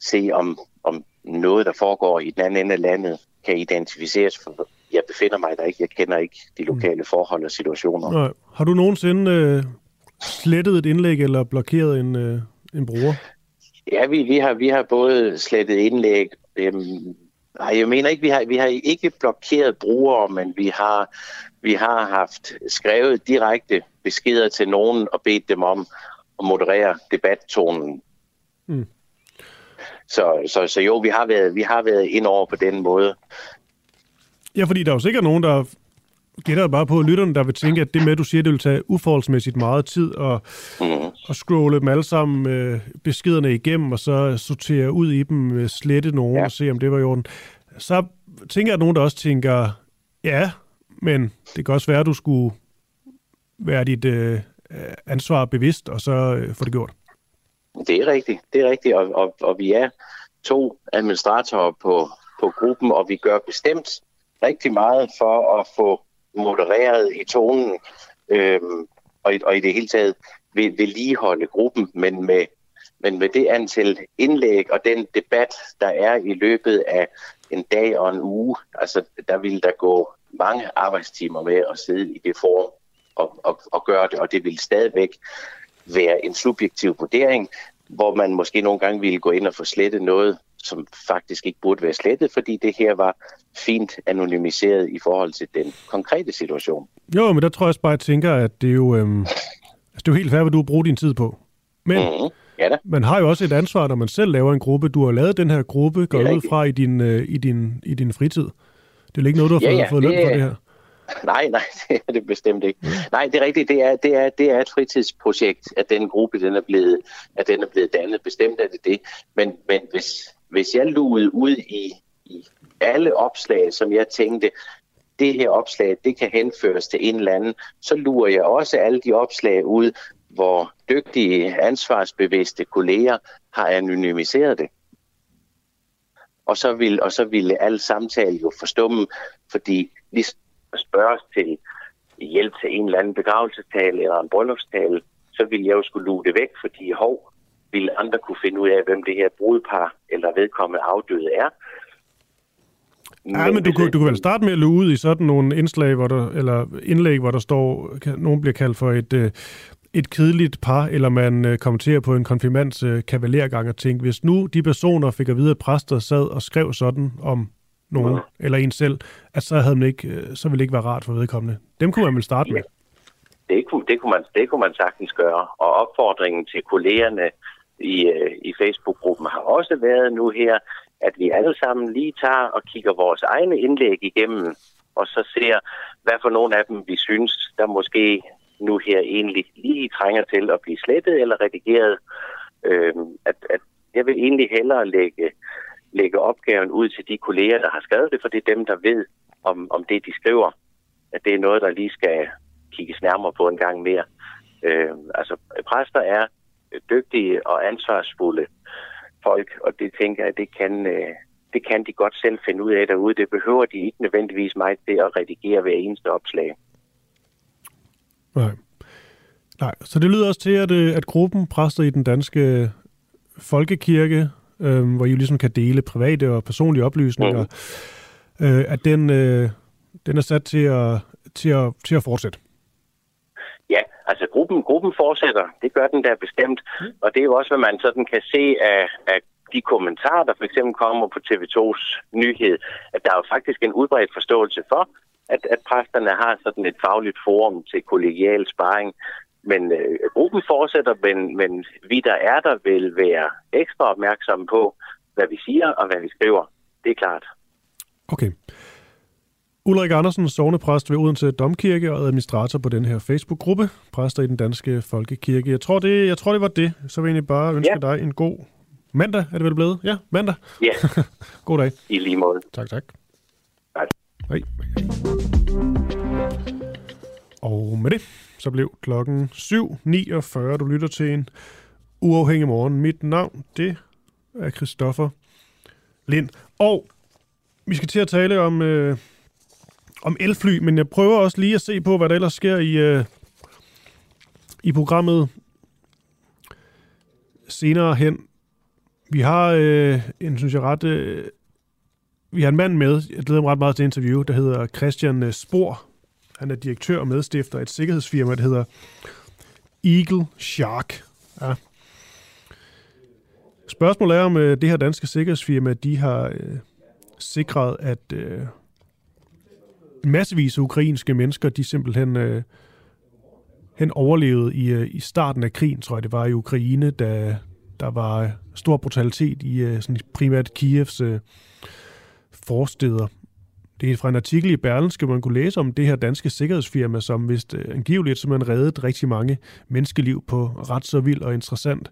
[0.00, 4.38] se, om, om noget, der foregår i den anden ende af landet, kan identificeres.
[4.38, 5.76] For jeg befinder mig der ikke.
[5.80, 8.10] Jeg kender ikke de lokale forhold og situationer.
[8.10, 8.32] Nej.
[8.54, 9.62] Har du nogensinde øh,
[10.22, 12.38] slettet et indlæg eller blokeret en, øh,
[12.74, 13.14] en bruger?
[13.92, 16.28] Ja, vi, vi, har, vi har både slettet indlæg.
[16.56, 17.16] Øhm,
[17.58, 21.16] nej, jeg mener ikke, vi har, vi har ikke blokeret brugere, men vi har,
[21.62, 25.86] vi har haft skrevet direkte beskeder til nogen og bedt dem om
[26.38, 28.02] at moderere debattonen.
[28.66, 28.86] Mm.
[30.08, 33.14] Så, så, så jo, vi har været, vi har været ind over på den måde.
[34.56, 35.64] Ja, fordi der er jo sikkert nogen, der
[36.44, 38.60] gætter bare på lytterne, der vil tænke, at det med, at du siger, det vil
[38.60, 40.40] tage uforholdsmæssigt meget tid at,
[40.80, 41.06] mm.
[41.28, 45.68] at scrolle dem alle sammen øh, beskederne igennem, og så sortere ud i dem, øh,
[45.68, 46.44] slette nogen ja.
[46.44, 47.26] og se, om det var i orden.
[47.78, 48.04] Så
[48.48, 49.70] tænker jeg, at nogen, der også tænker,
[50.24, 50.50] ja,
[51.02, 52.54] men det kan også være, at du skulle
[53.58, 54.40] være dit øh,
[55.06, 56.92] ansvar bevidst, og så øh, få det gjort.
[57.86, 59.88] Det er rigtigt, det er rigtigt, og, og, og vi er
[60.44, 62.08] to administratorer på,
[62.40, 63.88] på gruppen, og vi gør bestemt
[64.42, 66.00] rigtig meget for at få
[66.34, 67.78] modereret i tonen,
[68.28, 68.60] øh,
[69.22, 70.14] og, og i det hele taget
[70.54, 72.46] vil vedligeholde gruppen, men med,
[72.98, 77.08] men med det antal indlæg og den debat, der er i løbet af
[77.50, 82.14] en dag og en uge, altså der vil der gå mange arbejdstimer med at sidde
[82.14, 82.70] i det forum
[83.14, 85.18] og, og, og gøre det, og det vil stadigvæk
[85.84, 87.48] være en subjektiv vurdering,
[87.88, 91.58] hvor man måske nogle gange ville gå ind og få slettet noget, som faktisk ikke
[91.62, 93.16] burde være slettet, fordi det her var
[93.56, 96.88] fint anonymiseret i forhold til den konkrete situation.
[97.16, 99.20] Jo, men der tror jeg også bare, at jeg tænker, at det er jo, øhm,
[99.20, 99.42] altså
[99.96, 101.36] det er jo helt fair, hvad du bruger din tid på.
[101.86, 102.28] Men mm-hmm.
[102.58, 102.76] ja da.
[102.84, 104.88] man har jo også et ansvar, når man selv laver en gruppe.
[104.88, 107.94] Du har lavet den her gruppe, går ud fra i din, øh, i, din, i
[107.94, 108.48] din fritid.
[109.14, 110.54] Det er ikke noget, du har ja, ja, fået, fået løn for det her.
[111.24, 112.78] Nej, nej, det er det bestemt ikke.
[113.12, 113.68] Nej, det er rigtigt.
[113.68, 116.98] Det er, det er, det er et fritidsprojekt, at den gruppe den er, blevet,
[117.36, 118.22] at den er blevet dannet.
[118.22, 119.00] Bestemt er det det.
[119.36, 121.92] Men, men hvis, hvis jeg lugede ud i,
[122.24, 122.46] i
[122.82, 124.50] alle opslag, som jeg tænkte,
[125.18, 129.00] det her opslag, det kan henføres til en eller anden, så lurer jeg også alle
[129.00, 129.92] de opslag ud,
[130.28, 133.18] hvor dygtige, ansvarsbevidste kolleger
[133.50, 134.68] har anonymiseret det.
[136.46, 139.06] Og så vil, og så ville alle samtale jo forstumme,
[139.50, 140.26] fordi lige
[140.76, 141.58] spørges til
[142.18, 145.02] hjælp til en eller anden begravelsestale eller en bryllupstale,
[145.32, 147.32] så ville jeg jo skulle lue det væk, fordi hov,
[147.72, 151.48] ville andre kunne finde ud af, hvem det her brudepar eller vedkommende afdøde er.
[153.24, 155.26] Men ja, men du, kunne, du kunne vel starte med at luge ud i sådan
[155.26, 159.12] nogle indslag, hvor der, eller indlæg, hvor der står, kan, nogen bliver kaldt for et,
[159.12, 159.30] øh,
[159.94, 164.24] et kedeligt par, eller man øh, kommenterer på en konfirmands øh, kavalergang og tænke, hvis
[164.24, 167.48] nu de personer fik at vide, at præster sad og skrev sådan om
[167.90, 168.20] nogen, ja.
[168.46, 168.98] eller en selv,
[169.34, 171.58] at så, havde man ikke, så ville det ikke være rart for vedkommende.
[171.80, 172.54] Dem kunne man vel starte ja.
[172.54, 172.62] med.
[173.48, 175.46] Det kunne, det, kunne man, det kunne man sagtens gøre.
[175.58, 177.30] Og opfordringen til kollegerne
[177.78, 177.96] i,
[178.44, 180.58] i Facebook-gruppen har også været nu her,
[181.02, 184.54] at vi alle sammen lige tager og kigger vores egne indlæg igennem,
[184.94, 185.58] og så ser,
[186.02, 188.22] hvad for nogle af dem vi synes, der måske
[188.60, 191.98] nu her egentlig lige trænger til at blive slettet eller redigeret.
[192.64, 192.94] Øh,
[193.24, 193.60] at, at
[193.94, 195.30] jeg vil egentlig hellere lægge
[195.92, 198.76] lægge opgaven ud til de kolleger, der har skrevet det, for det er dem, der
[198.76, 199.04] ved
[199.44, 200.50] om, om det, de skriver,
[201.12, 202.28] at det er noget, der lige skal
[202.72, 204.04] kigges nærmere på en gang mere.
[204.62, 205.36] Øh, altså,
[205.66, 206.26] præster er
[206.90, 208.46] dygtige og ansvarsfulde
[209.22, 211.14] folk, og det tænker jeg, det kan, øh,
[211.52, 213.14] det kan de godt selv finde ud af derude.
[213.14, 216.50] Det behøver de ikke nødvendigvis mig til at redigere hver eneste opslag.
[218.34, 218.50] Nej.
[219.60, 222.70] Nej, så det lyder også til, at, øh, at gruppen præster i den danske
[223.38, 224.28] folkekirke
[224.62, 227.46] øh, hvor I ligesom kan dele private og personlige oplysninger,
[228.40, 228.46] mm.
[228.46, 229.50] øh, at den, øh,
[230.06, 230.98] den er sat til at,
[231.34, 232.38] til, at, til at fortsætte.
[234.12, 236.60] Altså gruppen, gruppen fortsætter, det gør den der bestemt,
[237.04, 238.82] og det er jo også, hvad man sådan kan se af,
[239.12, 239.18] af
[239.52, 241.84] de kommentarer, der for eksempel kommer på TV2's
[242.22, 242.56] nyhed,
[242.94, 244.82] at der er jo faktisk en udbredt forståelse for,
[245.34, 248.94] at, at præsterne har sådan et fagligt forum til kollegial sparring.
[249.50, 254.62] Men øh, gruppen fortsætter, men, men vi, der er der, vil være ekstra opmærksomme på,
[255.14, 256.44] hvad vi siger og hvad vi skriver.
[256.84, 257.24] Det er klart.
[258.08, 258.30] Okay.
[259.64, 264.36] Ulrik Andersen, sovnepræst ved Odense Domkirke og administrator på den her Facebook-gruppe, præster i den
[264.36, 265.50] danske folkekirke.
[265.50, 266.72] Jeg tror, det, jeg tror, det var det.
[266.88, 267.94] Så vil jeg egentlig bare ønske ja.
[267.94, 268.38] dig en god
[268.92, 269.78] mandag, er det vel blevet?
[269.84, 270.34] Ja, mandag.
[270.62, 271.02] Ja.
[271.44, 271.72] god dag.
[271.88, 272.40] I lige måde.
[272.52, 272.84] Tak, tak.
[273.76, 273.86] Hej.
[274.28, 274.40] Hej.
[277.42, 278.02] Og med det,
[278.38, 280.56] så blev klokken 7.49.
[280.56, 281.28] Du lytter til en
[282.00, 282.80] uafhængig morgen.
[282.80, 283.76] Mit navn, det
[284.40, 285.08] er Christoffer
[286.06, 286.28] Lind.
[286.58, 286.86] Og
[287.66, 288.96] vi skal til at tale om, øh,
[290.02, 292.72] om elfly, men jeg prøver også lige at se på, hvad der ellers sker i,
[292.72, 293.04] øh,
[294.62, 295.28] i programmet
[297.48, 298.18] senere hen.
[299.10, 300.84] Vi har øh, en, synes jeg, ret...
[300.84, 301.24] Øh,
[302.30, 305.22] vi har en mand med, jeg glæder mig ret meget til interview, der hedder Christian
[305.22, 305.82] øh, Spor.
[306.38, 308.64] Han er direktør og medstifter af et sikkerhedsfirma, der hedder
[309.84, 311.04] Eagle Shark.
[311.40, 311.54] Ja.
[313.68, 316.58] Spørgsmålet er, om øh, det her danske sikkerhedsfirma, de har øh,
[317.18, 318.40] sikret, at øh,
[320.04, 322.42] massevis af ukrainske mennesker, de simpelthen øh,
[323.76, 327.36] hen overlevede i, øh, i starten af krigen, tror jeg det var i Ukraine, da
[327.80, 331.20] der var øh, stor brutalitet i øh, sådan primært Kievs øh,
[332.30, 333.06] forsteder.
[333.80, 336.30] Det er fra en artikel i Berlinske, hvor man kunne læse om det her danske
[336.30, 339.38] sikkerhedsfirma, som vist øh, angiveligt simpelthen reddet rigtig mange
[339.68, 341.90] menneskeliv på ret så vild og interessant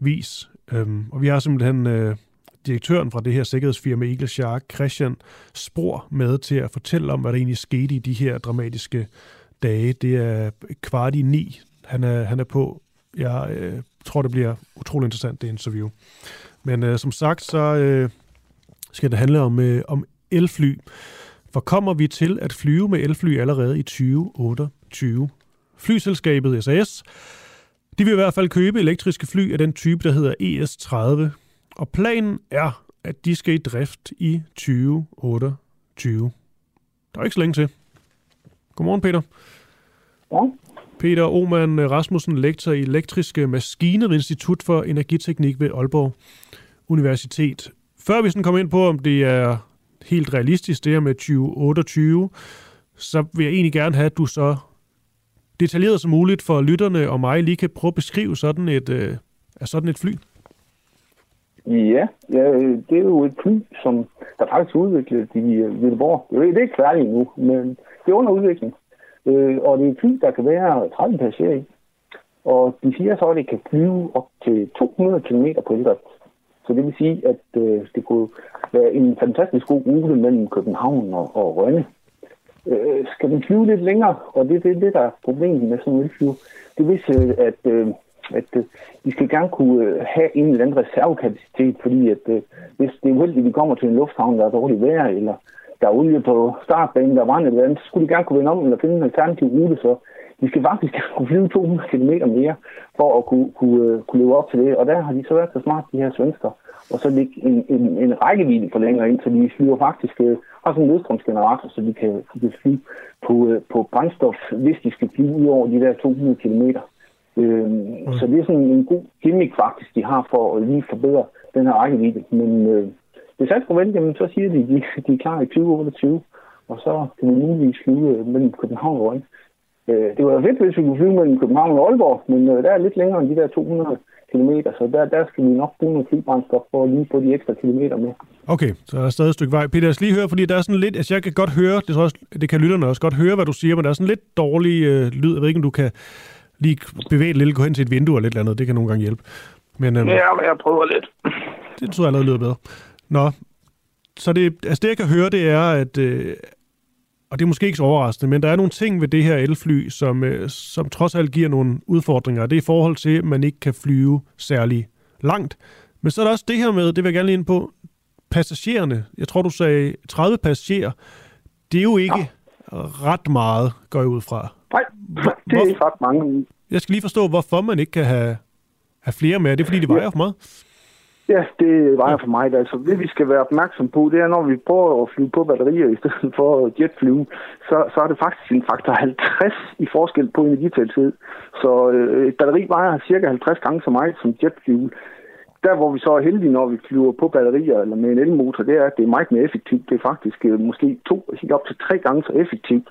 [0.00, 0.50] vis.
[0.72, 2.16] Øhm, og vi har simpelthen øh,
[2.66, 5.16] direktøren fra det her sikkerhedsfirma Eagle Shark, Christian
[5.54, 9.06] Spor, med til at fortælle om, hvad der egentlig skete i de her dramatiske
[9.62, 9.92] dage.
[9.92, 10.50] Det er
[10.80, 12.82] kvart i ni, han er, han er på.
[13.16, 15.88] Jeg øh, tror, det bliver utrolig interessant, det interview.
[16.64, 18.10] Men øh, som sagt, så øh,
[18.92, 20.78] skal det handle om, øh, om elfly.
[21.52, 25.28] For kommer vi til at flyve med elfly allerede i 2028?
[25.76, 27.02] Flyselskabet SAS,
[27.98, 31.41] de vil i hvert fald købe elektriske fly af den type, der hedder ES-30.
[31.76, 36.30] Og planen er, at de skal i drift i 2028.
[37.14, 37.68] Der er ikke så længe til.
[38.76, 39.20] Godmorgen, Peter.
[40.32, 40.38] Ja.
[40.98, 46.14] Peter Oman Rasmussen, lektor i elektriske maskiner ved Institut for Energiteknik ved Aalborg
[46.88, 47.70] Universitet.
[47.98, 49.56] Før vi sådan kommer ind på, om det er
[50.06, 52.30] helt realistisk, det her med 2028,
[52.96, 54.56] så vil jeg egentlig gerne have, at du så
[55.60, 59.16] detaljeret som muligt for lytterne og mig lige kan prøve at beskrive sådan et, øh,
[59.64, 60.14] sådan et fly.
[61.66, 62.52] Ja, ja,
[62.90, 64.06] det er jo et fly, som
[64.38, 66.26] der faktisk er udviklet i øh, Villeborg.
[66.30, 67.68] Det er ikke færdigt endnu, men
[68.04, 68.74] det er under udvikling.
[69.26, 71.64] Øh, og det er et fly, der kan være 30 passagerer i.
[72.44, 76.06] Og de siger så, at det kan flyve op til 200 km på eldrift.
[76.66, 78.28] Så det vil sige, at øh, det kunne
[78.72, 81.84] være en fantastisk god rute mellem København og, og Rønne.
[82.66, 85.92] Øh, skal den flyve lidt længere, og det er det, der er problemet med sådan
[85.92, 86.26] en fly,
[86.78, 87.86] det vil sige, øh, at, øh,
[88.34, 88.64] at øh,
[89.04, 92.42] de skal gerne kunne øh, have en eller anden reservekapacitet, fordi at øh,
[92.76, 95.34] hvis det er uheldigt, at vi kommer til en lufthavn, der er dårligt vejr, eller
[95.80, 98.38] der er olie på startbanen, der er vand eller andet, så skulle de gerne kunne
[98.38, 99.96] vende om eller finde en alternativ rute, så
[100.40, 102.54] de skal faktisk kunne flyve 200 km mere
[102.96, 104.76] for at kunne, kunne, øh, kunne leve op til det.
[104.76, 106.50] Og der har de så været så smart, de her svensker,
[106.92, 110.36] og så lægge en, en, en rækkevidde for længere ind, så de flyver faktisk øh,
[110.64, 112.80] har sådan en nedstrømsgenerator, så de kan, de kan flyve
[113.26, 116.80] på, øh, på brændstof, hvis de skal flyve ud over de der 200 kilometer.
[117.36, 118.12] Øh, mm.
[118.12, 121.24] Så det er sådan en god gimmick faktisk, de har for at lige forbedre
[121.54, 122.24] den her rækkevidde.
[122.30, 122.88] Men øh,
[123.38, 126.20] hvis alt går vel, jamen, så siger de, at de, de er klar i 2028,
[126.68, 129.24] og så kan man muligvis flyve mellem København og Røn.
[129.88, 132.70] Øh, det var fedt, hvis vi kunne flyve mellem København og Aalborg, men øh, der
[132.70, 133.98] er lidt længere end de der 200
[134.32, 137.34] km, så der, der skal vi nok bruge noget flybrændstof for at lige få de
[137.34, 138.12] ekstra kilometer med.
[138.46, 139.66] Okay, så er der stadig et stykke vej.
[139.66, 141.76] Peter, jeg skal lige høre, fordi der er sådan lidt, altså jeg kan godt høre,
[141.86, 144.14] det, også, det kan lytterne også godt høre, hvad du siger, men der er sådan
[144.14, 145.32] lidt dårlig øh, lyd.
[145.34, 145.90] Jeg ved ikke, om du kan
[146.62, 146.76] lige
[147.10, 148.58] bevæge lidt, gå hen til et vindue eller lidt andet.
[148.58, 149.22] Det kan nogle gange hjælpe.
[149.78, 151.10] Men, øhm, ja, men jeg prøver lidt.
[151.80, 152.54] Det tror jeg allerede lyder bedre.
[153.08, 153.30] Nå,
[154.16, 156.36] så det, altså det, jeg kan høre, det er, at, øh,
[157.30, 159.36] og det er måske ikke så overraskende, men der er nogle ting ved det her
[159.36, 162.46] elfly, som, øh, som trods alt giver nogle udfordringer.
[162.46, 164.88] Det er i forhold til, at man ikke kan flyve særlig
[165.20, 165.58] langt.
[166.02, 167.72] Men så er der også det her med, det vil jeg gerne lige ind på,
[168.30, 169.04] passagererne.
[169.18, 170.90] Jeg tror, du sagde 30 passagerer.
[171.72, 172.76] Det er jo ikke ja.
[172.78, 174.48] ret meget, går jeg ud fra.
[174.72, 174.84] Nej,
[175.50, 176.46] det er ikke ret mange.
[176.72, 178.36] Jeg skal lige forstå, hvorfor man ikke kan have,
[179.06, 179.50] have flere med.
[179.56, 180.34] Det er, fordi det vejer for meget?
[181.28, 182.46] Ja, det vejer for mig.
[182.62, 185.44] Altså, det vi skal være opmærksom på, det er, når vi prøver at flyve på
[185.44, 186.50] batterier i stedet for
[186.80, 187.26] jetflyve,
[187.68, 189.54] så, så er det faktisk en faktor 50
[189.84, 191.12] i forskel på energitæthed.
[191.62, 194.90] Så øh, et batteri vejer cirka 50 gange så meget som jetflyve
[195.64, 198.64] der, hvor vi så er heldige, når vi flyver på batterier eller med en elmotor,
[198.64, 199.88] det er, at det er meget mere effektivt.
[199.88, 202.88] Det er faktisk øh, måske to, helt op til tre gange så effektivt.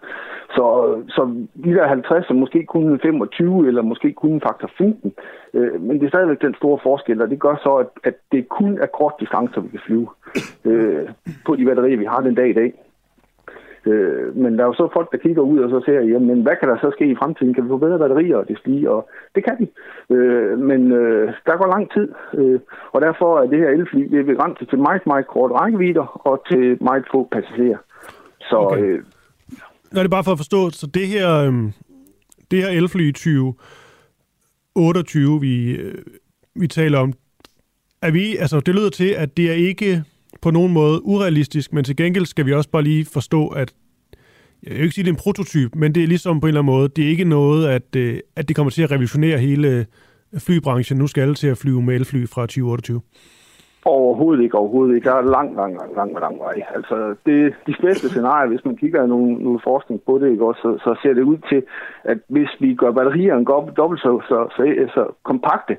[0.55, 0.65] Så,
[1.07, 1.21] så
[1.63, 5.13] de der 50 er måske kun 25, eller måske kun en faktor 15.
[5.53, 8.49] Øh, men det er stadigvæk den store forskel, og det gør så, at, at det
[8.49, 10.07] kun er kort distancer, vi kan flyve
[10.65, 11.09] øh,
[11.45, 12.73] på de batterier, vi har den dag i dag.
[13.85, 16.55] Øh, men der er jo så folk, der kigger ud og så ser, jamen hvad
[16.59, 17.53] kan der så ske i fremtiden?
[17.53, 18.89] Kan vi få bedre batterier og det stiger?
[18.89, 19.67] Og det kan vi.
[20.15, 22.07] Øh, men øh, der går lang tid,
[22.39, 22.59] øh,
[22.91, 26.41] og derfor er det her elfly det er begrænset til meget, meget kort rækkevidder og
[26.49, 27.77] til meget få passagerer.
[28.49, 28.83] Så okay.
[28.83, 28.99] øh,
[29.91, 31.53] Nå, det er bare for at forstå, så det her, øh,
[32.51, 33.53] det her elfly 20
[34.75, 35.95] 28, vi, øh,
[36.55, 37.13] vi taler om,
[38.01, 40.03] er vi, altså det lyder til, at det er ikke
[40.41, 43.73] på nogen måde urealistisk, men til gengæld skal vi også bare lige forstå, at
[44.63, 46.49] jeg vil ikke sige, at det er en prototyp, men det er ligesom på en
[46.49, 49.37] eller anden måde, det er ikke noget, at, øh, at det kommer til at revolutionere
[49.37, 49.85] hele øh,
[50.39, 50.97] flybranchen.
[50.97, 53.01] Nu skal alle til at flyve med elfly fra 2028.
[53.85, 55.09] Overhovedet ikke, overhovedet ikke.
[55.09, 56.61] Der er lang, lang, lang, lang, lang vej.
[56.75, 60.61] Altså, det, de bedste scenarier, hvis man kigger nogle, nogle forskning på det, ikke, også,
[60.61, 61.63] så, så ser det ud til,
[62.03, 63.45] at hvis vi gør batterierne
[63.77, 64.63] dobbelt så, så, så,
[64.93, 65.77] så kompakte,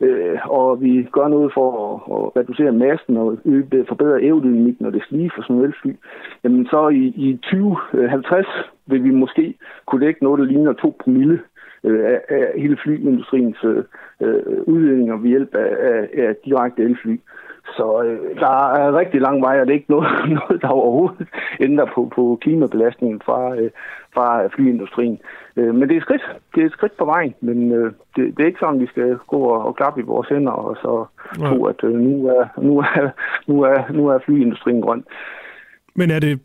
[0.00, 4.92] øh, og vi gør noget for at, at reducere massen og øge, forbedre aerodynamikken og
[4.92, 5.92] det stiger for sådan en elfly,
[6.44, 8.46] jamen så i, i 2050
[8.86, 9.54] vil vi måske
[9.86, 11.40] kunne lægge noget, der ligner 2 promille
[11.84, 13.84] øh, af, af hele flyindustriens øh,
[14.22, 17.16] øh, udledninger ved hjælp af, af, af direkte elfly.
[17.76, 21.28] Så øh, der er rigtig lang vej, og det er ikke noget, noget der overhovedet
[21.60, 23.70] ændrer på, på klimabelastningen fra, øh,
[24.14, 25.18] fra flyindustrien.
[25.56, 26.22] Øh, men det er et skridt.
[26.54, 29.18] Det er et skridt på vejen, men øh, det, det er ikke sådan, vi skal
[29.26, 31.06] gå og, og klappe i vores hænder og så
[31.40, 31.48] ja.
[31.48, 33.10] tro, at øh, nu, er, nu, er,
[33.46, 35.04] nu, er, nu er flyindustrien grøn.
[35.94, 36.40] Men er det,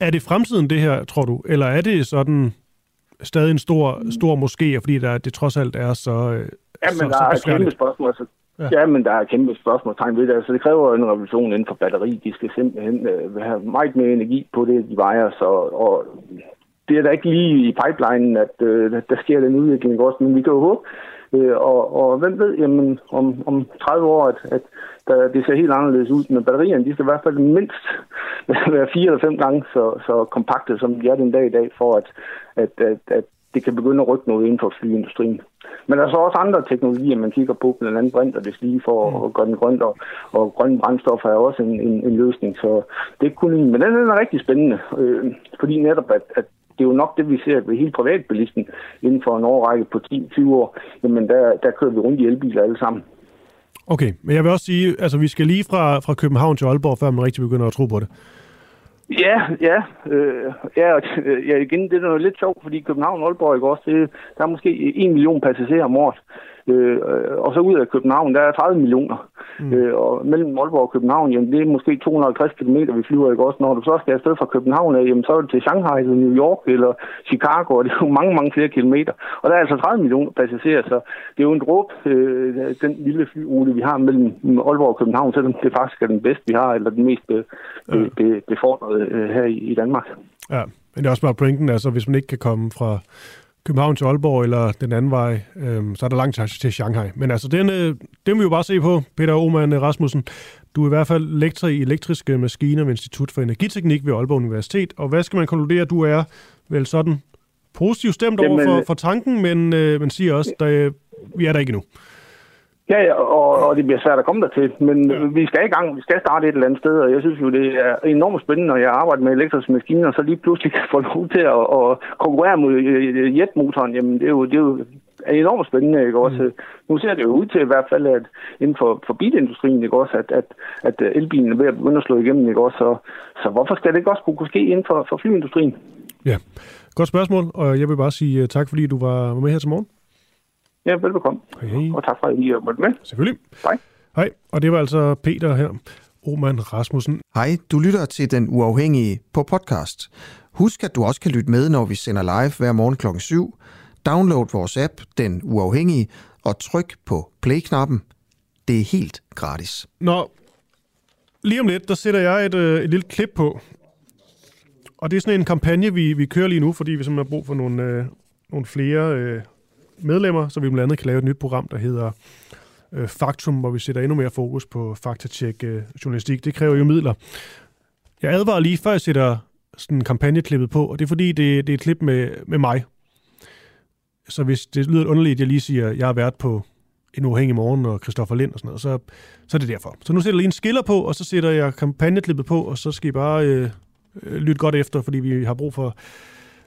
[0.00, 1.42] er det fremtiden, det her, tror du?
[1.48, 2.52] Eller er det sådan
[3.22, 6.48] stadig en stor, stor moské, fordi der, det trods alt er så øh,
[6.86, 8.08] Ja, men der er kæmpe spørgsmål.
[8.08, 8.24] Altså,
[8.58, 8.68] ja.
[8.72, 10.34] ja, men der er kæmpe spørgsmålstegn ved det.
[10.34, 12.20] Altså, det kræver en revolution inden for batteri.
[12.24, 15.30] De skal simpelthen øh, have meget mere energi på det, de vejer.
[15.30, 15.48] Så,
[15.84, 16.06] og
[16.88, 20.34] det er da ikke lige i pipelinen, at øh, der sker den udvikling også, men
[20.34, 20.80] vi kan jo håbe.
[21.32, 24.62] Øh, og, og hvem ved, jamen, om, om 30 år, at, at
[25.08, 26.24] der, det ser helt anderledes ud.
[26.34, 27.84] Men batterierne, de skal i hvert fald mindst
[28.74, 31.70] være fire eller fem gange så, så kompakte, som de er den dag i dag,
[31.78, 32.06] for at,
[32.56, 33.24] at, at, at
[33.56, 35.40] det kan begynde at rykke noget inden for flyindustrien.
[35.86, 38.56] Men der er så også andre teknologier, man kigger på, blandt andet brint og det
[38.60, 39.24] lige for mm.
[39.24, 39.96] at gøre den grønt, og,
[40.32, 42.56] og grønne brændstoffer er også en, en, en løsning.
[42.62, 42.82] Så
[43.20, 45.24] det er kun en, men den er rigtig spændende, øh,
[45.60, 46.44] fordi netop, at, at
[46.74, 48.66] det er jo nok det, vi ser ved hele privatbilisten
[49.02, 50.78] inden for en årrække på 10-20 år.
[51.02, 53.02] Jamen, der, der kører vi rundt i elbiler alle sammen.
[53.86, 56.98] Okay, men jeg vil også sige, altså vi skal lige fra, fra København til Aalborg,
[56.98, 58.08] før man rigtig begynder at tro på det.
[59.10, 59.82] Ja, ja.
[60.06, 63.68] Øh, ja, øh, ja, igen, det er noget lidt sjovt, fordi København og Aalborg, ikke
[63.68, 66.18] også, det, der er måske en million passagerer om året.
[66.72, 66.98] Øh,
[67.44, 69.18] og så ud af København, der er 30 millioner.
[69.60, 69.72] Mm.
[69.72, 73.46] Øh, og mellem Aalborg og København, jamen, det er måske 250 km, vi flyver, ikke
[73.48, 73.58] også?
[73.60, 76.34] Når du så skal afsted fra København, jamen, så er det til Shanghai, eller New
[76.44, 76.92] York, eller
[77.30, 79.12] Chicago, og det er jo mange, mange flere kilometer.
[79.42, 80.96] Og der er altså 30 millioner passagerer, så
[81.34, 84.26] det er jo en dråb, øh, den lille flyrute, vi har mellem
[84.68, 87.44] Aalborg og København, selvom det faktisk er den bedste, vi har, eller den mest be,
[87.92, 90.06] be, be, befordrede øh, her i, i Danmark.
[90.50, 92.90] Ja, men det er også bare pointen, altså hvis man ikke kan komme fra
[93.66, 97.08] København til Aalborg eller den anden vej, øh, så er der langt til Shanghai.
[97.14, 97.94] Men altså, den, øh,
[98.26, 100.24] det må vi jo bare se på, Peter Oman Rasmussen.
[100.76, 104.36] Du er i hvert fald lektor i elektriske maskiner ved Institut for Energiteknik ved Aalborg
[104.36, 104.92] Universitet.
[104.96, 105.84] Og hvad skal man konkludere?
[105.84, 106.24] Du er
[106.68, 107.22] vel sådan
[107.74, 110.92] positivt stemt over for, for tanken, men øh, man siger også, at
[111.36, 111.82] vi er der ikke endnu.
[112.92, 115.18] Ja, ja og, og det bliver svært at komme der til, men ja.
[115.38, 117.50] vi skal i gang, vi skal starte et eller andet sted, og jeg synes jo,
[117.50, 120.98] det er enormt spændende, når jeg arbejder med elektriske maskiner, så lige pludselig kan få
[121.00, 121.86] lov til at, at
[122.24, 124.84] konkurrere mod øh, jetmotoren, jamen det er jo, det er jo
[125.26, 126.42] enormt spændende, ikke også?
[126.42, 126.52] Mm.
[126.88, 128.24] Nu ser det jo ud til i hvert fald, at
[128.60, 130.46] inden for, for bilindustrien, ikke også, at, at,
[130.88, 132.78] at elbilen er ved at begynde at slå igennem, ikke også?
[132.78, 132.96] Så,
[133.42, 135.74] så hvorfor skal det ikke også kunne ske inden for, for flyindustrien?
[136.24, 136.36] Ja,
[136.94, 139.68] godt spørgsmål, og jeg vil bare sige øh, tak, fordi du var med her til
[139.68, 139.86] morgen.
[140.86, 141.40] Ja, velbekomme.
[141.60, 141.90] Hej, hej.
[141.94, 142.94] Og tak for, at I har med.
[143.02, 143.38] Selvfølgelig.
[143.62, 143.78] Hej.
[144.16, 145.68] Hej, og det var altså Peter her.
[146.26, 147.20] Oman Rasmussen.
[147.34, 150.10] Hej, du lytter til Den Uafhængige på podcast.
[150.52, 153.58] Husk, at du også kan lytte med, når vi sender live hver morgen klokken 7.
[154.06, 156.08] Download vores app, Den Uafhængige,
[156.44, 158.02] og tryk på play-knappen.
[158.68, 159.86] Det er helt gratis.
[160.00, 160.30] Nå,
[161.44, 163.60] lige om lidt, der sætter jeg et, øh, et lille klip på.
[164.98, 167.30] Og det er sådan en kampagne, vi, vi kører lige nu, fordi vi simpelthen har
[167.30, 168.04] brug for nogle, øh,
[168.50, 169.42] nogle flere øh,
[169.98, 172.10] medlemmer, så vi blandt andet kan lave et nyt program, der hedder
[172.92, 176.44] øh, faktum, hvor vi sætter endnu mere fokus på faktatjek øh, journalistik.
[176.44, 177.14] Det kræver jo midler.
[178.22, 179.36] Jeg advarer lige, før jeg sætter
[179.76, 182.84] sådan kampagneklippet på, og det er fordi, det, det er et klip med, med mig.
[184.28, 186.62] Så hvis det lyder underligt, at jeg lige siger, at jeg har været på
[187.14, 188.98] en uafhængig morgen og Christoffer Lind og sådan noget, så,
[189.48, 189.96] så er det derfor.
[190.04, 192.78] Så nu sætter jeg lige en skiller på, og så sætter jeg kampagneklippet på, og
[192.78, 193.70] så skal I bare øh,
[194.22, 195.96] øh lytte godt efter, fordi vi har brug for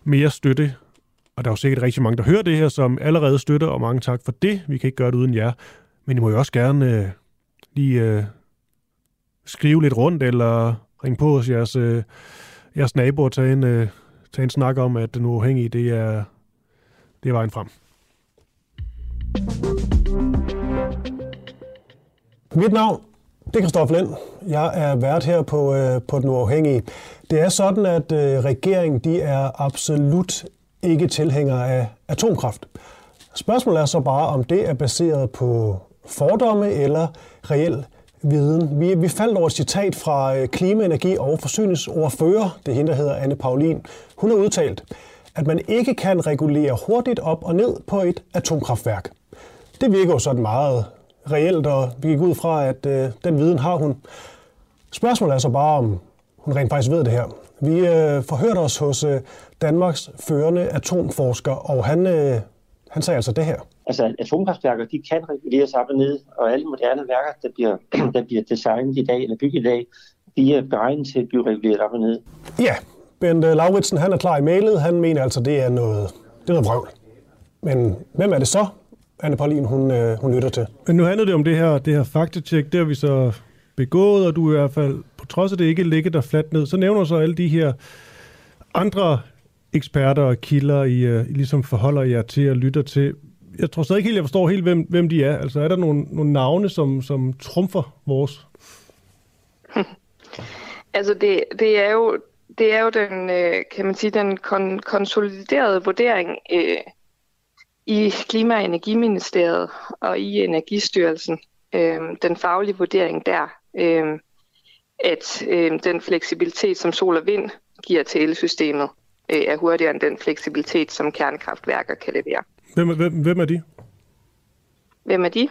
[0.04, 0.76] mere støtte.
[1.40, 3.82] Og der er jo sikkert rigtig mange, der hører det her, som allerede støtter, og
[3.82, 4.62] mange tak for det.
[4.68, 5.52] Vi kan ikke gøre det uden jer.
[6.06, 7.06] Men I må jo også gerne øh,
[7.74, 8.24] lige øh,
[9.46, 12.04] skrive lidt rundt, eller ringe på hos jeres, øh,
[12.76, 13.88] jeres nabo og tage en, øh,
[14.34, 16.24] tage en snak om, at den uafhængige, det er,
[17.24, 17.68] det er vejen frem.
[22.56, 23.02] Mit navn
[23.46, 24.10] det er Christoffer Lind.
[24.48, 26.84] Jeg er vært her på, øh, på Den Uafhængige.
[27.32, 30.46] Det er sådan, at øh, regeringen de er absolut
[30.84, 32.66] ikke tilhængere af atomkraft.
[33.36, 37.08] Spørgsmålet er så bare, om det er baseret på fordomme eller
[37.44, 37.86] reel
[38.22, 38.80] viden.
[38.80, 42.92] Vi, vi faldt over et citat fra klimaenergi- klima-, energi- og forsyningsordfører, det er hende,
[42.92, 43.86] der hedder Anne Paulin.
[44.16, 44.84] Hun har udtalt,
[45.36, 49.10] at man ikke kan regulere hurtigt op og ned på et atomkraftværk.
[49.82, 50.86] Det virker jo sådan meget
[51.32, 53.96] reelt, og vi gik ud fra, at øh, den viden har hun.
[54.92, 56.00] Spørgsmålet er så bare, om
[56.38, 57.24] hun rent faktisk ved det her.
[57.62, 59.22] Vi øh, forhørte os hos øh,
[59.62, 62.36] Danmarks førende atomforsker, og han, øh,
[62.90, 63.68] han sagde altså det her.
[63.88, 67.78] Altså atomkraftværker, de kan reguleres op og ned, og alle moderne værker, der bliver,
[68.16, 69.86] der bliver designet i dag, eller bygget i dag,
[70.38, 72.20] de er beregnet til at blive reguleret op og ned.
[72.60, 72.76] Ja,
[73.20, 74.82] Bent Lauritsen, han er klar i mailet.
[74.82, 76.10] Han mener altså, det er noget,
[76.42, 76.90] det er noget vrøvl.
[77.62, 78.66] Men hvem er det så,
[79.24, 80.66] Anne Paulin, hun, øh, hun lytter til?
[80.88, 83.32] Men nu handler det om det her, det her faktatjek, det har vi så
[83.76, 86.54] begået, og du er i hvert fald, på trods af det ikke ligger der fladt
[86.54, 87.74] ned, så nævner så alle de her
[88.74, 89.20] andre
[89.74, 93.16] eksperter og kilder, I, uh, I ligesom forholder jer til og lytter til.
[93.60, 95.38] Jeg tror stadig ikke helt, jeg forstår helt, hvem, hvem de er.
[95.38, 98.48] Altså er der nogle, nogle navne, som, som trumfer vores?
[100.94, 102.18] altså det, det er jo
[102.58, 106.78] det er jo den, øh, kan man sige, den kon- konsoliderede vurdering øh,
[107.86, 111.40] i Klima- og Energiministeriet og i Energistyrelsen.
[111.76, 113.48] Øh, den faglige vurdering der,
[113.80, 114.20] øh,
[115.00, 117.50] at øh, den fleksibilitet, som sol og vind
[117.84, 118.90] giver til elsystemet,
[119.30, 122.44] øh, er hurtigere end den fleksibilitet, som kernekraftværker kan levere.
[122.74, 123.62] Hvem, hvem, hvem er de?
[125.04, 125.50] Hvem er de?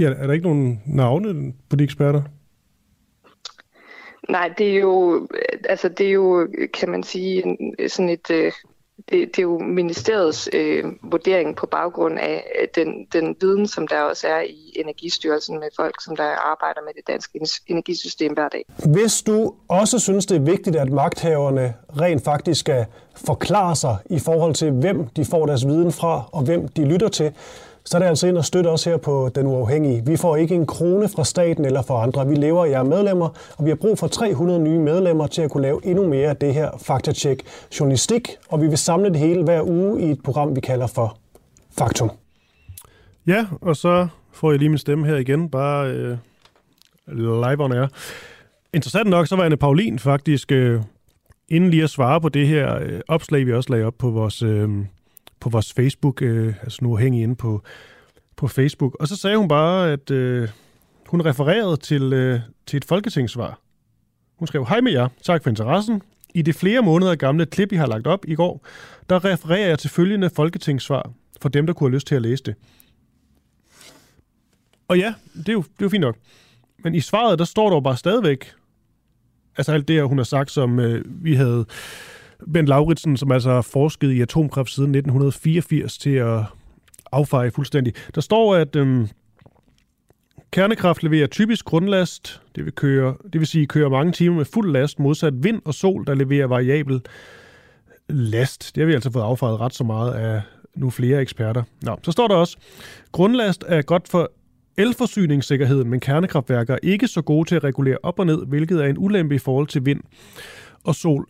[0.00, 2.22] Ja, er der ikke nogen navne på de eksperter?
[4.28, 5.28] Nej, det er jo,
[5.68, 7.56] altså det er jo, kan man sige,
[7.88, 8.52] sådan et, øh,
[9.10, 13.88] det, det er jo ministeriets øh, vurdering på baggrund af øh, den, den viden, som
[13.88, 18.48] der også er i Energistyrelsen med folk, som der arbejder med det danske energisystem hver
[18.48, 18.64] dag.
[18.92, 22.86] Hvis du også synes, det er vigtigt, at magthaverne rent faktisk skal
[23.16, 27.08] forklare sig i forhold til, hvem de får deres viden fra, og hvem de lytter
[27.08, 27.32] til,
[27.88, 30.06] så er det altså ind og støtte os her på Den Uafhængige.
[30.06, 32.28] Vi får ikke en krone fra staten eller fra andre.
[32.28, 33.28] Vi lever af jer medlemmer,
[33.58, 36.36] og vi har brug for 300 nye medlemmer til at kunne lave endnu mere af
[36.36, 37.42] det her faktatjek
[37.80, 41.18] journalistik, og vi vil samle det hele hver uge i et program, vi kalder for
[41.78, 42.10] Faktum.
[43.26, 46.16] Ja, og så får jeg lige min stemme her igen, bare øh,
[47.16, 47.86] live on air.
[48.74, 50.82] Interessant nok, så var Anne Paulin faktisk, øh,
[51.48, 54.42] inden lige at svare på det her øh, opslag, vi også lagde op på vores...
[54.42, 54.68] Øh,
[55.40, 57.62] på vores Facebook, øh, altså nu hænge inde på,
[58.36, 58.96] på Facebook.
[59.00, 60.48] Og så sagde hun bare, at øh,
[61.06, 63.60] hun refererede til, øh, til et folketingssvar.
[64.38, 66.02] Hun skrev, hej med jer, tak for interessen.
[66.34, 68.66] I det flere måneder gamle klip, I har lagt op i går,
[69.08, 71.10] der refererer jeg til følgende folketingssvar
[71.42, 72.54] for dem, der kunne have lyst til at læse det.
[74.88, 76.16] Og ja, det er jo, det er jo fint nok.
[76.78, 78.52] Men i svaret, der står der jo bare stadigvæk,
[79.56, 81.66] altså alt det her, hun har sagt, som øh, vi havde
[82.52, 86.40] Bent Lauritsen, som altså har forsket i atomkraft siden 1984 til at
[87.12, 87.94] affeje fuldstændig.
[88.14, 89.08] Der står, at øhm,
[90.50, 94.72] kernekraft leverer typisk grundlast, det vil, køre, det vil sige køre mange timer med fuld
[94.72, 97.00] last, modsat vind og sol, der leverer variabel
[98.08, 98.74] last.
[98.74, 100.42] Det har vi altså fået affejet ret så meget af
[100.76, 101.62] nu flere eksperter.
[101.82, 102.56] Nå, så står der også,
[103.12, 104.32] grundlast er godt for
[104.78, 108.86] elforsyningssikkerheden, men kernekraftværker er ikke så gode til at regulere op og ned, hvilket er
[108.86, 110.00] en ulempe i forhold til vind
[110.84, 111.28] og sol.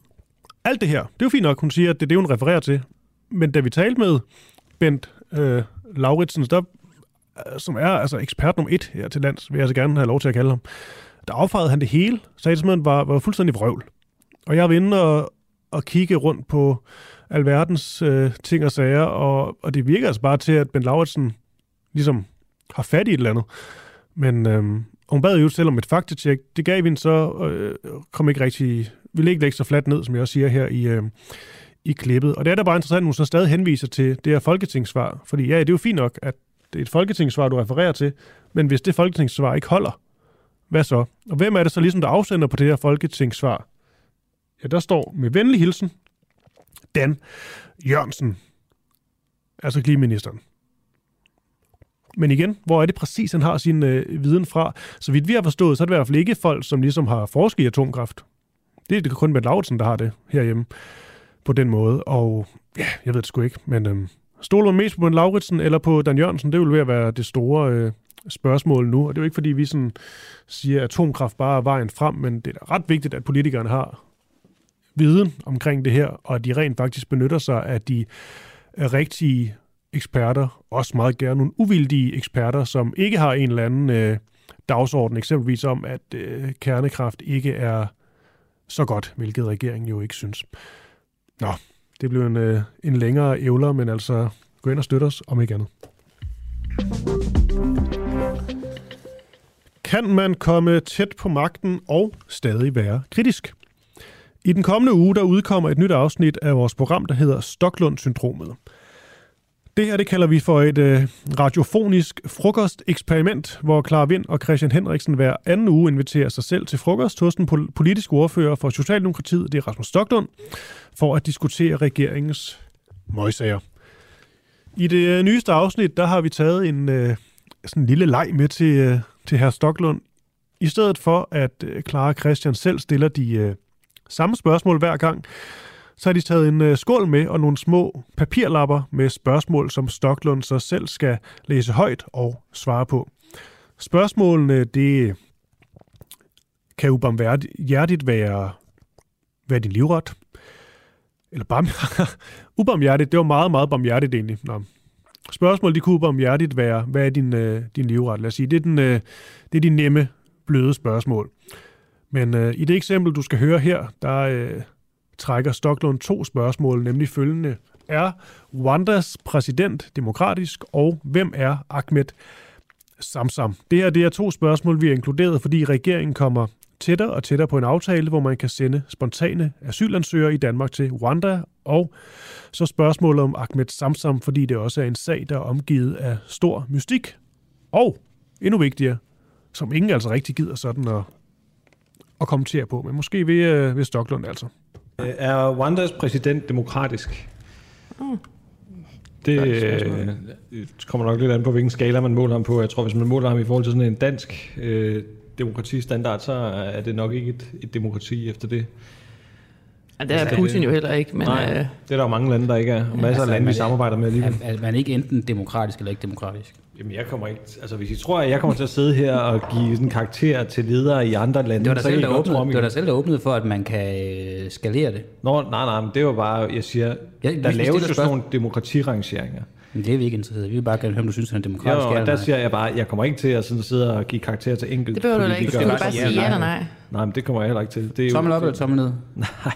[0.69, 2.31] Alt det her, det er jo fint nok, hun siger, at det er det, hun
[2.31, 2.83] refererer til.
[3.31, 4.19] Men da vi talte med
[4.79, 5.63] Bent øh,
[5.97, 6.63] Lauritsen, der,
[7.39, 10.07] øh, som er altså ekspert nummer et her til lands, vil jeg altså gerne have
[10.07, 10.61] lov til at kalde ham,
[11.29, 13.85] der affejede han det hele, sagde det simpelthen var, var fuldstændig vrøvl.
[14.47, 15.33] Og jeg var inde og,
[15.71, 16.85] og kigge rundt på
[17.31, 21.33] alverdens øh, ting og sager, og, og det virker altså bare til, at Bent Lauritsen
[21.95, 22.25] ligesom
[22.75, 23.45] har fat i et eller andet.
[24.15, 26.39] Men øh, hun bad jo selv om et faktatjek.
[26.57, 27.75] Det gav vi så, øh,
[28.13, 30.87] kom ikke rigtig vil ikke lægge så fladt ned, som jeg også siger her i,
[30.87, 31.03] øh,
[31.85, 32.35] i klippet.
[32.35, 35.23] Og det er da bare interessant, at hun så stadig henviser til det her folketingssvar.
[35.27, 36.35] Fordi ja, det er jo fint nok, at
[36.73, 38.13] det er et folketingssvar, du refererer til,
[38.53, 40.01] men hvis det folketingssvar ikke holder,
[40.69, 41.05] hvad så?
[41.31, 43.69] Og hvem er det så ligesom, der afsender på det her folketingssvar?
[44.63, 45.91] Ja, der står med venlig hilsen,
[46.95, 47.21] Dan
[47.87, 48.37] Jørgensen,
[49.63, 50.41] altså klimaministeren.
[52.17, 54.75] Men igen, hvor er det præcis, han har sin øh, viden fra?
[55.01, 57.07] Så vidt vi har forstået, så er det i hvert fald ikke folk, som ligesom
[57.07, 58.25] har forsket i atomkraft.
[58.91, 60.65] Det er det kun med Lauritsen, der har det herhjemme
[61.45, 62.05] på den måde.
[62.05, 62.47] Og
[62.79, 64.09] ja, jeg ved det sgu ikke, men øh,
[64.41, 66.53] stoler man mest på en Lauritsen eller på Dan Jørgensen?
[66.53, 67.93] Det vil ved at være det store øh,
[68.29, 69.09] spørgsmål nu.
[69.09, 69.91] Og det er jo ikke, fordi vi sådan
[70.47, 73.69] siger, at atomkraft bare er vejen frem, men det er da ret vigtigt, at politikerne
[73.69, 74.05] har
[74.95, 78.05] viden omkring det her, og at de rent faktisk benytter sig af de
[78.79, 79.55] rigtige
[79.93, 84.17] eksperter, også meget gerne nogle uvildige eksperter, som ikke har en eller anden øh,
[84.69, 87.87] dagsorden, eksempelvis om, at øh, kernekraft ikke er
[88.69, 90.45] så godt, hvilket regeringen jo ikke synes.
[91.41, 91.53] Nå,
[92.01, 94.29] det blev en, øh, en længere ævler, men altså
[94.63, 95.69] gå ind og støt os, om ikke andet.
[99.85, 103.55] Kan man komme tæt på magten og stadig være kritisk?
[104.45, 108.57] I den kommende uge, der udkommer et nyt afsnit af vores program, der hedder Stoklund-syndromet.
[109.79, 111.09] Det her det kalder vi for et øh,
[111.39, 116.79] radiofonisk frokosteksperiment, hvor Clara Vind og Christian Henriksen hver anden uge inviterer sig selv til
[116.79, 120.29] frokost hos den politiske ordfører for Socialdemokratiet, det er Rasmus Stoklund,
[120.99, 122.61] for at diskutere regeringens
[123.15, 123.59] møgsager.
[124.77, 127.17] I det øh, nyeste afsnit, der har vi taget en øh,
[127.67, 130.01] sådan en lille leg med til, øh, til herr Stoklund.
[130.61, 133.55] I stedet for, at øh, Clara Christian selv stiller de øh,
[134.09, 135.25] samme spørgsmål hver gang,
[135.99, 139.89] så har de taget en øh, skål med og nogle små papirlapper med spørgsmål, som
[139.89, 143.09] Stoklund så selv skal læse højt og svare på.
[143.79, 145.17] Spørgsmålene, det
[146.79, 148.53] kan ubarmhjertigt være,
[149.47, 150.13] hvad er din livret?
[151.33, 151.67] Eller bare
[152.61, 154.39] ubarmhjertigt, det var meget, meget barmhjertigt egentlig.
[154.43, 154.63] Nå.
[155.33, 158.21] Spørgsmål, de kunne ubarmhjertigt være, hvad er din, øh, din livret?
[158.21, 159.01] Lad os sige, det er, den, øh,
[159.53, 160.09] det er de nemme,
[160.47, 161.31] bløde spørgsmål.
[162.11, 164.63] Men øh, i det eksempel, du skal høre her, der øh,
[165.19, 167.57] trækker Stoklund to spørgsmål, nemlig følgende.
[167.89, 168.13] Er
[168.55, 172.05] Rwandas præsident demokratisk, og hvem er Ahmed
[173.01, 173.55] Samsam?
[173.71, 176.47] Det her det er to spørgsmål, vi har inkluderet, fordi regeringen kommer
[176.81, 180.93] tættere og tættere på en aftale, hvor man kan sende spontane asylansøgere i Danmark til
[180.93, 181.93] Rwanda, og
[182.53, 186.17] så spørgsmålet om Ahmed Samsam, fordi det også er en sag, der er omgivet af
[186.27, 187.17] stor mystik,
[187.73, 187.97] og
[188.41, 188.97] endnu vigtigere,
[189.53, 191.03] som ingen altså rigtig gider sådan at,
[192.21, 194.47] at kommentere på, men måske ved, øh, ved Stoklund altså.
[194.99, 197.29] Er Rwandas præsident demokratisk?
[198.01, 198.19] Mm.
[199.27, 202.61] Det øh, kommer nok lidt an på, hvilken skala man måler ham på.
[202.61, 205.03] Jeg tror, hvis man måler ham i forhold til sådan en dansk øh,
[205.39, 208.67] demokratistandard, så er det nok ikke et, et demokrati efter det.
[210.01, 211.17] Ja, det er Putin jo heller ikke.
[211.17, 212.91] Men, Nej, øh, det er der jo mange lande, der ikke er.
[212.91, 214.35] Og masser af lande, vi samarbejder med alligevel.
[214.43, 216.55] Er, er man ikke enten demokratisk eller ikke demokratisk?
[216.79, 217.41] Jamen, jeg kommer ikke...
[217.61, 220.45] Altså, hvis I tror, at jeg kommer til at sidde her og give sådan karakter
[220.45, 222.69] til ledere i andre lande, Det var der så selv, der åbnede, det var der
[222.69, 223.95] selv, der åbnede for, at man kan
[224.45, 225.03] øh, skalere det.
[225.23, 228.23] Nå, nej, nej, men det var bare, jeg siger, Ja, der laves jo sådan nogle
[228.33, 229.43] demokratirangeringer.
[229.73, 230.49] Men det er vi ikke interesseret.
[230.51, 231.87] Vi vil bare gerne høre, om du synes, han er Jo, demokratisk.
[231.87, 232.25] og eller der nej.
[232.25, 234.95] siger jeg bare, jeg kommer ikke til at sådan sidde og give karakter til enkelt
[234.95, 235.45] Det behøver du ikke.
[235.47, 236.65] Du skal bare sige ja eller nej.
[236.91, 237.97] Nej, men det kommer jeg heller ikke til.
[237.97, 238.87] Det er Tommel jo, op eller tommel ned?
[239.17, 239.53] Nej,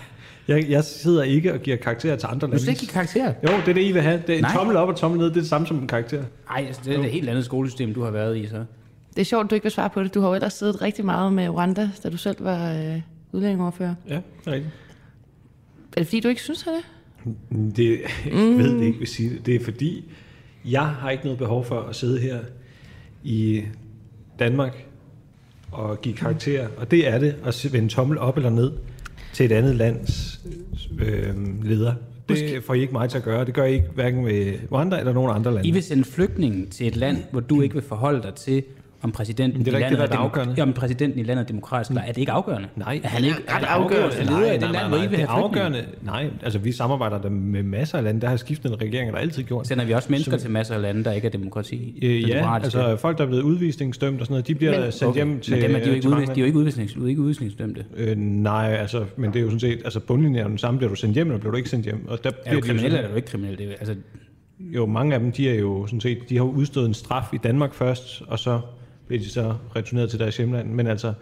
[0.57, 2.61] jeg, jeg sidder ikke og giver karakterer til andre Du lande.
[2.63, 3.27] skal ikke give karakter.
[3.27, 4.23] Jo, det er det, I vil have.
[4.27, 4.55] Det er en Nej.
[4.55, 6.23] tommel op og tommel ned, det er det samme som en karakter.
[6.49, 8.65] Nej, altså, det er et helt andet skolesystem, du har været i, så.
[9.15, 10.15] det er sjovt, du ikke vil svare på det.
[10.15, 13.01] Du har jo ellers siddet rigtig meget med Rwanda, da du selv var øh,
[13.33, 13.95] udlændingoverfører.
[14.09, 14.75] Ja, det er rigtigt.
[15.93, 17.77] Er det fordi, du ikke synes, at det?
[17.77, 19.47] Det, jeg ved det ikke, vil sige det.
[19.47, 20.13] Det er fordi,
[20.65, 22.39] jeg har ikke noget behov for at sidde her
[23.23, 23.63] i
[24.39, 24.87] Danmark
[25.73, 26.69] og give karakterer.
[26.77, 28.73] Og det er det, at vende tommel op eller ned
[29.33, 30.41] til et andet lands
[30.99, 31.95] øh, leder.
[32.29, 33.45] Det får I ikke mig til at gøre.
[33.45, 35.69] Det gør I ikke hverken med Rwanda eller nogen andre lande.
[35.69, 38.63] I vil sende flygtningen til et land, hvor du ikke vil forholde dig til,
[39.03, 40.63] om præsidenten, Men det er i ikke det, landet der er afgørende.
[40.63, 42.69] Om præsidenten i landet er demokratisk, eller er det ikke afgørende?
[42.77, 43.01] Nej.
[43.05, 44.07] Er han ikke er det afgørende.
[44.07, 45.85] afgørende leder i det land, hvor I vil det er afgørende.
[46.03, 48.21] Nej, altså vi samarbejder der med masser af lande.
[48.21, 49.67] Der har skiftende regeringer, der altid gjort.
[49.67, 51.99] Sender vi også mennesker Som- til masser af lande, der ikke er demokrati?
[52.03, 55.15] Øh, ja, altså folk, der er blevet udvisningsdømt og sådan noget, de bliver Men- sendt
[55.15, 55.53] hjem til...
[55.55, 57.01] Men dem er de jo ikke, til mange udvis, de er jo ikke, udvisnings, de
[57.05, 57.85] er ikke udvisningsdømte.
[57.97, 60.91] Øh, nej, altså, men det er jo sådan set, altså bundlinjen er den samme, bliver
[60.91, 62.07] du sendt hjem, eller bliver du ikke sendt hjem?
[62.09, 63.59] Og der Er bliver du kriminel, eller er du ikke kriminel?
[63.59, 63.95] Det jo- altså,
[64.61, 67.37] Jo, mange af dem, de er jo sådan set, de har udstået en straf i
[67.37, 68.61] Danmark først, og så
[69.13, 70.69] bliver de så returneret til deres hjemland.
[70.71, 71.13] Men altså,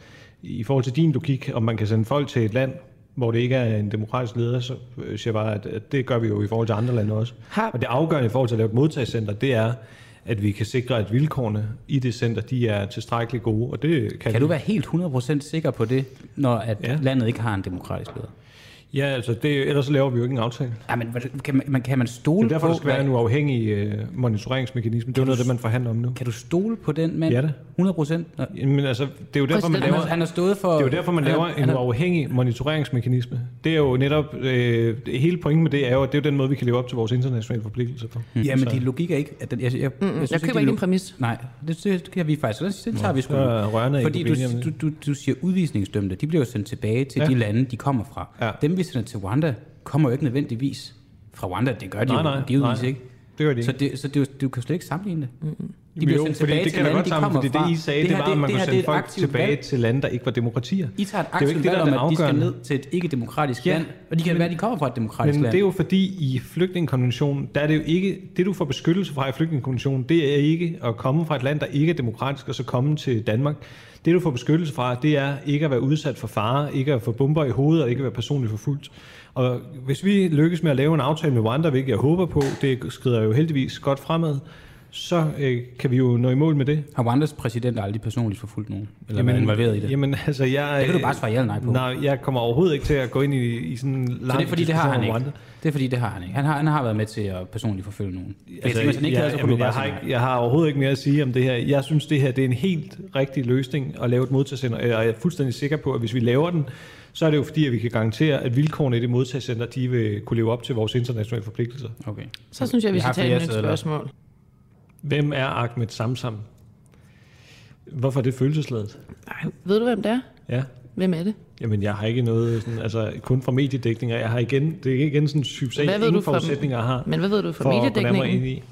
[0.43, 2.73] i forhold til din logik, om man kan sende folk til et land,
[3.15, 6.19] hvor det ikke er en demokratisk leder, så øh, siger jeg bare, at, det gør
[6.19, 7.33] vi jo i forhold til andre lande også.
[7.49, 9.73] Har- Og det afgørende i forhold til at lave et modtagscenter, det er,
[10.25, 14.11] at vi kan sikre, at vilkårene i det center, de er tilstrækkeligt gode, og det
[14.11, 14.41] kan, kan de.
[14.41, 16.05] du være helt 100% sikker på det,
[16.37, 16.99] når at Ja.
[17.03, 18.29] landet ikke har en demokratisk leder?
[18.95, 20.73] Ja, altså det, ellers så laver vi jo ikke en aftale.
[20.91, 21.07] Ja, men
[21.45, 22.73] kan man, man, kan man stole Det er derfor, på...
[22.73, 25.13] der skal være en uafhængig øh, monitoreringsmekanisme.
[25.13, 26.11] Det er jo noget af det, man forhandler om nu.
[26.17, 27.35] Kan du stole på den mand?
[27.35, 27.53] Ja, det.
[27.79, 28.27] 100 procent?
[28.67, 29.97] Men altså, det er jo derfor, man laver...
[30.01, 33.41] han har stået for- Det er jo derfor, man laver en han har- uafhængig monitoreringsmekanisme.
[33.65, 34.35] Det er jo netop...
[34.41, 36.67] Øh, hele pointen med det er jo, at det er jo den måde, vi kan
[36.67, 38.19] leve op til vores internationale forpligtelser på.
[38.35, 38.41] Mm.
[38.43, 39.33] Ja, men din logik er ikke...
[39.41, 41.15] At den, jeg, jeg, Mm, jeg synes køber ikke din præmis.
[41.19, 41.37] Nej,
[41.69, 42.85] det, det kan vi faktisk.
[42.85, 43.35] Det, det tager vi sgu.
[43.35, 44.35] rørende Fordi du,
[44.65, 48.05] du, du, du siger udvisningsdømte, de bliver jo sendt tilbage til de lande, de kommer
[48.15, 48.29] fra.
[48.41, 48.51] Ja.
[48.63, 49.55] Dem, vi sender til Rwanda,
[49.85, 50.95] kommer jo ikke nødvendigvis
[51.35, 51.75] fra Rwanda.
[51.81, 52.89] Det gør de Nej, jo nej, givetvis nej.
[52.89, 53.01] ikke.
[53.39, 53.91] Det gør de Så, ikke.
[53.91, 55.29] det, så det, du kan slet ikke sammenligne det.
[55.49, 55.75] Mm-hmm.
[56.01, 57.67] De Jo, bliver sendt fordi tilbage det til lande, godt de sammen, kommer fordi fra.
[57.69, 59.61] det I sagde, det, her, var, at man det kunne sende det folk tilbage valg.
[59.61, 60.89] til lande, der ikke var demokratier.
[60.99, 62.35] I tager et Det er jo ikke aktivt det, valg der om, at de skal
[62.35, 64.97] ned til et ikke-demokratisk Ja, land, og de kan være, at de kommer fra et
[64.97, 65.53] demokratisk Men land.
[65.53, 66.05] det er jo fordi,
[66.35, 70.33] i flygtningekonventionen, der er det jo ikke, det du får beskyttelse fra i flygtningekonventionen, det
[70.33, 73.23] er ikke at komme fra et land, der ikke er demokratisk, og så komme til
[73.27, 73.55] Danmark.
[74.05, 77.03] Det du får beskyttelse fra, det er ikke at være udsat for fare, ikke at
[77.03, 78.91] få bomber i hovedet, og ikke at være personligt forfulgt.
[79.35, 82.43] Og hvis vi lykkes med at lave en aftale med Rwanda, hvilket jeg håber på,
[82.61, 84.39] det skrider jo heldigvis godt fremad,
[84.91, 86.85] så øh, kan vi jo nå i mål med det.
[86.97, 88.89] Har Rwandas præsident aldrig personligt forfulgt nogen?
[89.09, 89.91] Eller jamen, været involveret i det?
[89.91, 91.73] Jamen, altså, jeg, Det kan du bare svare ja eller nej på.
[91.73, 94.39] Nej, jeg kommer overhovedet ikke til at gå ind i, i sådan en lang Så
[94.39, 95.33] det er fordi, det har han ikke.
[95.63, 96.35] Det er fordi, det har han ikke.
[96.35, 98.37] Han har, han har været med til at personligt forfølge nogen.
[98.63, 100.69] Altså, hvis han ikke jeg, havde, så jeg, du har sige ikke, jeg har overhovedet
[100.69, 101.55] ikke mere at sige om det her.
[101.55, 104.89] Jeg synes, det her det er en helt rigtig løsning at lave et modtagscenter, og
[104.89, 106.65] jeg er fuldstændig sikker på, at hvis vi laver den,
[107.13, 109.89] så er det jo fordi, at vi kan garantere, at vilkårene i det modtagscenter, de
[109.89, 111.89] vil kunne leve op til vores internationale forpligtelser.
[112.07, 112.23] Okay.
[112.51, 114.11] Så synes jeg, vi skal tage et nyt spørgsmål.
[115.01, 116.37] Hvem er Ahmed Samsam?
[117.93, 118.99] Hvorfor er det følelsesladet?
[119.29, 120.21] Ej, ved du, hvem det er?
[120.49, 120.63] Ja.
[120.95, 121.35] Hvem er det?
[121.61, 124.19] Jamen, jeg har ikke noget, sådan, altså kun fra mediedækninger.
[124.19, 127.03] Jeg har igen, det er igen sådan en type sag, ingen du forudsætninger har.
[127.07, 128.43] Men hvad ved du fra for at mediedækningen?
[128.43, 128.63] nærmere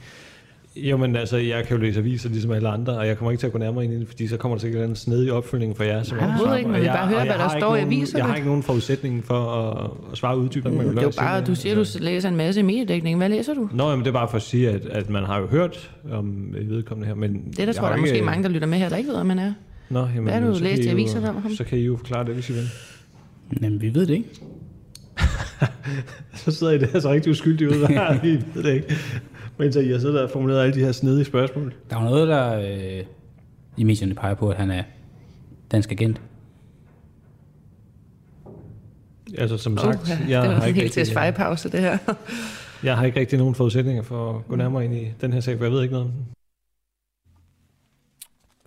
[0.82, 3.40] Jo, men altså, jeg kan jo læse aviser ligesom alle andre, og jeg kommer ikke
[3.40, 5.76] til at gå nærmere ind i det, fordi så kommer der sikkert en snedig opfølgning
[5.76, 6.02] for jer.
[6.02, 7.54] Som Nej, er overhovedet ikke, men vi jeg- bare høre, og hvad jeg der har
[7.54, 8.18] ikke står i nogen- aviserne.
[8.24, 10.76] Jeg har ikke nogen forudsætning for at, at svare uddybende.
[10.84, 13.18] Mm, det er jo bare, du siger, du læser en masse i mediedækningen.
[13.18, 13.68] Hvad læser du?
[13.72, 16.48] Nå, jamen, det er bare for at sige, at, at man har jo hørt om
[16.68, 17.32] vedkommende her, men...
[17.32, 18.88] Det er der, jeg tror jeg, der er ikke- måske mange, der lytter med her,
[18.88, 19.52] der ikke ved, om man er.
[19.90, 21.52] Nå, jamen, Hvad har du så læst kan i aviserne om ham?
[21.54, 22.68] Så kan I jo forklare det, hvis I vil.
[23.62, 24.28] Jamen, vi ved det ikke.
[26.34, 27.74] så sidder I der så rigtig uskyldige ud,
[28.22, 28.96] vi ved det ikke.
[29.58, 31.74] Men så I har siddet der og formuleret alle de her snedige spørgsmål.
[31.90, 32.54] Der er jo noget, der
[32.98, 33.04] øh,
[33.76, 34.82] i medierne peger på, at han er
[35.70, 36.20] dansk agent.
[39.38, 41.80] Altså som Åh, sagt, ja, jeg, det var har ikke helt til rigtig, svejepause, det
[41.80, 41.98] her.
[42.82, 45.58] jeg har ikke rigtig nogen forudsætninger for at gå nærmere ind i den her sag,
[45.58, 46.26] for jeg ved ikke noget om den.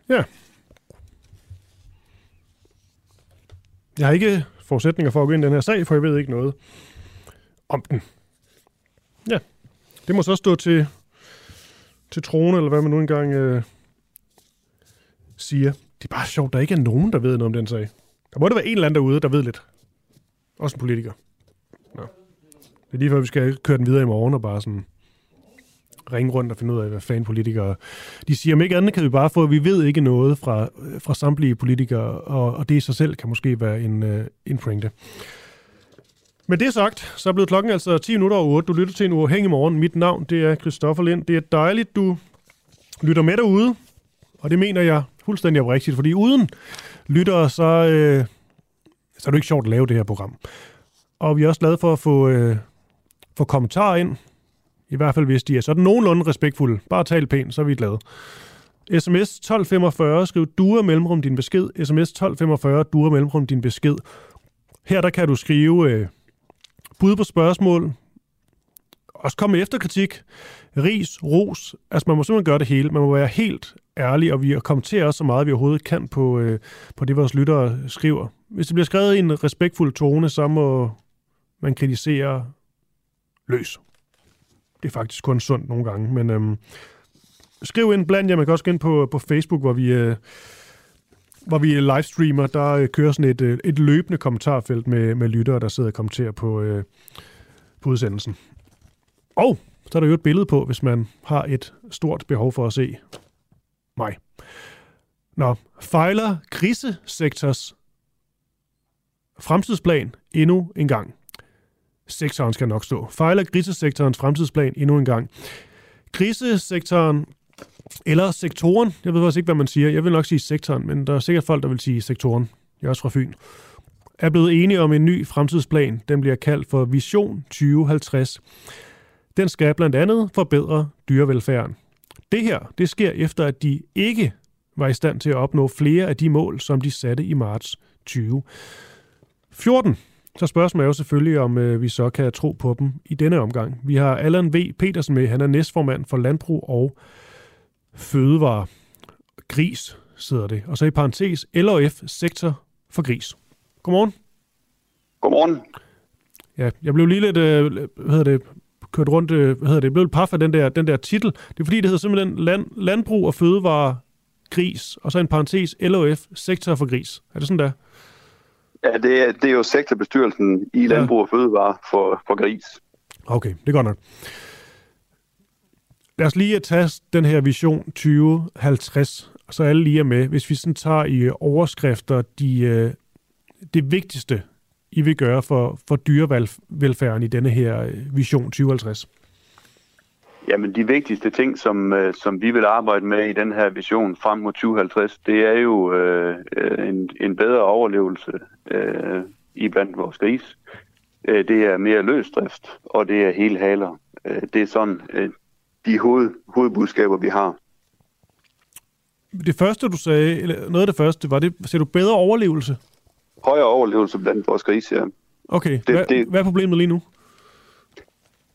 [0.10, 0.24] Ja.
[4.00, 6.18] Jeg har ikke forudsætninger for at gå ind i den her sag, for jeg ved
[6.18, 6.54] ikke noget
[7.70, 8.02] om den.
[9.30, 9.40] Ja,
[10.12, 10.88] det må så stå til,
[12.12, 13.64] til trone, eller hvad man nu engang øh,
[15.38, 15.72] siger.
[15.72, 17.90] Det er bare sjovt, der ikke er nogen, der ved noget om den sag.
[18.34, 19.62] Der må da være en eller anden derude, der ved lidt.
[20.60, 21.12] Også en politiker.
[21.96, 22.02] Nå.
[22.62, 24.86] Det er lige før, vi skal køre den videre i morgen og bare sådan
[26.14, 27.76] ringe rundt og finde ud af, hvad fanden politikere...
[28.28, 30.70] De siger, om ikke andet kan vi bare få, at vi ved ikke noget fra,
[30.82, 34.28] øh, fra samtlige politikere, og, og det i sig selv kan måske være en, øh,
[34.46, 34.92] en pointe.
[36.52, 38.68] Men det sagt, så er blevet klokken altså 10 minutter over 8.
[38.68, 39.80] Du lytter til en uafhængig morgen.
[39.80, 41.26] Mit navn, det er Christoffer Lind.
[41.26, 42.18] Det er dejligt, du
[43.02, 43.76] lytter med derude,
[44.40, 46.50] og det mener jeg fuldstændig oprigtigt, fordi uden
[47.08, 48.26] lyttere, så, øh,
[49.20, 50.36] så er det ikke sjovt at lave det her program.
[51.20, 52.56] Og vi er også glade for at få, øh,
[53.38, 54.16] få kommentarer ind,
[54.90, 56.80] i hvert fald hvis de er sådan nogenlunde respektfulde.
[56.90, 58.00] Bare tal pænt, så er vi glade.
[59.00, 61.70] SMS 1245, skriv duer mellemrum din besked.
[61.86, 63.96] SMS 1245, duer mellemrum din besked.
[64.86, 66.08] Her der kan du skrive øh,
[67.02, 67.94] bud på spørgsmål.
[69.08, 70.22] Også komme efter kritik,
[70.78, 71.76] Ris, ros.
[71.92, 72.90] Altså man må simpelthen gøre det hele.
[72.90, 76.60] Man må være helt ærlig, og vi kommenterer så meget, vi overhovedet kan på, øh,
[76.96, 78.28] på det, vores lyttere skriver.
[78.50, 80.92] Hvis det bliver skrevet i en respektfuld tone, så må
[81.62, 82.46] man kritisere
[83.48, 83.80] løs.
[84.84, 86.58] Det er faktisk kun sundt nogle gange, men øhm,
[87.64, 88.36] skriv ind blandt jer.
[88.36, 90.16] Man kan også gå ind på, på Facebook, hvor vi, øh,
[91.48, 92.48] hvor vi livestreamer.
[92.48, 95.94] Der øh, kører sådan et, øh, et løbende kommentarfelt med, med lyttere, der sidder og
[95.94, 96.84] kommenterer på, øh,
[97.82, 98.36] på udsendelsen.
[99.36, 99.58] Og
[99.92, 102.74] så er der jo et billede på, hvis man har et stort behov for at
[102.74, 102.98] se
[103.98, 104.18] mig.
[105.38, 107.76] Nå, fejler krisesektors
[109.40, 111.14] fremtidsplan endnu en gang.
[112.08, 113.08] Sektoren skal nok stå.
[113.10, 115.30] Fejler krisesektorens fremtidsplan endnu en gang.
[116.12, 117.26] Krisesektoren,
[118.06, 119.90] eller sektoren, jeg ved faktisk ikke, hvad man siger.
[119.90, 122.50] Jeg vil nok sige sektoren, men der er sikkert folk, der vil sige sektoren.
[122.82, 123.34] Jeg er også fra Fyn.
[124.20, 126.02] Er blevet enige om en ny fremtidsplan.
[126.08, 128.42] Den bliver kaldt for Vision 2050.
[129.38, 131.76] Den skal blandt andet forbedre dyrevelfærden.
[132.32, 134.34] Det her, det sker efter, at de ikke
[134.78, 137.76] var i stand til at opnå flere af de mål, som de satte i marts
[138.06, 139.98] 2014.
[140.40, 143.40] Så spørgsmålet er jo selvfølgelig, om øh, vi så kan tro på dem i denne
[143.40, 143.82] omgang.
[143.84, 144.74] Vi har Allan V.
[144.80, 145.28] Petersen med.
[145.28, 146.98] Han er næstformand for Landbrug og
[147.96, 148.66] Fødevare.
[149.48, 150.64] Gris sidder det.
[150.68, 153.36] Og så i parentes LOF sektor for gris.
[153.84, 154.14] Godmorgen.
[155.22, 155.62] Godmorgen.
[156.58, 158.42] Ja, jeg blev lige lidt, øh, hvad hedder det,
[158.92, 160.98] kørt rundt, øh, hvad hedder det, jeg blev lidt paf af den der, den der
[160.98, 161.32] titel.
[161.32, 163.98] Det er fordi, det hedder simpelthen land, Landbrug og Fødevare
[164.50, 167.22] Gris, og så en parentes LOF sektor for gris.
[167.34, 167.72] Er det sådan der?
[168.84, 172.64] Ja, det er, det er jo sektorbestyrelsen i Landbrug og Fødevare for, for gris.
[173.26, 173.98] Okay, det er godt nok.
[176.22, 180.28] Lad os lige tage den her vision 2050, så alle lige er med.
[180.28, 182.92] Hvis vi sådan tager i overskrifter de, øh,
[183.74, 184.44] det vigtigste,
[184.92, 189.08] I vil gøre for, for dyrevelfærden i denne her øh, vision 2050.
[190.48, 194.16] Jamen, de vigtigste ting, som, øh, som vi vil arbejde med i den her vision
[194.16, 196.36] frem mod 2050, det er jo øh,
[196.88, 198.32] en, en bedre overlevelse
[198.72, 199.22] øh,
[199.56, 200.58] i blandt vores gris.
[201.26, 204.00] Det er mere løsdrift, og det er hele haler.
[204.54, 205.02] Det er sådan
[205.86, 207.56] de hoved, hovedbudskaber, vi har.
[209.46, 212.78] Det første, du sagde, eller noget af det første, var det, sagde du bedre overlevelse?
[213.44, 215.04] Højere overlevelse blandt vores grise, ja.
[215.50, 217.02] Okay, det, hvad, det, hvad er problemet lige nu?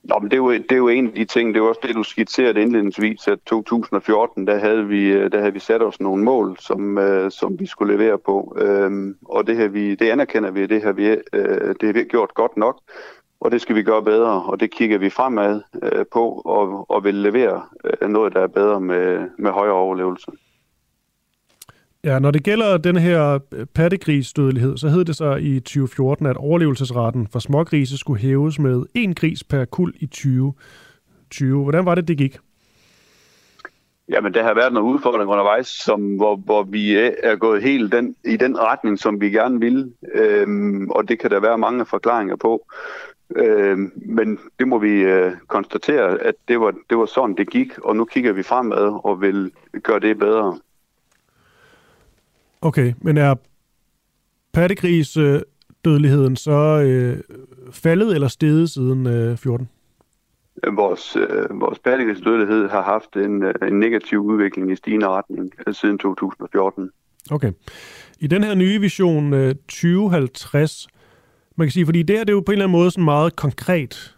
[0.08, 1.80] Nå, men det er, jo, det er jo en af de ting, det er også
[1.82, 6.00] det, du skitserede indledningsvis, at 2014, der havde vi, øh, der havde vi sat os
[6.00, 8.56] nogle mål, som, uh, som vi skulle levere på.
[8.86, 12.04] Um, og det, her, vi, det anerkender vi, det har vi, uh, det har vi
[12.04, 12.80] gjort godt nok,
[13.40, 17.04] og det skal vi gøre bedre, og det kigger vi fremad øh, på, og, og
[17.04, 20.30] vil levere øh, noget, der er bedre med, med højere overlevelse.
[22.04, 26.36] Ja, når det gælder den her øh, pattegrisdødelighed, så hed det så i 2014, at
[26.36, 31.62] overlevelsesraten for smågrise skulle hæves med en gris per kul i 2020.
[31.62, 32.38] Hvordan var det, det gik?
[34.08, 38.16] Jamen, der har været nogle udfordringer undervejs, som, hvor, hvor vi er gået helt den,
[38.24, 39.92] i den retning, som vi gerne vil.
[40.14, 42.66] Øhm, og det kan der være mange forklaringer på.
[43.36, 47.78] Øhm, men det må vi øh, konstatere, at det var, det var sådan, det gik.
[47.78, 49.50] Og nu kigger vi fremad og vil
[49.82, 50.58] gøre det bedre.
[52.60, 53.34] Okay, men er
[54.52, 55.40] pattegris øh,
[55.84, 57.20] dødeligheden så øh,
[57.72, 59.68] faldet eller steget siden øh, 14?
[60.64, 65.52] Øh, vores, øh, vores pattegrisdødelighed har haft en, øh, en negativ udvikling i stigende retning
[65.66, 66.90] øh, siden 2014.
[67.30, 67.52] Okay.
[68.20, 70.88] I den her nye vision øh, 2050,
[71.56, 73.04] man kan sige, fordi det her det er jo på en eller anden måde sådan
[73.04, 74.16] meget konkret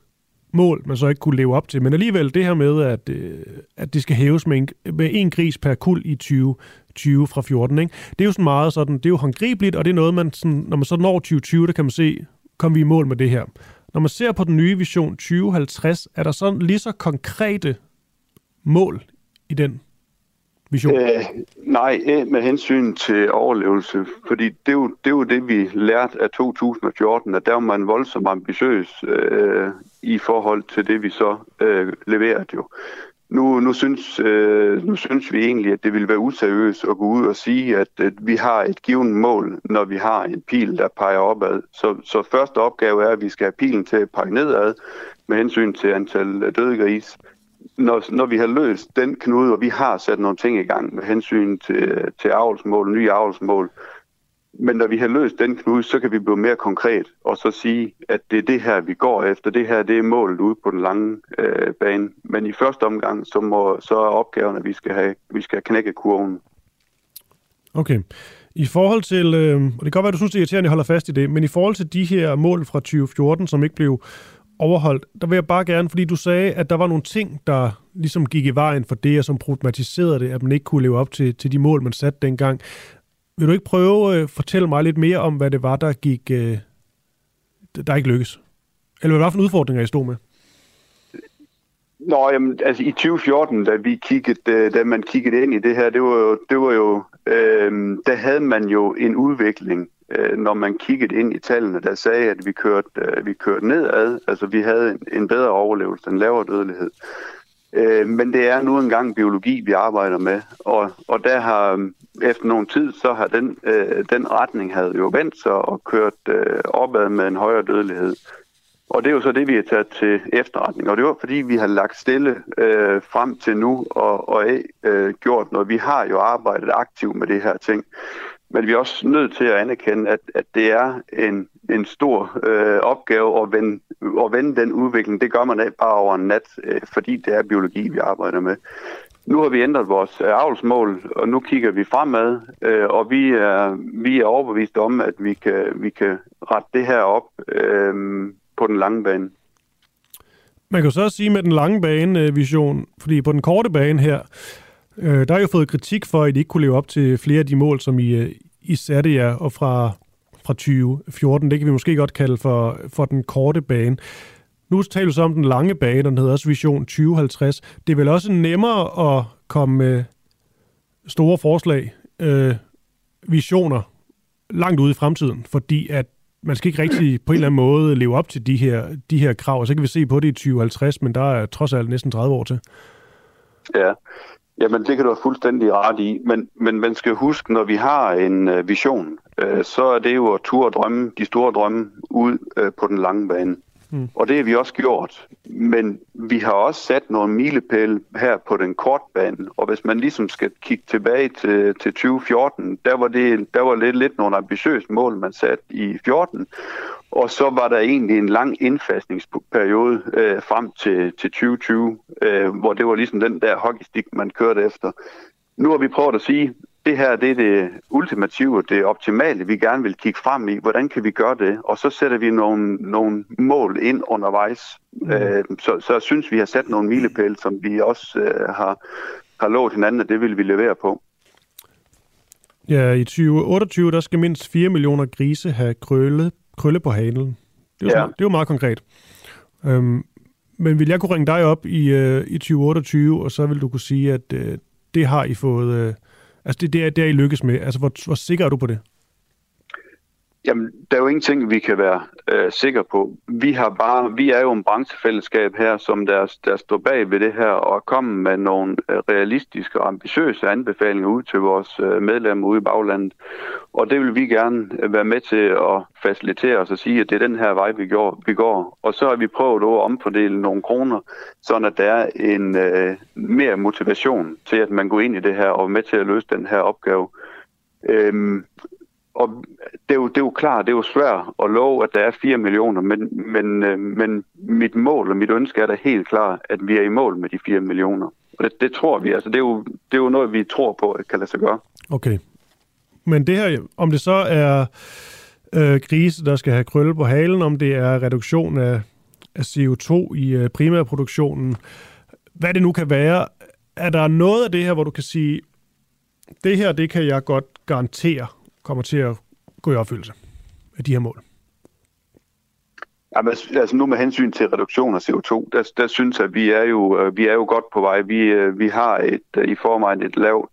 [0.53, 1.83] mål, man så ikke kunne leve op til.
[1.83, 3.39] Men alligevel det her med, at, øh,
[3.77, 7.79] at det skal hæves med en, med en gris per kul i 2020 fra 14,
[7.79, 7.95] ikke?
[8.11, 10.33] det er jo sådan meget sådan, det er jo håndgribeligt, og det er noget, man
[10.33, 12.27] sådan, når man så når 2020, der kan man se,
[12.59, 13.45] kom vi i mål med det her.
[13.95, 17.77] Når man ser på den nye vision 2050, er der sådan lige så konkrete
[18.63, 19.05] mål
[19.49, 19.81] i den
[20.71, 20.95] vision?
[20.95, 21.25] Øh,
[21.57, 26.23] nej, med hensyn til overlevelse, fordi det er, jo, det er jo det, vi lærte
[26.23, 29.69] af 2014, at der var man voldsomt ambitiøs øh,
[30.03, 32.69] i forhold til det, vi så øh, leverede jo.
[33.31, 37.05] Nu, nu, synes, øh, nu synes vi egentlig, at det ville være useriøst at gå
[37.05, 40.79] ud og sige, at, at vi har et givet mål, når vi har en pil,
[40.79, 41.63] der peger opad.
[41.73, 44.75] Så, så første opgave er, at vi skal have pilen til at pege nedad
[45.27, 47.19] med hensyn til antal døde gris
[47.79, 50.95] når, når vi har løst den knude, og vi har sat nogle ting i gang
[50.95, 53.71] med hensyn til, til avlsmål, nye avlsmål,
[54.55, 57.51] men når vi har løst den knude, så kan vi blive mere konkret og så
[57.51, 59.51] sige, at det er det her, vi går efter.
[59.51, 62.09] Det her, det er målet ude på den lange øh, bane.
[62.25, 65.63] Men i første omgang, så, må, så er opgaven, at vi skal have, vi skal
[65.63, 66.41] knække kurven.
[67.75, 68.01] Okay.
[68.55, 70.71] I forhold til, øh, og det kan godt være, du synes, det er irriterende, at
[70.71, 73.65] jeg holder fast i det, men i forhold til de her mål fra 2014, som
[73.65, 74.03] ikke blev
[74.59, 75.07] overholdt.
[75.21, 78.27] Der vil jeg bare gerne, fordi du sagde, at der var nogle ting, der ligesom
[78.27, 81.11] gik i vejen for det, og som problematiserede det, at man ikke kunne leve op
[81.11, 82.61] til, til de mål, man satte dengang.
[83.39, 85.93] Vil du ikke prøve at øh, fortælle mig lidt mere om, hvad det var, der
[85.93, 86.59] gik, øh,
[87.87, 88.41] der ikke lykkes?
[89.03, 90.17] Eller hvad var for udfordringer, I stod med?
[91.99, 95.77] Nå, jamen, altså i 2014, da vi kiggede, øh, da man kiggede ind i det
[95.77, 100.39] her, det var jo, det var jo øh, der havde man jo en udvikling, øh,
[100.39, 104.19] når man kiggede ind i tallene, der sagde, at vi kørte, øh, vi kørte nedad.
[104.29, 106.91] Altså vi havde en, en bedre overlevelse, en lavere dødelighed.
[107.73, 111.91] Øh, men det er nu engang biologi, vi arbejder med, og, og der har øh,
[112.23, 116.15] efter nogen tid, så har den, øh, den retning havde jo vendt sig og kørt
[116.29, 118.15] øh, opad med en højere dødelighed.
[118.91, 120.91] Og det er jo så det, vi har taget til efterretning.
[120.91, 124.45] Og det var fordi, vi har lagt stille øh, frem til nu og, og
[124.83, 125.69] øh, gjort noget.
[125.69, 127.85] Vi har jo arbejdet aktivt med det her ting.
[128.51, 132.41] Men vi er også nødt til at anerkende, at, at det er en, en stor
[132.43, 135.21] øh, opgave at vende, at vende den udvikling.
[135.21, 138.41] Det gør man ikke bare over en nat, øh, fordi det er biologi, vi arbejder
[138.41, 138.57] med.
[139.27, 143.31] nu har vi ændret vores øh, avlsmål, og nu kigger vi fremad, øh, og vi
[143.31, 147.95] er, vi er overbevist om, at vi kan, vi kan rette det her op øh,
[148.57, 149.31] på den lange bane.
[150.71, 153.71] Man kan så også sige med den lange bane øh, vision, fordi på den korte
[153.71, 154.21] bane her,
[154.99, 157.39] øh, der har jo fået kritik for, at I ikke kunne leve op til flere
[157.39, 158.31] af de mål, som I, øh,
[158.61, 159.93] I satte jer, og fra,
[160.45, 163.97] fra 2014, det kan vi måske godt kalde for, for den korte bane.
[164.69, 167.61] Nu taler vi så om den lange bane, den hedder også Vision 2050.
[167.87, 170.05] Det er vel også nemmere at komme med
[171.07, 172.55] store forslag, øh,
[173.29, 173.93] visioner,
[174.51, 176.07] langt ude i fremtiden, fordi at
[176.43, 179.19] man skal ikke rigtig på en eller anden måde leve op til de her, de
[179.19, 179.67] her krav.
[179.67, 182.35] Så kan vi se på det i 2050, men der er trods alt næsten 30
[182.35, 182.61] år til.
[183.75, 183.93] Ja,
[184.61, 186.21] Jamen, det kan du have fuldstændig ret i.
[186.25, 190.17] Men, men man skal huske, når vi har en øh, vision, øh, så er det
[190.17, 193.57] jo at turde drømme, de store drømme ud øh, på den lange bane.
[193.91, 194.09] Mm.
[194.15, 195.29] Og det har vi også gjort.
[195.45, 199.49] Men vi har også sat nogle milepæle her på den korte bane.
[199.57, 203.75] Og hvis man ligesom skal kigge tilbage til, til 2014, der var det der var
[203.75, 206.47] lidt, lidt nogle ambitiøse mål, man satte i 14.
[207.11, 212.73] Og så var der egentlig en lang indfasningsperiode øh, frem til, til 2020, øh, hvor
[212.73, 214.93] det var ligesom den der hockeystik, man kørte efter.
[215.57, 216.55] Nu har vi prøvet at sige,
[216.87, 220.59] det her det er det ultimative, det optimale, vi gerne vil kigge frem i.
[220.59, 221.59] Hvordan kan vi gøre det?
[221.65, 224.61] Og så sætter vi nogle, nogle mål ind undervejs.
[224.93, 225.11] Mm.
[225.11, 228.87] Øh, så, så jeg synes, vi har sat nogle milepæle, som vi også øh, har,
[229.41, 231.03] har lovet hinanden, at det vil vi levere på.
[232.69, 237.37] Ja, i 2028, der skal mindst 4 millioner grise have krølle, krølle på halen.
[237.81, 238.07] Det er, jo, ja.
[238.07, 238.83] det er jo meget konkret.
[239.65, 240.05] Øhm,
[240.57, 243.69] men vil jeg kunne ringe dig op i, øh, i 2028, og så vil du
[243.69, 244.59] kunne sige, at øh,
[244.95, 245.75] det har I fået...
[245.75, 245.95] Øh,
[246.45, 247.61] Altså det, det, er, det er I lykkes med.
[247.61, 248.79] Altså hvor, hvor sikker er du på det?
[250.45, 252.03] Jamen, der er jo ingenting, vi kan være
[252.33, 253.13] øh, sikre på.
[253.27, 257.21] Vi har bare, vi er jo en branchefællesskab her, som der, der står bag ved
[257.21, 262.03] det her og kommer med nogle øh, realistiske og ambitiøse anbefalinger ud til vores øh,
[262.03, 263.13] medlemmer ude i baglandet.
[263.73, 267.11] Og det vil vi gerne øh, være med til at facilitere os og sige, at
[267.11, 268.23] det er den her vej, vi går.
[268.27, 268.79] Vi går.
[268.83, 271.01] Og så har vi prøvet at omfordele nogle kroner,
[271.43, 275.35] så at der er en øh, mere motivation til, at man går ind i det
[275.35, 277.09] her og er med til at løse den her opgave.
[277.89, 278.45] Øhm,
[279.19, 279.45] og
[279.89, 282.01] det er, jo, det er jo klart, det er jo svært at love, at der
[282.01, 286.09] er 4 millioner, men, men, øh, men mit mål og mit ønske er da helt
[286.09, 288.07] klart, at vi er i mål med de 4 millioner.
[288.39, 290.77] Og det, det tror vi, altså det er, jo, det er jo noget, vi tror
[290.81, 291.59] på, at kan lade sig gøre.
[291.91, 292.19] Okay.
[293.05, 294.67] Men det her, om det så er
[295.53, 298.81] øh, grise, der skal have krølle på halen, om det er reduktion af,
[299.35, 301.57] af CO2 i øh, primærproduktionen,
[302.35, 303.27] hvad det nu kan være,
[303.77, 305.41] er der noget af det her, hvor du kan sige,
[306.45, 308.27] det her, det kan jeg godt garantere,
[308.69, 309.17] kommer til at
[309.63, 310.13] gå i opfyldelse
[310.79, 311.23] af de her mål?
[313.17, 316.35] Jamen, altså, altså nu med hensyn til reduktion af CO2, der, der synes jeg, at
[316.35, 318.01] vi er jo, øh, vi er jo godt på vej.
[318.01, 320.51] Vi, øh, vi har et, øh, i forvejen et lavt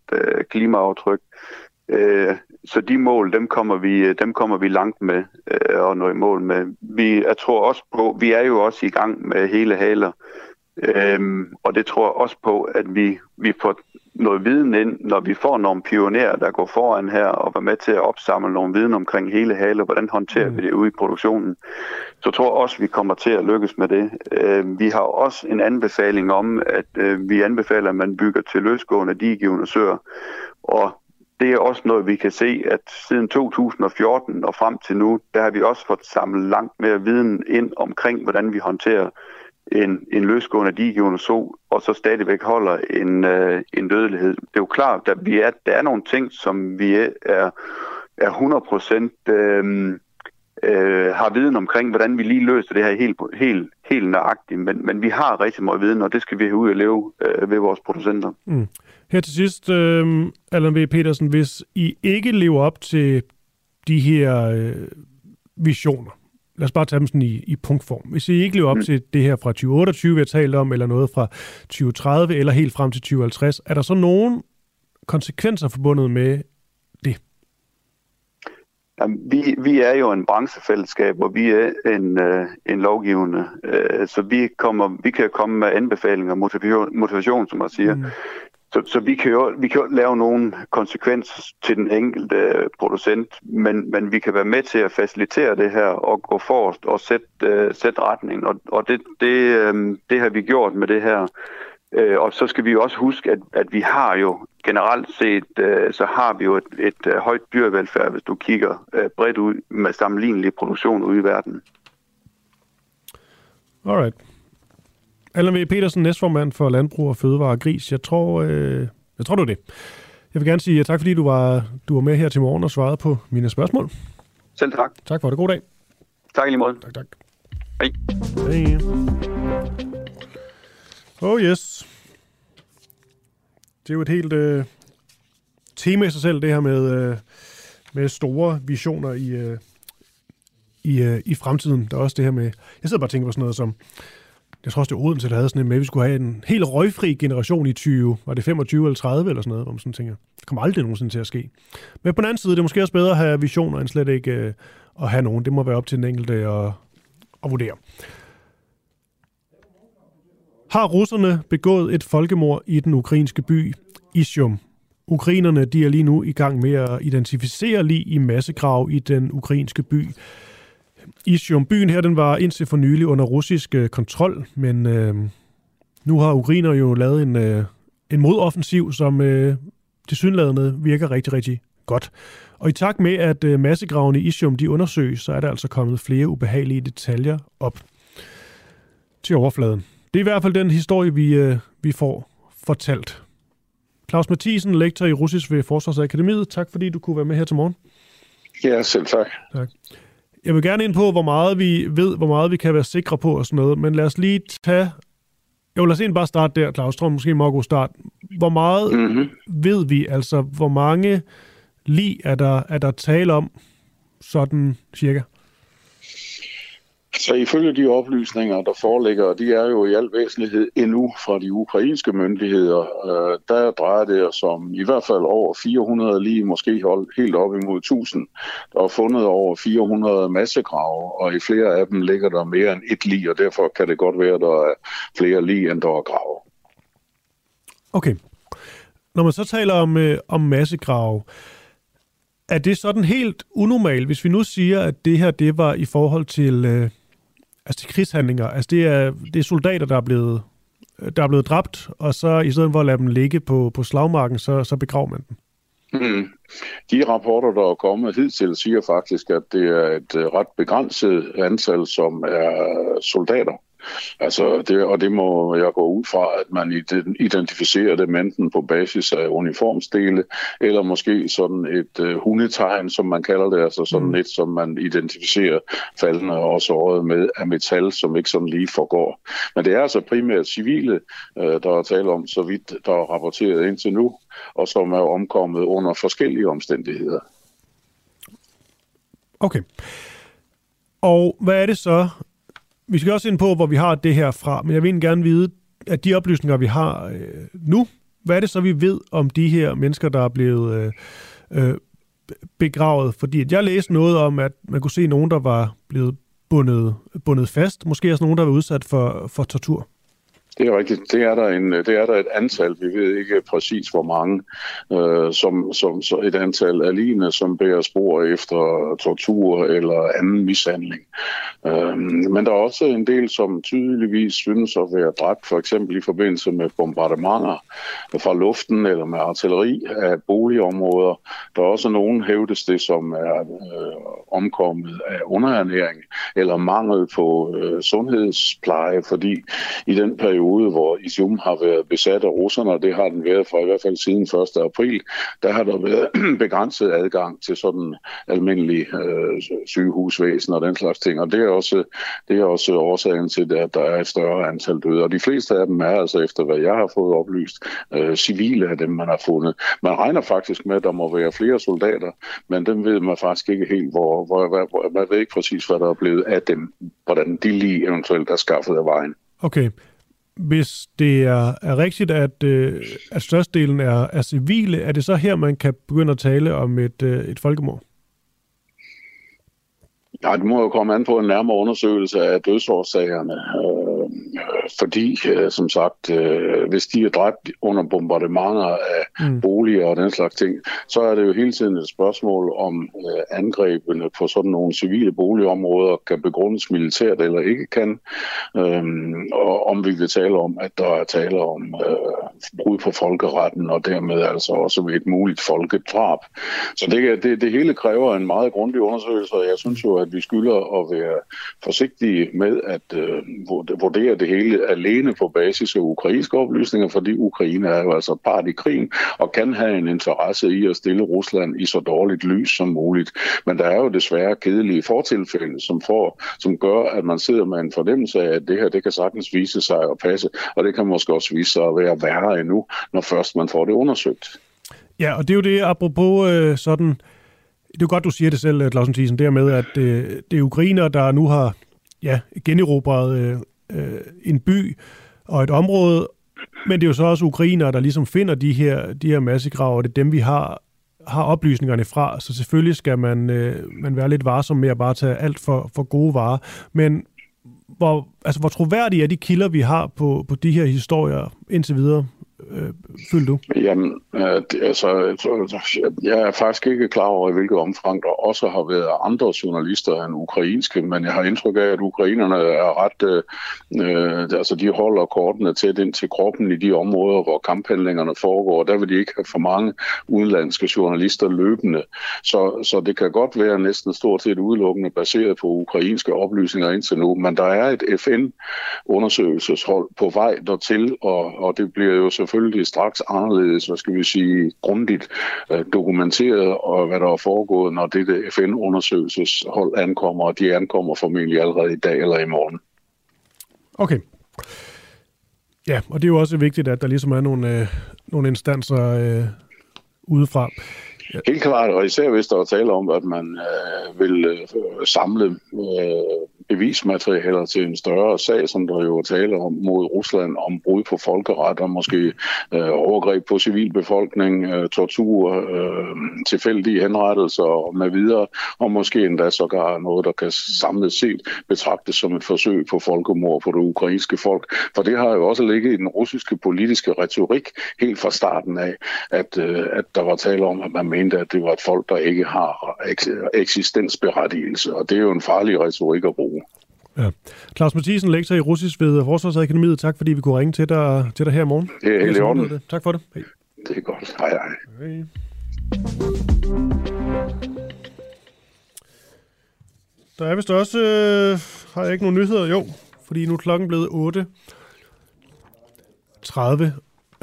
[0.50, 1.20] klimaaftryk,
[1.94, 2.36] uh,
[2.66, 5.24] så de mål, dem kommer vi, dem kommer vi langt med
[5.70, 6.76] og at nå i mål med.
[6.82, 10.12] Vi, jeg tror også på, vi er jo også i gang med hele haler,
[10.84, 13.80] Øhm, og det tror jeg også på, at vi, vi får
[14.16, 17.78] noget viden ind, når vi får nogle pionerer, der går foran her og var med
[17.78, 20.58] til at opsamle nogle viden omkring hele hale, hvordan håndterer mm.
[20.58, 21.56] vi det ude i produktionen,
[22.24, 24.12] så tror jeg også, vi kommer til at lykkes med det.
[24.32, 28.64] Øh, vi har også en anbefaling om, at øh, vi anbefaler, at man bygger til
[28.64, 29.98] løsgående digivende søer,
[30.64, 30.92] og
[31.40, 35.42] det er også noget, vi kan se, at siden 2014 og frem til nu, der
[35.42, 39.10] har vi også fået samlet langt mere viden ind omkring, hvordan vi håndterer
[39.72, 44.30] en, en løsgående digivende sol, og så stadigvæk holder en, øh, en dødelighed.
[44.30, 47.50] Det er jo klart, at vi er, der er nogle ting, som vi er,
[48.18, 48.30] er
[49.28, 49.94] 100% øh,
[50.64, 54.60] øh, har viden omkring, hvordan vi lige løser det her helt, helt, helt nøjagtigt.
[54.60, 57.12] Men, men vi har rigtig meget viden, og det skal vi have ud og leve
[57.26, 58.32] øh, ved vores producenter.
[58.46, 58.68] Mm.
[59.12, 60.88] Her til sidst, øh, Allan V.
[60.88, 63.24] Petersen, hvis I ikke lever op til
[63.88, 64.88] de her øh,
[65.56, 66.12] visioner,
[66.58, 68.02] lad os bare tage dem sådan i, i punktform.
[68.12, 68.84] Hvis I ikke lever op mm.
[68.84, 71.28] til det her fra 2028, vi har talt om, eller noget fra
[71.62, 74.44] 2030, eller helt frem til 2050, er der så nogen
[75.08, 76.42] konsekvenser forbundet med
[77.06, 77.22] det?
[79.02, 84.08] Jamen, vi, vi er jo en branchefællesskab, hvor vi er en, øh, en lovgivende, øh,
[84.08, 87.96] så vi, kommer, vi kan komme med anbefalinger og motivation, motivation, som jeg siger.
[87.96, 88.04] Mm.
[88.76, 93.28] Så, så vi, kan jo, vi kan jo lave nogle konsekvenser til den enkelte producent,
[93.42, 97.00] men, men vi kan være med til at facilitere det her og gå forrest og
[97.00, 98.46] sætte, uh, sætte retningen.
[98.46, 101.28] Og, og det, det, um, det har vi gjort med det her.
[101.98, 105.44] Uh, og så skal vi jo også huske, at, at vi har jo generelt set,
[105.60, 109.38] uh, så har vi jo et, et uh, højt dyrevelfærd, hvis du kigger uh, bredt
[109.38, 111.62] ud med sammenlignelig produktion ude i verden.
[113.86, 114.35] Alright.
[115.38, 115.66] Allan V.
[115.66, 117.92] Petersen, næstformand for Landbrug og Fødevare og Gris.
[117.92, 118.88] Jeg tror, øh,
[119.18, 119.58] jeg tror, du det.
[120.34, 122.72] Jeg vil gerne sige tak, fordi du var, du var med her til morgen og
[122.72, 123.90] svarede på mine spørgsmål.
[124.60, 124.92] Selv tak.
[125.06, 125.38] Tak for det.
[125.38, 125.62] God dag.
[126.36, 126.76] Tak lige måde.
[126.82, 127.06] Tak, tak.
[127.82, 127.92] Hej.
[128.48, 128.78] Hej.
[131.22, 131.88] Oh yes.
[133.84, 134.66] Det er jo et helt øh,
[135.76, 137.18] tema i sig selv, det her med, øh,
[137.94, 139.58] med store visioner i, øh,
[140.84, 141.88] i, øh, i fremtiden.
[141.92, 142.44] Der er også det her med...
[142.44, 142.54] Jeg
[142.90, 143.76] sidder bare og tænker på sådan noget som...
[144.66, 146.20] Jeg tror også, det var Odense, der havde sådan en med, at vi skulle have
[146.20, 148.18] en helt røgfri generation i 20.
[148.26, 150.84] Var det 25 eller 30 eller sådan noget, hvor man sådan tænker, det kommer aldrig
[150.84, 151.50] nogensinde til at ske.
[152.04, 154.08] Men på den anden side, det er måske også bedre at have visioner, end slet
[154.08, 154.54] ikke øh,
[155.02, 155.46] at have nogen.
[155.46, 156.72] Det må være op til den enkelte at,
[157.44, 157.74] at vurdere.
[160.72, 163.74] Har russerne begået et folkemord i den ukrainske by
[164.14, 164.60] Isium?
[165.08, 169.32] Ukrainerne de er lige nu i gang med at identificere lige i massegrav i den
[169.32, 170.08] ukrainske by
[171.28, 171.66] Isium.
[171.66, 175.16] Byen her den var indtil for nylig under russisk øh, kontrol, men øh,
[176.06, 177.64] nu har ukrainer jo lavet en, øh,
[178.12, 179.56] en modoffensiv, som øh,
[180.08, 182.12] til synlædende virker rigtig, rigtig godt.
[182.60, 185.68] Og i takt med, at øh, massegravene i Isium de undersøges, så er der altså
[185.68, 187.80] kommet flere ubehagelige detaljer op
[189.24, 189.86] til overfladen.
[190.14, 192.32] Det er i hvert fald den historie, vi, øh, vi får
[192.66, 193.24] fortalt.
[194.10, 196.50] Claus Mathisen, lektor i russisk ved Forsvarsakademiet.
[196.50, 197.76] Tak fordi du kunne være med her til morgen.
[198.64, 199.28] Ja, selv tak.
[199.54, 199.70] tak.
[200.46, 203.18] Jeg vil gerne ind på, hvor meget vi ved, hvor meget vi kan være sikre
[203.18, 204.92] på og sådan noget, men lad os lige tage...
[205.78, 206.96] Jo, lad os egentlig bare starte der, Claus.
[206.96, 207.92] Tror måske en meget god start.
[208.38, 209.30] Hvor meget mm-hmm.
[209.48, 211.22] ved vi, altså hvor mange
[211.86, 213.52] lige er der, er der tale om,
[214.22, 215.22] sådan cirka?
[217.20, 221.54] Så ifølge de oplysninger, der foreligger, de er jo i al væsentlighed endnu fra de
[221.54, 226.72] ukrainske myndigheder, øh, der drejer det sig om i hvert fald over 400 lige, måske
[227.18, 228.28] helt op imod 1000.
[228.74, 232.82] Der er fundet over 400 massegrave, og i flere af dem ligger der mere end
[232.92, 234.74] et lige, og derfor kan det godt være, at der er
[235.18, 236.40] flere lige, end der er grave.
[237.94, 238.16] Okay.
[239.16, 241.24] Når man så taler om, øh, om massegrave,
[242.50, 245.86] er det sådan helt unormalt, hvis vi nu siger, at det her det var i
[245.86, 246.66] forhold til...
[246.66, 246.90] Øh
[247.66, 248.48] altså til krigshandlinger.
[248.48, 250.42] Altså det er, det er soldater, der er blevet
[251.16, 253.84] der er blevet dræbt, og så i stedet for at lade dem ligge på, på
[253.84, 255.38] slagmarken, så, så begraver man dem.
[256.02, 256.30] Mm.
[256.92, 261.88] De rapporter, der er kommet hidtil, siger faktisk, at det er et ret begrænset antal,
[261.88, 263.54] som er soldater.
[264.20, 266.84] Altså, det, og det må jeg gå ud fra, at man
[267.20, 270.24] identificerer dem enten på basis af uniformsdele,
[270.62, 274.16] eller måske sådan et uh, hundetegn, som man kalder det, altså sådan mm.
[274.16, 275.60] et, som man identificerer
[276.00, 279.20] faldende og såret med af metal, som ikke sådan lige forgår.
[279.56, 281.00] Men det er altså primært civile,
[281.36, 284.16] uh, der er tale om, så vidt der er rapporteret indtil nu,
[284.56, 287.20] og som er omkommet under forskellige omstændigheder.
[289.40, 289.62] Okay.
[291.02, 292.10] Og hvad er det så,
[292.88, 295.24] vi skal også ind på, hvor vi har det her fra, men jeg vil gerne
[295.24, 295.50] vide,
[295.88, 297.88] at de oplysninger, vi har øh, nu,
[298.24, 300.94] hvad er det så, vi ved om de her mennesker, der er blevet
[301.52, 301.78] øh, øh,
[302.58, 303.16] begravet?
[303.16, 306.16] Fordi at jeg læste noget om, at man kunne se nogen, der var blevet
[306.50, 306.96] bundet,
[307.26, 307.86] bundet fast.
[307.86, 309.88] Måske også nogen, der var udsat for, for tortur.
[310.58, 311.12] Det er rigtigt.
[311.12, 314.42] Det er der, en, det er der et antal, vi ved ikke præcis hvor mange,
[314.94, 321.02] øh, som, som så et antal alene, som bærer spor efter tortur eller anden mishandling.
[321.68, 325.98] Øh, men der er også en del, som tydeligvis synes at være dræbt, for eksempel
[325.98, 327.64] i forbindelse med bombardementer
[328.20, 331.22] fra luften eller med artilleri af boligområder.
[331.56, 333.96] Der er også nogen, hævdes det, som er øh,
[334.32, 336.02] omkommet af underernæring
[336.36, 339.36] eller mangel på øh, sundhedspleje, fordi
[339.88, 343.24] i den periode periode, hvor Izum har været besat af russerne, og det har den
[343.24, 344.64] været for i hvert fald siden 1.
[344.66, 345.02] april,
[345.44, 346.08] der har der været
[346.44, 347.96] begrænset adgang til sådan
[348.28, 351.20] almindelig øh, sygehusvæsen og den slags ting.
[351.22, 351.84] Og det er også,
[352.28, 355.04] det er også årsagen til, at der er et større antal døde.
[355.04, 357.56] Og de fleste af dem er altså, efter hvad jeg har fået oplyst,
[357.94, 359.56] øh, civile af dem, man har fundet.
[359.84, 362.12] Man regner faktisk med, at der må være flere soldater,
[362.48, 365.66] men dem ved man faktisk ikke helt, hvor, hvor, hvor, hvor man ved ikke præcis,
[365.66, 366.74] hvad der er blevet af dem,
[367.06, 369.16] hvordan de lige eventuelt er skaffet af vejen.
[369.42, 369.70] Okay,
[370.40, 375.16] hvis det er, er rigtigt, at, øh, at størstedelen er, er civile, er det så
[375.16, 377.82] her, man kan begynde at tale om et, øh, et folkemord?
[380.24, 383.34] Ja, det må jo komme an på en nærmere undersøgelse af dødsårsagerne.
[383.34, 383.95] Øh,
[384.80, 389.42] fordi, øh, som sagt, øh, hvis de er dræbt under bombardementer af mm.
[389.42, 390.56] boliger og den slags ting,
[390.88, 395.12] så er det jo hele tiden et spørgsmål om øh, angrebene på sådan nogle civile
[395.12, 398.00] boligområder kan begrundes militært eller ikke kan.
[398.58, 398.84] Øh,
[399.34, 401.76] og om vi vil tale om, at der er tale om
[402.64, 406.20] brud på folkeretten, og dermed altså også et muligt folkedrab.
[406.76, 410.14] Så det, det, det hele kræver en meget grundig undersøgelse, og jeg synes jo, at
[410.14, 411.20] vi skylder at være
[411.64, 412.82] forsigtige med at
[413.80, 418.16] vurdere vurdere det hele alene på basis af ukrainske oplysninger, fordi Ukraine er jo altså
[418.24, 422.24] part i krigen og kan have en interesse i at stille Rusland i så dårligt
[422.24, 423.12] lys som muligt.
[423.46, 427.60] Men der er jo desværre kedelige fortilfælde, som, får, som gør, at man sidder med
[427.60, 430.76] en fornemmelse af, at det her det kan sagtens vise sig at passe, og det
[430.76, 434.40] kan måske også vise sig at være værre endnu, når først man får det undersøgt.
[435.00, 436.90] Ja, og det er jo det, apropos øh, sådan,
[437.68, 440.42] det er jo godt, du siger det selv, Clausen Thiesen, dermed, at øh, det er
[440.42, 441.56] ukrainer, der nu har
[442.04, 443.38] ja, generobret øh,
[443.72, 444.78] øh, en by
[445.26, 446.08] og et område,
[446.68, 449.78] men det er jo så også ukrainer, der ligesom finder de her, de her massegrave,
[449.78, 450.62] og det er dem, vi har,
[451.08, 454.94] har oplysningerne fra, så selvfølgelig skal man, øh, man være lidt varsom med at bare
[454.94, 456.38] tage alt for, for gode varer.
[456.74, 457.04] Men
[457.68, 461.76] hvor, altså, hvor troværdige er de kilder, vi har på, på de her historier indtil
[461.76, 462.08] videre?
[462.40, 462.74] Øh,
[463.12, 463.40] følte du?
[463.56, 464.88] Jamen, øh, det, altså,
[466.04, 470.06] jeg er faktisk ikke klar over, i hvilket omfang der også har været andre journalister
[470.06, 473.24] end ukrainske, men jeg har indtryk af, at ukrainerne er ret, øh,
[473.82, 478.64] øh, altså de holder kortene tæt ind til kroppen i de områder, hvor kamphandlingerne foregår.
[478.64, 479.74] Der vil de ikke have for mange
[480.08, 481.84] udenlandske journalister løbende.
[482.24, 486.98] Så, så det kan godt være næsten stort set udelukkende baseret på ukrainske oplysninger indtil
[486.98, 492.25] nu, men der er et FN-undersøgelseshold på vej dertil, og, og det bliver jo så
[492.26, 495.08] selvfølgelig straks anderledes, hvad skal vi sige, grundigt
[495.52, 501.42] øh, dokumenteret, og hvad der er foregået, når dette FN-undersøgelseshold ankommer, og de ankommer formentlig
[501.42, 502.60] allerede i dag eller i morgen.
[503.74, 504.00] Okay.
[505.68, 507.68] Ja, og det er jo også vigtigt, at der ligesom er nogle, øh,
[508.08, 509.26] nogle instanser øh,
[510.04, 510.50] udefra.
[511.14, 511.20] Ja.
[511.28, 514.38] Helt klart, og især hvis der er tale om, at man øh, vil øh,
[514.86, 520.60] samle øh, bevismaterialer til en større sag, som der jo taler om mod Rusland, om
[520.60, 522.14] brud på folkeret, og måske
[522.54, 525.96] øh, overgreb på civilbefolkning, øh, tortur, øh,
[526.28, 528.28] tilfældige henrettelser med videre,
[528.60, 533.42] og måske endda sågar noget, der kan samlet set betragtes som et forsøg på folkemord
[533.42, 534.56] på det ukrainske folk.
[534.76, 537.50] For det har jo også ligget i den russiske politiske retorik
[537.80, 538.76] helt fra starten af,
[539.12, 541.90] at, øh, at der var tale om, at man mente, at det var et folk,
[541.90, 542.80] der ikke har
[543.34, 546.42] eksistensberettigelse, og det er jo en farlig retorik at bruge.
[546.98, 547.10] Ja.
[547.58, 549.80] Claus Mathisen, lektor i russisk ved Forsvarsakademiet.
[549.80, 551.70] Tak fordi vi kunne ringe til dig, til dig her i morgen.
[551.82, 552.60] Det er helt i orden.
[552.70, 553.02] Tak for det.
[553.16, 553.24] Hej.
[553.68, 554.16] Det er godt.
[554.20, 554.40] Hej hej.
[554.80, 555.04] hej.
[560.20, 561.40] Der er vist også, øh,
[561.74, 562.46] har jeg ikke nogen nyheder?
[562.46, 562.66] Jo,
[563.06, 564.26] fordi nu er klokken blevet 8.
[566.22, 566.74] 30.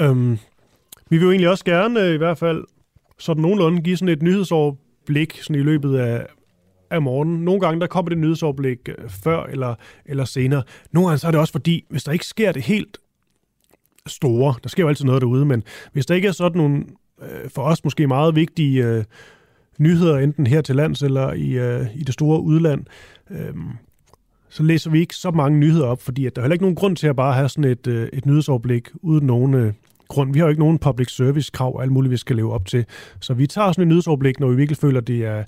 [0.01, 0.39] Øhm,
[1.11, 2.65] vi vil jo egentlig også gerne, øh, i hvert fald
[3.19, 6.27] sådan nogenlunde, give sådan et nyhedsoverblik sådan i løbet af,
[6.93, 7.45] af morgenen.
[7.45, 9.75] Nogle gange der kommer det nyhedsoverblik øh, før eller,
[10.07, 10.63] eller senere.
[10.93, 12.99] Nogle gange så er det også fordi, hvis der ikke sker det helt
[14.07, 15.63] store, der sker jo altid noget derude, men
[15.93, 16.85] hvis der ikke er sådan nogle
[17.23, 19.05] øh, for os måske meget vigtige øh,
[19.79, 22.85] nyheder, enten her til lands eller i, øh, i det store udland,
[23.31, 23.55] øh,
[24.49, 26.77] så læser vi ikke så mange nyheder op, fordi at der er heller ikke nogen
[26.77, 29.73] grund til at bare have sådan et, øh, et nyhedsoverblik uden nogen øh,
[30.13, 30.33] grund.
[30.33, 32.67] Vi har jo ikke nogen public service krav og alt muligt, vi skal leve op
[32.67, 32.85] til.
[33.21, 35.39] Så vi tager sådan et nyhedsoverblik, når vi virkelig føler, at det er,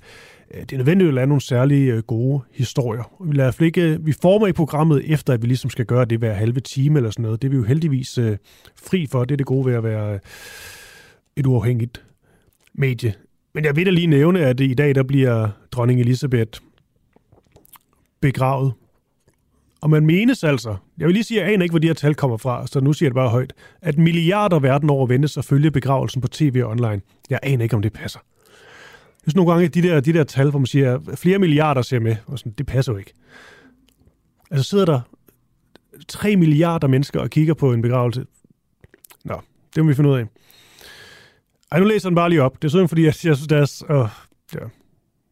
[0.55, 3.24] øh, det er nødvendigt at lave nogle særlige øh, gode historier.
[3.24, 6.19] Vi, lader flikke, øh, vi former i programmet efter, at vi ligesom skal gøre det
[6.19, 7.43] hver halve time eller sådan noget.
[7.43, 8.36] Det er vi jo heldigvis øh,
[8.77, 9.24] fri for.
[9.24, 10.19] Det er det gode ved at være
[11.36, 12.05] et uafhængigt
[12.74, 13.15] medie.
[13.55, 16.61] Men jeg vil da lige nævne, at i dag der bliver dronning Elisabeth
[18.20, 18.73] begravet.
[19.81, 21.95] Og man menes altså, jeg vil lige sige, at jeg aner ikke, hvor de her
[21.95, 23.53] tal kommer fra, så nu siger jeg det bare højt,
[23.83, 27.01] at milliarder verden over ventes at følge begravelsen på tv og online.
[27.31, 28.21] Jeg aner ikke, om det passer
[29.25, 31.99] synes nogle gange, at de der, de der tal, hvor man siger, flere milliarder ser
[31.99, 33.12] med, og sådan, det passer jo ikke.
[34.51, 35.01] Altså sidder der
[36.09, 38.27] 3 milliarder mennesker og kigger på en begravelse.
[39.25, 39.41] Nå,
[39.75, 40.27] det må vi finde ud af.
[41.73, 42.62] Ej, nu læser den bare lige op.
[42.62, 44.09] Det er sådan, fordi jeg, jeg synes, det er...
[44.55, 44.59] ja,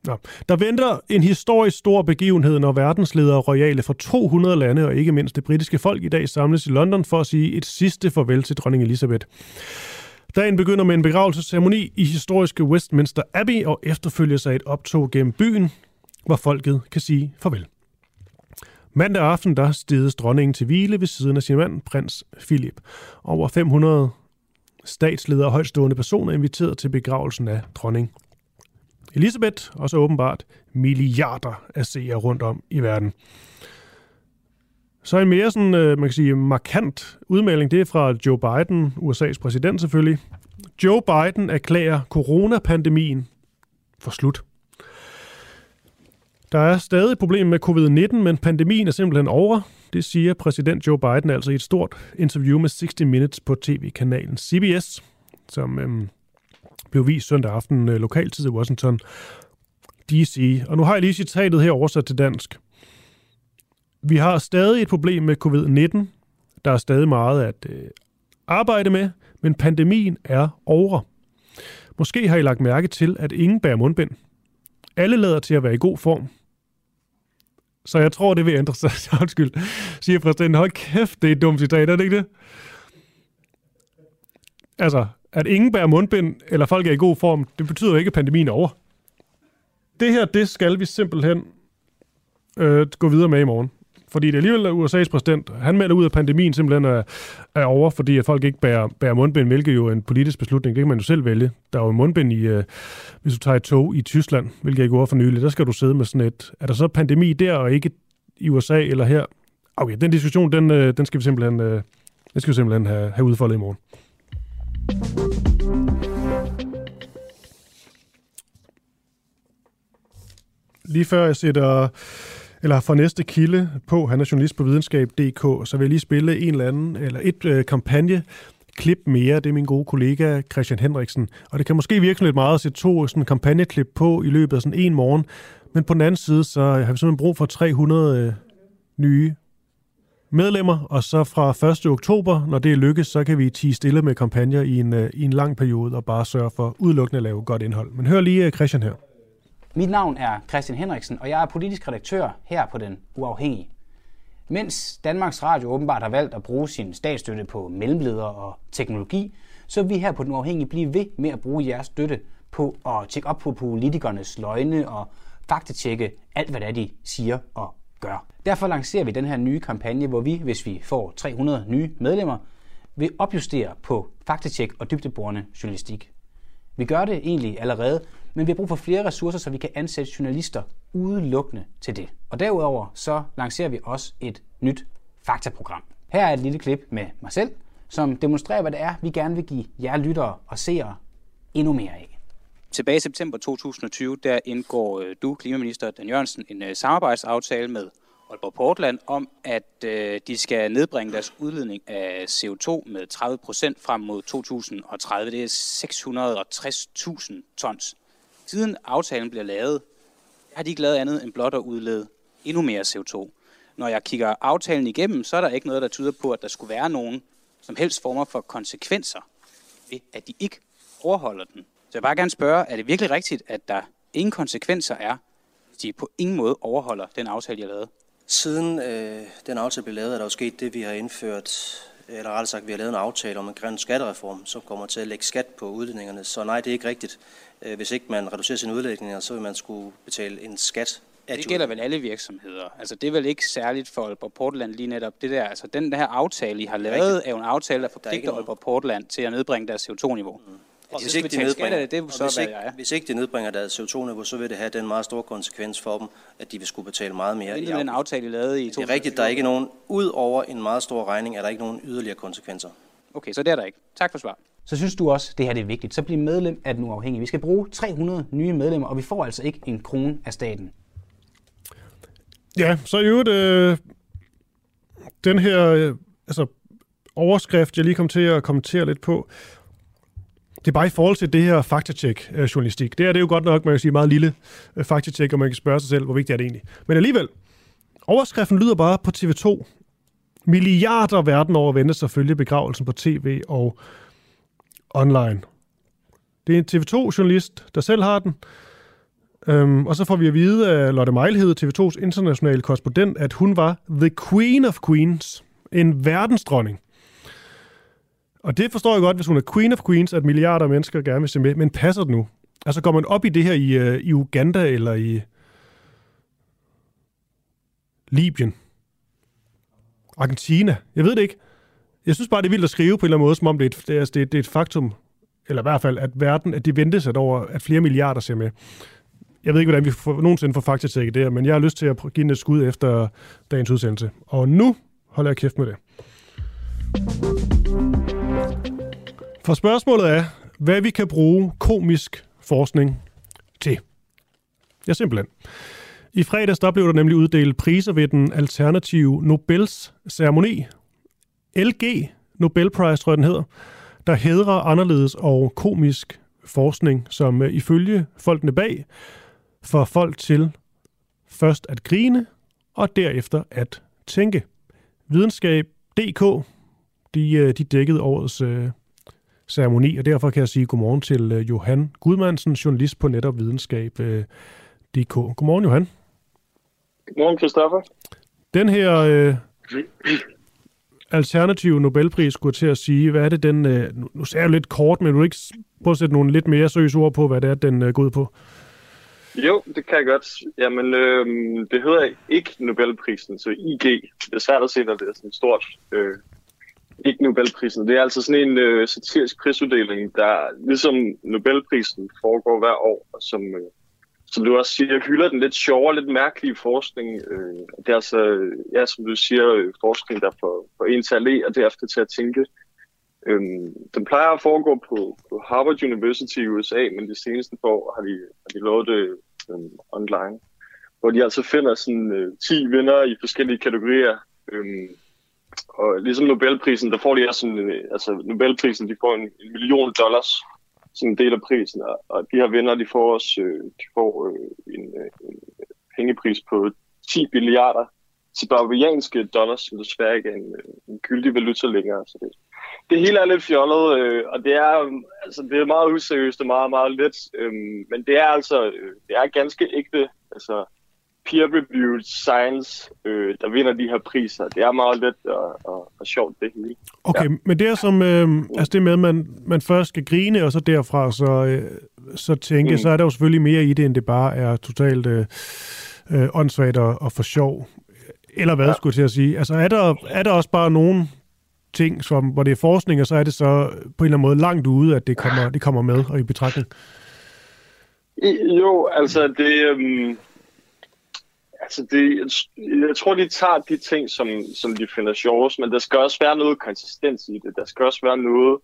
[0.06, 0.14] ja.
[0.48, 5.12] Der venter en historisk stor begivenhed, når verdensledere og royale fra 200 lande, og ikke
[5.12, 8.42] mindst det britiske folk i dag, samles i London for at sige et sidste farvel
[8.42, 9.26] til dronning Elizabeth.
[10.36, 15.32] Dagen begynder med en begravelsesceremoni i historiske Westminster Abbey og efterfølges af et optog gennem
[15.32, 15.70] byen,
[16.26, 17.66] hvor folket kan sige farvel.
[18.94, 22.80] Mandag aften der stedes dronningen til hvile ved siden af sin mand, prins Philip.
[23.24, 24.10] Over 500
[24.84, 28.12] statsledere og højtstående personer inviteret til begravelsen af dronning
[29.14, 33.12] Elisabeth, og så åbenbart milliarder af seere rundt om i verden.
[35.02, 38.94] Så en mere sådan, øh, man kan sige, markant udmelding, det er fra Joe Biden,
[38.96, 40.18] USA's præsident selvfølgelig.
[40.84, 43.28] Joe Biden erklærer coronapandemien
[43.98, 44.42] for slut.
[46.52, 49.60] Der er stadig problem med covid-19, men pandemien er simpelthen over.
[49.92, 54.36] Det siger præsident Joe Biden altså i et stort interview med 60 Minutes på tv-kanalen
[54.36, 55.02] CBS,
[55.48, 56.08] som øhm,
[56.92, 58.98] blev vist søndag aften øh, lokaltid i Washington
[60.10, 60.62] D.C.
[60.68, 62.58] Og nu har jeg lige citatet her oversat til dansk.
[64.02, 66.06] Vi har stadig et problem med covid-19.
[66.64, 67.90] Der er stadig meget at øh,
[68.46, 69.10] arbejde med,
[69.40, 71.00] men pandemien er over.
[71.98, 74.10] Måske har I lagt mærke til, at ingen bærer mundbind.
[74.96, 76.28] Alle lader til at være i god form.
[77.86, 78.90] Så jeg tror, det vil ændre sig.
[79.20, 79.50] Undskyld,
[80.00, 80.54] siger præsidenten.
[80.54, 82.26] Hold kæft, det er et dumt citat, er det ikke det?
[84.78, 88.08] Altså, at ingen bærer mundbind, eller folk er i god form, det betyder jo ikke,
[88.08, 88.68] at pandemien er over.
[90.00, 91.44] Det her, det skal vi simpelthen
[92.58, 93.70] øh, gå videre med i morgen.
[94.08, 95.50] Fordi det alligevel er USA's præsident.
[95.60, 97.02] Han melder ud, at pandemien simpelthen er,
[97.54, 100.76] er over, fordi at folk ikke bærer, bærer mundbind, hvilket jo er en politisk beslutning.
[100.76, 101.50] Det kan man jo selv vælge.
[101.72, 102.64] Der er jo mundbind i, øh,
[103.22, 105.72] hvis du tager et tog i Tyskland, hvilket jeg gjorde for nylig, der skal du
[105.72, 106.52] sidde med sådan et...
[106.60, 107.90] Er der så pandemi der, og ikke
[108.36, 109.24] i USA eller her?
[109.76, 111.82] Okay, den diskussion, den, øh, den skal vi simpelthen, øh,
[112.32, 113.76] den skal vi simpelthen have, have udfoldet i morgen.
[120.84, 121.88] Lige før jeg sætter
[122.62, 126.38] eller for næste kilde på, han er journalist på videnskab.dk, så vil jeg lige spille
[126.38, 128.22] en eller anden, eller et øh, kampagne,
[128.76, 129.36] klip mere.
[129.36, 131.28] Det er min gode kollega Christian Henriksen.
[131.50, 134.56] Og det kan måske virke lidt meget at sætte to sådan kampagneklip på i løbet
[134.56, 135.24] af sådan en morgen.
[135.74, 138.32] Men på den anden side, så har vi simpelthen brug for 300 øh,
[138.96, 139.34] nye
[140.32, 141.86] medlemmer, og så fra 1.
[141.86, 145.10] oktober, når det er lykkes, så kan vi tige stille med kampagner i en, øh,
[145.14, 147.90] i en lang periode og bare sørge for udelukkende at lave godt indhold.
[147.90, 148.92] Men hør lige øh, Christian her.
[149.74, 153.68] Mit navn er Christian Henriksen, og jeg er politisk redaktør her på Den Uafhængige.
[154.48, 159.34] Mens Danmarks Radio åbenbart har valgt at bruge sin statsstøtte på mellemledere og teknologi,
[159.66, 162.76] så vil vi her på Den Uafhængige blive ved med at bruge jeres støtte på
[162.86, 165.08] at tjekke op på politikernes løgne og
[165.48, 168.26] faktatjekke alt, hvad det er, de siger og gør.
[168.46, 172.38] Derfor lancerer vi den her nye kampagne, hvor vi, hvis vi får 300 nye medlemmer,
[172.96, 176.12] vil opjustere på faktatjek og dybdeborende journalistik.
[176.76, 178.04] Vi gør det egentlig allerede,
[178.34, 180.62] men vi har brug for flere ressourcer, så vi kan ansætte journalister
[180.92, 182.08] udelukkende til det.
[182.30, 184.86] Og derudover så lancerer vi også et nyt
[185.22, 185.82] faktaprogram.
[186.08, 187.50] Her er et lille klip med mig selv,
[187.88, 190.94] som demonstrerer, hvad det er, vi gerne vil give jer lyttere og seere
[191.54, 192.11] endnu mere af.
[192.72, 197.88] Tilbage i september 2020, der indgår øh, du, klimaminister Dan Jørgensen, en øh, samarbejdsaftale med
[198.30, 203.80] Aalborg Portland om, at øh, de skal nedbringe deres udledning af CO2 med 30 procent
[203.80, 205.30] frem mod 2030.
[205.30, 207.96] Det er 660.000 tons.
[208.46, 209.82] Siden aftalen bliver lavet,
[210.54, 212.08] har de ikke lavet andet end blot at udlede
[212.44, 213.30] endnu mere CO2.
[213.76, 216.48] Når jeg kigger aftalen igennem, så er der ikke noget, der tyder på, at der
[216.48, 217.22] skulle være nogen
[217.60, 219.20] som helst former for konsekvenser
[219.90, 220.60] ved, at de ikke
[221.02, 221.64] overholder den.
[221.92, 223.80] Så jeg vil bare gerne spørge, er det virkelig rigtigt, at der
[224.12, 225.16] ingen konsekvenser er,
[225.68, 227.88] hvis de på ingen måde overholder den aftale, de har lavet?
[228.26, 231.78] Siden øh, den aftale blev lavet, er der jo sket det, vi har indført,
[232.08, 235.00] eller rettere sagt, vi har lavet en aftale om en grøn skattereform, som kommer til
[235.00, 236.24] at lægge skat på udledningerne.
[236.24, 237.18] Så nej, det er ikke rigtigt.
[237.62, 241.46] Øh, hvis ikke man reducerer sine udledninger, så vil man skulle betale en skat det
[241.46, 242.68] gælder vel alle virksomheder.
[242.78, 245.44] Altså, det er vel ikke særligt for Aalborg Portland lige netop det der.
[245.44, 248.58] Altså, den her aftale, I har lavet, er jo en aftale, der forpligter der Aalborg
[248.58, 250.40] Portland til at nedbringe deres CO2-niveau.
[250.46, 250.58] Mm.
[250.92, 252.72] Og hvis, ikke de nedbringer, det, det så, hvis, ikke, jeg er.
[252.72, 255.98] hvis ikke de nedbringer deres CO2-niveau, så vil det have den meget store konsekvens for
[255.98, 256.08] dem,
[256.38, 257.56] at de vil skulle betale meget mere.
[257.56, 258.82] Det er den aftale, I lavede i 2020.
[258.82, 261.48] Det er rigtigt, der er ikke nogen, ud over en meget stor regning, er der
[261.48, 262.68] ikke nogen yderligere konsekvenser.
[263.14, 263.78] Okay, så det er der ikke.
[263.96, 264.38] Tak for svar.
[264.64, 267.20] Så synes du også, det her det er vigtigt, så bliv medlem af den uafhængige.
[267.20, 270.72] Vi skal bruge 300 nye medlemmer, og vi får altså ikke en krone af staten.
[272.58, 273.76] Ja, så i øvrigt, øh,
[275.24, 275.94] den her øh,
[276.28, 276.46] altså,
[277.16, 279.28] overskrift, jeg lige kom til at kommentere lidt på,
[280.64, 282.92] det er bare i forhold til det her faktatjek-journalistik.
[282.92, 284.34] Øh, det er det jo godt nok, man kan sige, meget lille
[284.76, 286.62] øh, faktatjek, og man kan spørge sig selv, hvor vigtigt er det egentlig.
[286.86, 287.28] Men alligevel,
[288.06, 289.64] overskriften lyder bare på TV2.
[290.44, 293.78] Milliarder verden over venter følge begravelsen på tv og
[294.94, 295.40] online.
[296.46, 298.34] Det er en TV2-journalist, der selv har den.
[299.46, 303.56] Øhm, og så får vi at vide af Lotte Mejlhed, TV2's internationale korrespondent, at hun
[303.56, 305.44] var the queen of queens.
[305.72, 306.80] En verdensdronning.
[308.42, 311.02] Og det forstår jeg godt, hvis hun er queen of queens, at milliarder af mennesker
[311.02, 311.54] gerne vil se med.
[311.54, 312.28] Men passer det nu?
[312.66, 315.20] Altså går man op i det her i, uh, i Uganda eller i
[318.08, 318.54] Libyen?
[320.16, 320.76] Argentina?
[320.96, 321.36] Jeg ved det ikke.
[322.06, 323.58] Jeg synes bare, det er vildt at skrive på en eller anden måde, som om
[323.58, 324.92] det er et, det er, det er et faktum,
[325.48, 328.34] eller i hvert fald, at verden, at det ventes at over, at flere milliarder ser
[328.34, 328.50] med.
[329.44, 331.76] Jeg ved ikke, hvordan vi får, nogensinde får faktatjekket det her, men jeg har lyst
[331.76, 333.08] til at give et skud efter
[333.50, 334.10] dagens udsendelse.
[334.26, 334.76] Og nu
[335.08, 335.76] holder jeg kæft med det.
[339.44, 340.24] For spørgsmålet er,
[340.58, 343.02] hvad vi kan bruge komisk forskning
[343.60, 343.78] til.
[344.88, 345.26] Ja, simpelthen.
[346.12, 350.66] I fredags der blev der nemlig uddelt priser ved den alternative Nobels ceremoni.
[351.56, 353.42] LG Nobel Prize, tror jeg den hedder,
[354.06, 358.84] der hedrer anderledes og komisk forskning, som øh, ifølge folkene bag
[359.62, 360.50] får folk til
[361.28, 362.26] først at grine
[362.74, 364.42] og derefter at tænke.
[365.08, 366.46] Videnskab.dk,
[367.14, 368.70] de, øh, de dækkede årets øh,
[369.52, 375.14] ceremoni, og derfor kan jeg sige godmorgen til øh, Johan Gudmandsen, journalist på netop videnskab.dk.
[375.14, 375.88] Godmorgen, Johan.
[377.06, 377.80] Godmorgen, Christoffer.
[378.54, 379.34] Den her øh,
[381.20, 383.66] alternative Nobelpris, skulle til at sige, hvad er det, den...
[383.66, 385.36] Øh, nu, ser jeg lidt kort, men vil du ikke
[385.84, 388.02] prøve at sætte nogle lidt mere seriøse ord på, hvad det er, den øh, går
[388.02, 388.34] ud på?
[389.34, 390.26] Jo, det kan jeg godt.
[390.58, 391.26] Jamen, øh,
[391.70, 393.82] det hedder ikke Nobelprisen, så IG.
[394.24, 395.64] Det er svært at se, når det er sådan stort.
[395.92, 396.14] Øh,
[397.04, 397.88] ikke Nobelprisen.
[397.88, 403.22] Det er altså sådan en øh, satirisk prisuddeling, der ligesom Nobelprisen foregår hver år, og
[403.22, 403.70] som, øh,
[404.26, 407.20] som du også siger, hylder den lidt sjove, lidt mærkelige forskning.
[407.30, 411.14] Øh, det er altså, ja, som du siger, øh, forskning, der får, får en til
[411.14, 412.44] at le, og derefter til at tænke.
[413.26, 413.40] Øh,
[413.94, 418.02] den plejer at foregå på, på Harvard University i USA, men de seneste år har
[418.02, 419.18] de, har de lovet det
[419.50, 420.38] øh, online,
[421.00, 424.16] hvor de altså finder sådan øh, 10 vinder i forskellige kategorier.
[424.52, 424.88] Øh,
[425.68, 429.52] og ligesom Nobelprisen, der får de også sådan, øh, altså Nobelprisen, de får en, en
[429.52, 430.42] million dollars
[430.94, 433.86] som en del af prisen, og, og de her vinder, de får også øh, de
[433.94, 435.38] får, øh, en, øh, en
[435.96, 436.70] pengepris på
[437.12, 437.84] 10 milliarder
[438.38, 442.04] zimbabwianske dollars, som desværre ikke er en, øh, en gyldig valuta længere.
[442.06, 442.30] Så det,
[442.90, 446.40] det hele er lidt fjollet, øh, og det er, øhm, altså, det er meget useriøst
[446.40, 447.52] og meget, meget let, øh,
[447.90, 450.64] men det er altså øh, det er ganske ægte altså,
[451.24, 454.48] peer-reviewed science, øh, der vinder de her priser.
[454.48, 456.74] Det er meget let og, og, og sjovt, det hele.
[457.04, 457.36] Okay, ja.
[457.44, 460.52] men det er som, øh, altså det med, at man, man først skal grine, og
[460.52, 461.70] så derfra så, øh,
[462.16, 462.78] så tænke, mm.
[462.78, 465.26] så er der jo selvfølgelig mere i det, end det bare er totalt øh,
[466.10, 467.68] øh, åndssvagt og, og for sjov.
[468.36, 468.72] Eller hvad, ja.
[468.72, 469.38] skulle jeg til at sige.
[469.38, 471.10] Altså er der, er der også bare nogen
[471.72, 474.20] ting, som, hvor det er forskning, og så er det så på en eller anden
[474.20, 476.66] måde langt ude, at det kommer, det kommer med og i betragtning?
[478.58, 479.64] Jo, altså det...
[479.70, 480.18] Øhm,
[481.62, 482.32] altså det,
[482.88, 486.18] jeg, tror, de tager de ting, som, som de finder sjovest, men der skal også
[486.20, 487.56] være noget konsistens i det.
[487.56, 488.60] Der skal også være noget,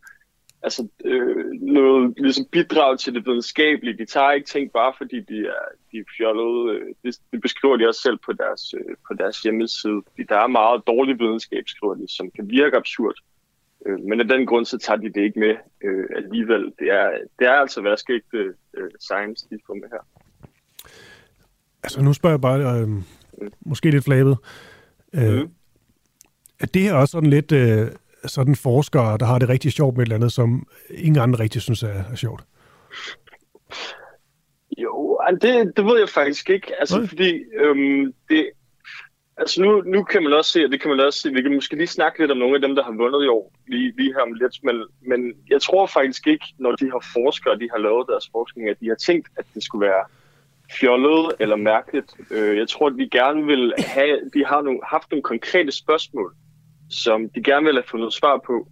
[0.62, 3.98] altså, øh, noget ligesom bidrag til det videnskabelige.
[3.98, 6.74] De tager ikke ting bare fordi de er, de er fjollede.
[6.74, 10.02] Øh, det, det beskriver de også selv på deres, øh, på deres hjemmeside.
[10.10, 13.14] Fordi der er meget dårlig videnskab, skriver de, som kan virke absurd.
[13.86, 16.72] Øh, men af den grund, så tager de det ikke med øh, alligevel.
[16.78, 20.27] Det er, det er altså værskægte øh, science, de får med her.
[21.88, 22.88] Altså, nu spørger jeg bare, øh,
[23.66, 24.36] måske lidt flabet.
[25.14, 25.48] Øh, mm.
[26.60, 27.88] Er det her også sådan lidt øh,
[28.24, 31.62] sådan forskere, der har det rigtig sjovt med et eller andet, som ingen andre rigtig
[31.62, 32.42] synes er, er sjovt?
[34.78, 36.80] Jo, det, det ved jeg faktisk ikke.
[36.80, 37.08] Altså, okay.
[37.08, 38.50] fordi øhm, det,
[39.36, 41.54] altså nu, nu kan man også se, og det kan man også se, vi kan
[41.54, 44.14] måske lige snakke lidt om nogle af dem, der har vundet i år, lige, lige
[44.14, 47.78] her om lidt, men, men jeg tror faktisk ikke, når de her forskere, de har
[47.78, 50.04] lavet deres forskning, at de har tænkt, at det skulle være
[50.72, 52.14] fjollet eller mærkeligt.
[52.30, 56.34] Øh, jeg tror, at de gerne vil have, de har nogle, haft nogle konkrete spørgsmål,
[56.90, 58.68] som de gerne vil have fundet svar på.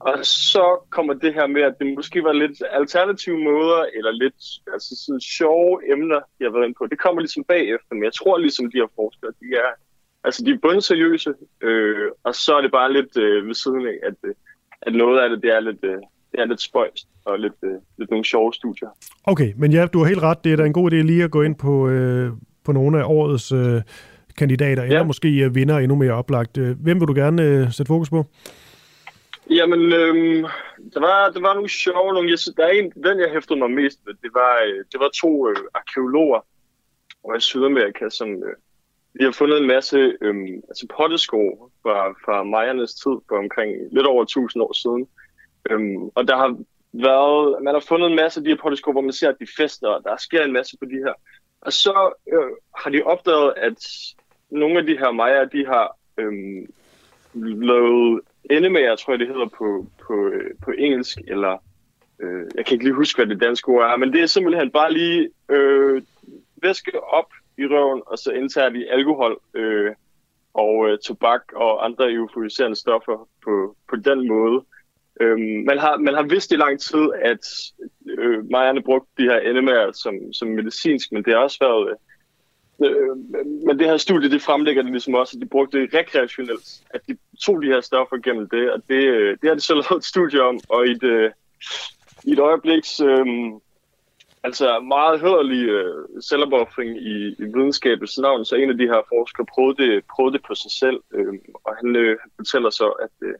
[0.00, 4.40] Og så kommer det her med, at det måske var lidt alternative måder, eller lidt
[4.72, 6.86] altså sådan sjove emner, de har været inde på.
[6.86, 9.70] Det kommer ligesom bagefter, men jeg tror ligesom, de her forskere, de er,
[10.24, 13.98] altså de er bundseriøse, øh, og så er det bare lidt øh, ved siden af,
[14.02, 14.34] at, øh,
[14.82, 16.00] at noget af det, det er lidt, øh,
[16.32, 18.88] det er lidt spøjst og lidt, øh, lidt nogle sjove studier.
[19.24, 20.44] Okay, men ja, du har helt ret.
[20.44, 22.32] Det er da en god idé lige at gå ind på, øh,
[22.64, 23.82] på nogle af årets øh,
[24.38, 24.88] kandidater, ja.
[24.88, 26.58] eller måske øh, vinder endnu mere oplagt.
[26.58, 28.26] Øh, hvem vil du gerne øh, sætte fokus på?
[29.50, 30.14] Jamen, øh,
[30.94, 33.70] der, var, der var nogle sjove, nogle, jeg, der er en, den jeg hæftede mig
[33.70, 36.40] mest med, det var, øh, det var to øh, arkeologer
[37.24, 38.56] over i Sydamerika, som øh,
[39.18, 40.34] de har fundet en masse øh,
[40.68, 45.08] altså pottesko fra, fra majernes tid på omkring lidt over 1000 år siden.
[45.70, 46.56] Øhm, og der har
[46.92, 49.46] været, man har fundet en masse af de her potteskår, hvor man ser, at de
[49.56, 51.12] fester, og der sker en masse på de her.
[51.60, 53.86] Og så øh, har de opdaget, at
[54.50, 56.32] nogle af de her majer, de har øh,
[57.62, 58.20] lavet
[58.50, 61.58] endemager, tror jeg det hedder på, på, øh, på engelsk, eller
[62.20, 64.70] øh, jeg kan ikke lige huske, hvad det danske ord er, men det er simpelthen
[64.70, 66.02] bare lige øh,
[66.62, 69.94] væske op i røven, og så indtager de alkohol øh,
[70.54, 74.64] og øh, tobak og andre euforiserende stoffer på, på den måde.
[75.20, 77.46] Øhm, man, har, man har vidst i lang tid, at
[78.18, 81.96] øh, Marianne brugte de her NMR som, som medicinsk, men det har også været...
[82.84, 83.16] Øh,
[83.66, 87.00] men det her studie, det fremlægger det ligesom også, at de brugte det rekreationelt, at
[87.08, 89.98] de tog de her stoffer gennem det, og det, øh, det har de så lavet
[89.98, 91.30] et studie om, og i et, øh,
[92.24, 93.26] i et øjebliks øh,
[94.44, 99.46] altså meget hederlig øh, selvopoffring i, i videnskabets navn, så en af de her forskere
[99.54, 101.34] prøvede det, prøvede det på sig selv, øh,
[101.64, 103.34] og han, øh, fortæller så, at øh,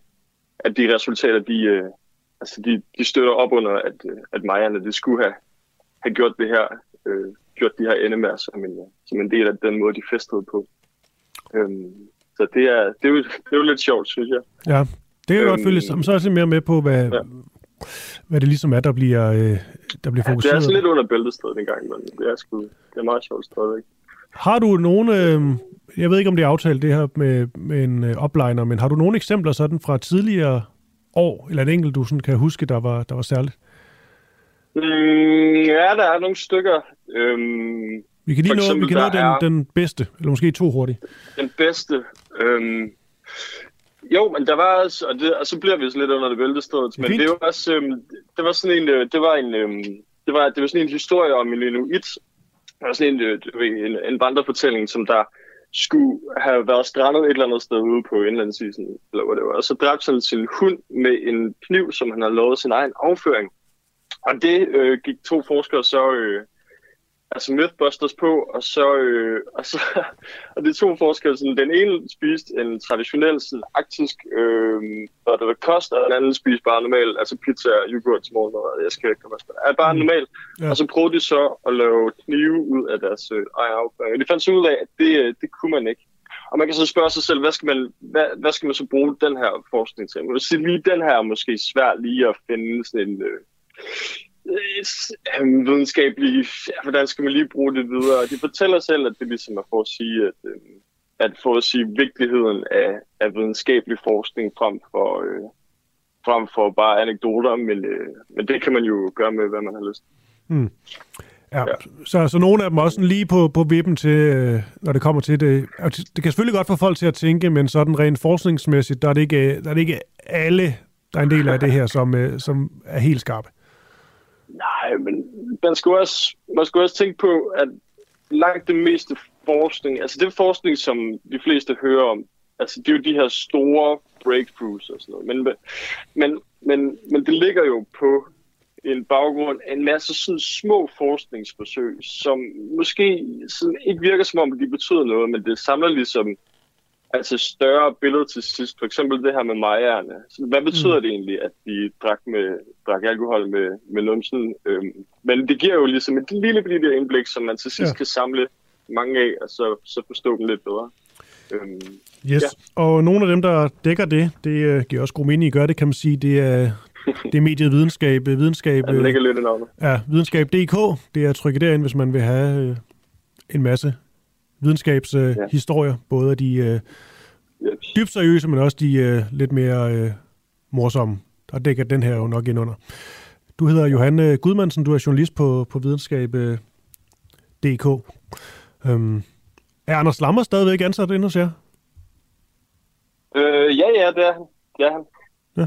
[0.59, 1.85] at de resultater, de, øh,
[2.40, 5.35] altså de, de støtter op under, at, øh, at Majerne, det skulle have,
[6.01, 6.66] have gjort det her,
[7.06, 7.26] øh,
[7.56, 10.66] gjort de her NMR som en, som en del af den måde, de festede på.
[11.55, 11.93] Øhm,
[12.36, 14.40] Så det er, det er, jo, det er jo lidt sjovt, synes jeg.
[14.74, 15.80] Ja, det kan jeg godt Øhm, følge.
[15.80, 17.20] Så er jeg mere med på, hvad, ja.
[18.28, 19.56] hvad det ligesom er, der bliver, øh,
[20.05, 20.56] der bliver Ja, det fokuseret.
[20.56, 23.44] er sådan lidt under bæltestedet en gang, men det er, sgu, det er meget sjovt
[23.44, 23.85] stadigvæk.
[24.35, 25.41] Har du nogle, øh,
[25.97, 28.79] jeg ved ikke om det er aftalt det her med, med en øh, upliner, men
[28.79, 30.63] har du nogle eksempler sådan fra tidligere
[31.17, 33.59] år, eller en enkelt, du sådan kan huske, der var, der var særligt?
[34.75, 34.83] Mm,
[35.63, 36.81] ja, der er nogle stykker.
[37.17, 40.51] Øhm, Vi kan lige nå, vi eksempel, kan nå den, er den bedste, eller måske
[40.51, 40.99] to hurtigt.
[41.37, 42.05] Den bedste.
[42.41, 42.93] Øhm,
[44.15, 46.39] jo, men der var også, og, det, og så bliver vi så lidt under det
[46.39, 48.03] bæltestedet, men det var også, øhm,
[48.37, 49.85] det var sådan en, øh, det var en, øhm,
[50.27, 52.07] det var, det var sådan en historie om en inuit,
[52.79, 55.25] det var sådan en, øh, en, en vandrefortælling, som der
[55.73, 59.53] skulle have været strandet et eller andet sted ude på indlandsisen, eller hvad det var.
[59.53, 62.93] Og så dræbte han sin hund med en kniv, som han havde lavet sin egen
[63.03, 63.51] afføring.
[64.23, 66.45] Og det øh, gik to forskere så, øh,
[67.31, 69.79] altså Mythbusters på, og så, øh, og så
[70.57, 74.83] og de to forskere, sådan, den ene spiste en traditionel sådan, arktisk øh,
[75.39, 78.85] det var, kost, og den anden spiste bare normal, altså pizza og yoghurt til morgenmad,
[78.85, 79.37] jeg skal ikke komme.
[79.67, 80.27] Er bare normal.
[80.61, 80.71] Ja.
[80.71, 84.13] Og så prøvede de så at lave knive ud af deres øh, egen afføring.
[84.15, 86.05] Og de fandt så ud af, at det, øh, det kunne man ikke.
[86.51, 88.87] Og man kan så spørge sig selv, hvad skal man, hvad, hvad skal man så
[88.93, 90.25] bruge den her forskning til?
[90.25, 93.41] Man vil sige, lige den her er måske svært lige at finde sådan en, øh,
[94.49, 98.27] øh, videnskabelig, ja, hvordan skal man lige bruge det videre?
[98.27, 100.61] De fortæller selv, at det ligesom er for at sige, at, øh,
[101.19, 105.45] at for at sige vigtigheden af, af videnskabelig forskning frem for, øh,
[106.25, 109.75] frem for bare anekdoter, men, øh, men det kan man jo gøre med, hvad man
[109.75, 110.12] har lyst til.
[110.47, 110.70] Hmm.
[111.53, 111.75] Ja, ja.
[112.05, 115.03] Så, så nogle af dem også sådan lige på, på vippen til, øh, når det
[115.03, 115.69] kommer til Det
[116.16, 119.12] det kan selvfølgelig godt få folk til at tænke, men sådan rent forskningsmæssigt, der er
[119.12, 120.77] det ikke, der er det ikke alle,
[121.12, 123.49] der er en del af det her, som, øh, som er helt skarpe.
[124.49, 125.31] Nej, men
[125.62, 127.69] man skulle, også, man skulle også tænke på, at
[128.31, 132.25] langt det meste forskning, altså det forskning, som de fleste hører om,
[132.59, 135.57] altså det er jo de her store breakthroughs og sådan noget, men,
[136.15, 138.29] men, men, men det ligger jo på
[138.85, 142.41] en baggrund af en masse sådan små forskningsforsøg, som
[142.77, 146.37] måske sådan ikke virker som om, de betyder noget, men det samler ligesom
[147.14, 148.78] altså større billede til sidst.
[148.78, 150.14] For eksempel det her med majerne.
[150.30, 151.02] Så hvad betyder mm.
[151.02, 154.55] det egentlig, at de drak, med, drak alkohol med, med numsen?
[154.66, 157.97] Øhm, men det giver jo ligesom et lille bitte indblik, som man til sidst Ja.
[157.97, 158.47] kan samle
[158.89, 160.90] mange af, og så, så forstå dem lidt bedre.
[161.52, 161.80] Øhm,
[162.32, 162.48] Yes, ja.
[162.82, 165.66] og nogle af dem, der dækker det, det øh, giver også god mening, I gør
[165.66, 166.70] det, kan man sige, det er,
[167.32, 169.68] det er mediet videnskab, øh, videnskab, Ja, det ligger lidt i navnet.
[169.82, 172.76] Ja, videnskab.dk, det er trykket derind, hvis man vil have øh,
[173.55, 173.94] en masse
[174.60, 176.02] videnskabshistorier, øh, Ja.
[176.09, 176.80] både af de øh,
[177.97, 180.10] dybt seriøse, men også de øh, lidt mere øh,
[180.70, 181.18] morsomme.
[181.52, 182.74] Der dækker den her jo nok ind under.
[183.59, 187.86] Du hedder Johanne Gudmandsen, du er journalist på, på videnskab.dk.
[188.86, 189.22] Øhm,
[189.86, 191.51] er Anders Lammer stadigvæk ansat hos jer?
[193.36, 194.43] Øh, ja, ja, det er han.
[194.78, 195.05] Det er han.
[195.56, 195.66] Ja.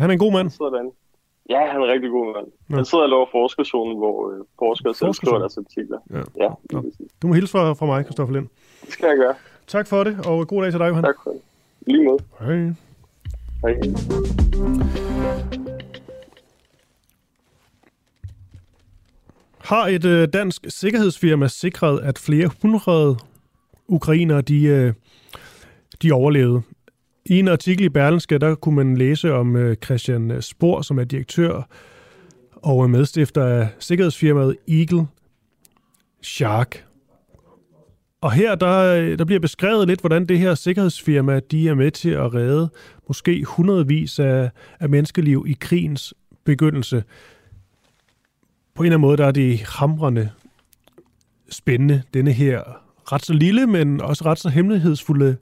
[0.00, 0.50] Han er en god mand.
[0.50, 0.92] Derinde.
[1.48, 2.46] Ja, han er en rigtig god mand.
[2.70, 2.74] Ja.
[2.74, 5.98] Han sidder og laver forskerzonen, hvor øh, forskere selv skriver deres artikler.
[6.10, 6.22] Ja.
[6.44, 6.84] ja Nå.
[7.22, 8.48] Du må hilse fra, fra mig, Kristoffer Lind.
[8.80, 9.34] det skal jeg gøre.
[9.66, 11.04] Tak for det, og god dag til dig, Johan.
[11.04, 11.40] Tak for det.
[11.86, 12.18] Lige måde.
[12.40, 12.72] Hej.
[13.62, 13.74] Hej.
[19.58, 23.16] Har et øh, dansk sikkerhedsfirma sikret, at flere hundrede
[23.88, 24.92] ukrainere de, øh,
[26.02, 26.62] de overlevede?
[27.30, 31.04] I en artikel i Berlingske, der kunne man læse om øh, Christian Spor, som er
[31.04, 31.62] direktør
[32.52, 35.06] og øh, medstifter af sikkerhedsfirmaet Eagle
[36.22, 36.84] Shark.
[38.20, 41.90] Og her der, øh, der bliver beskrevet lidt, hvordan det her sikkerhedsfirma de er med
[41.90, 42.70] til at redde
[43.08, 44.50] måske hundredvis af,
[44.80, 46.14] af menneskeliv i krigens
[46.44, 47.04] begyndelse
[48.74, 50.30] på en eller anden måde, der er det hamrende
[51.50, 52.62] spændende, denne her
[53.12, 55.36] ret så lille, men også ret så hemmelighedsfulde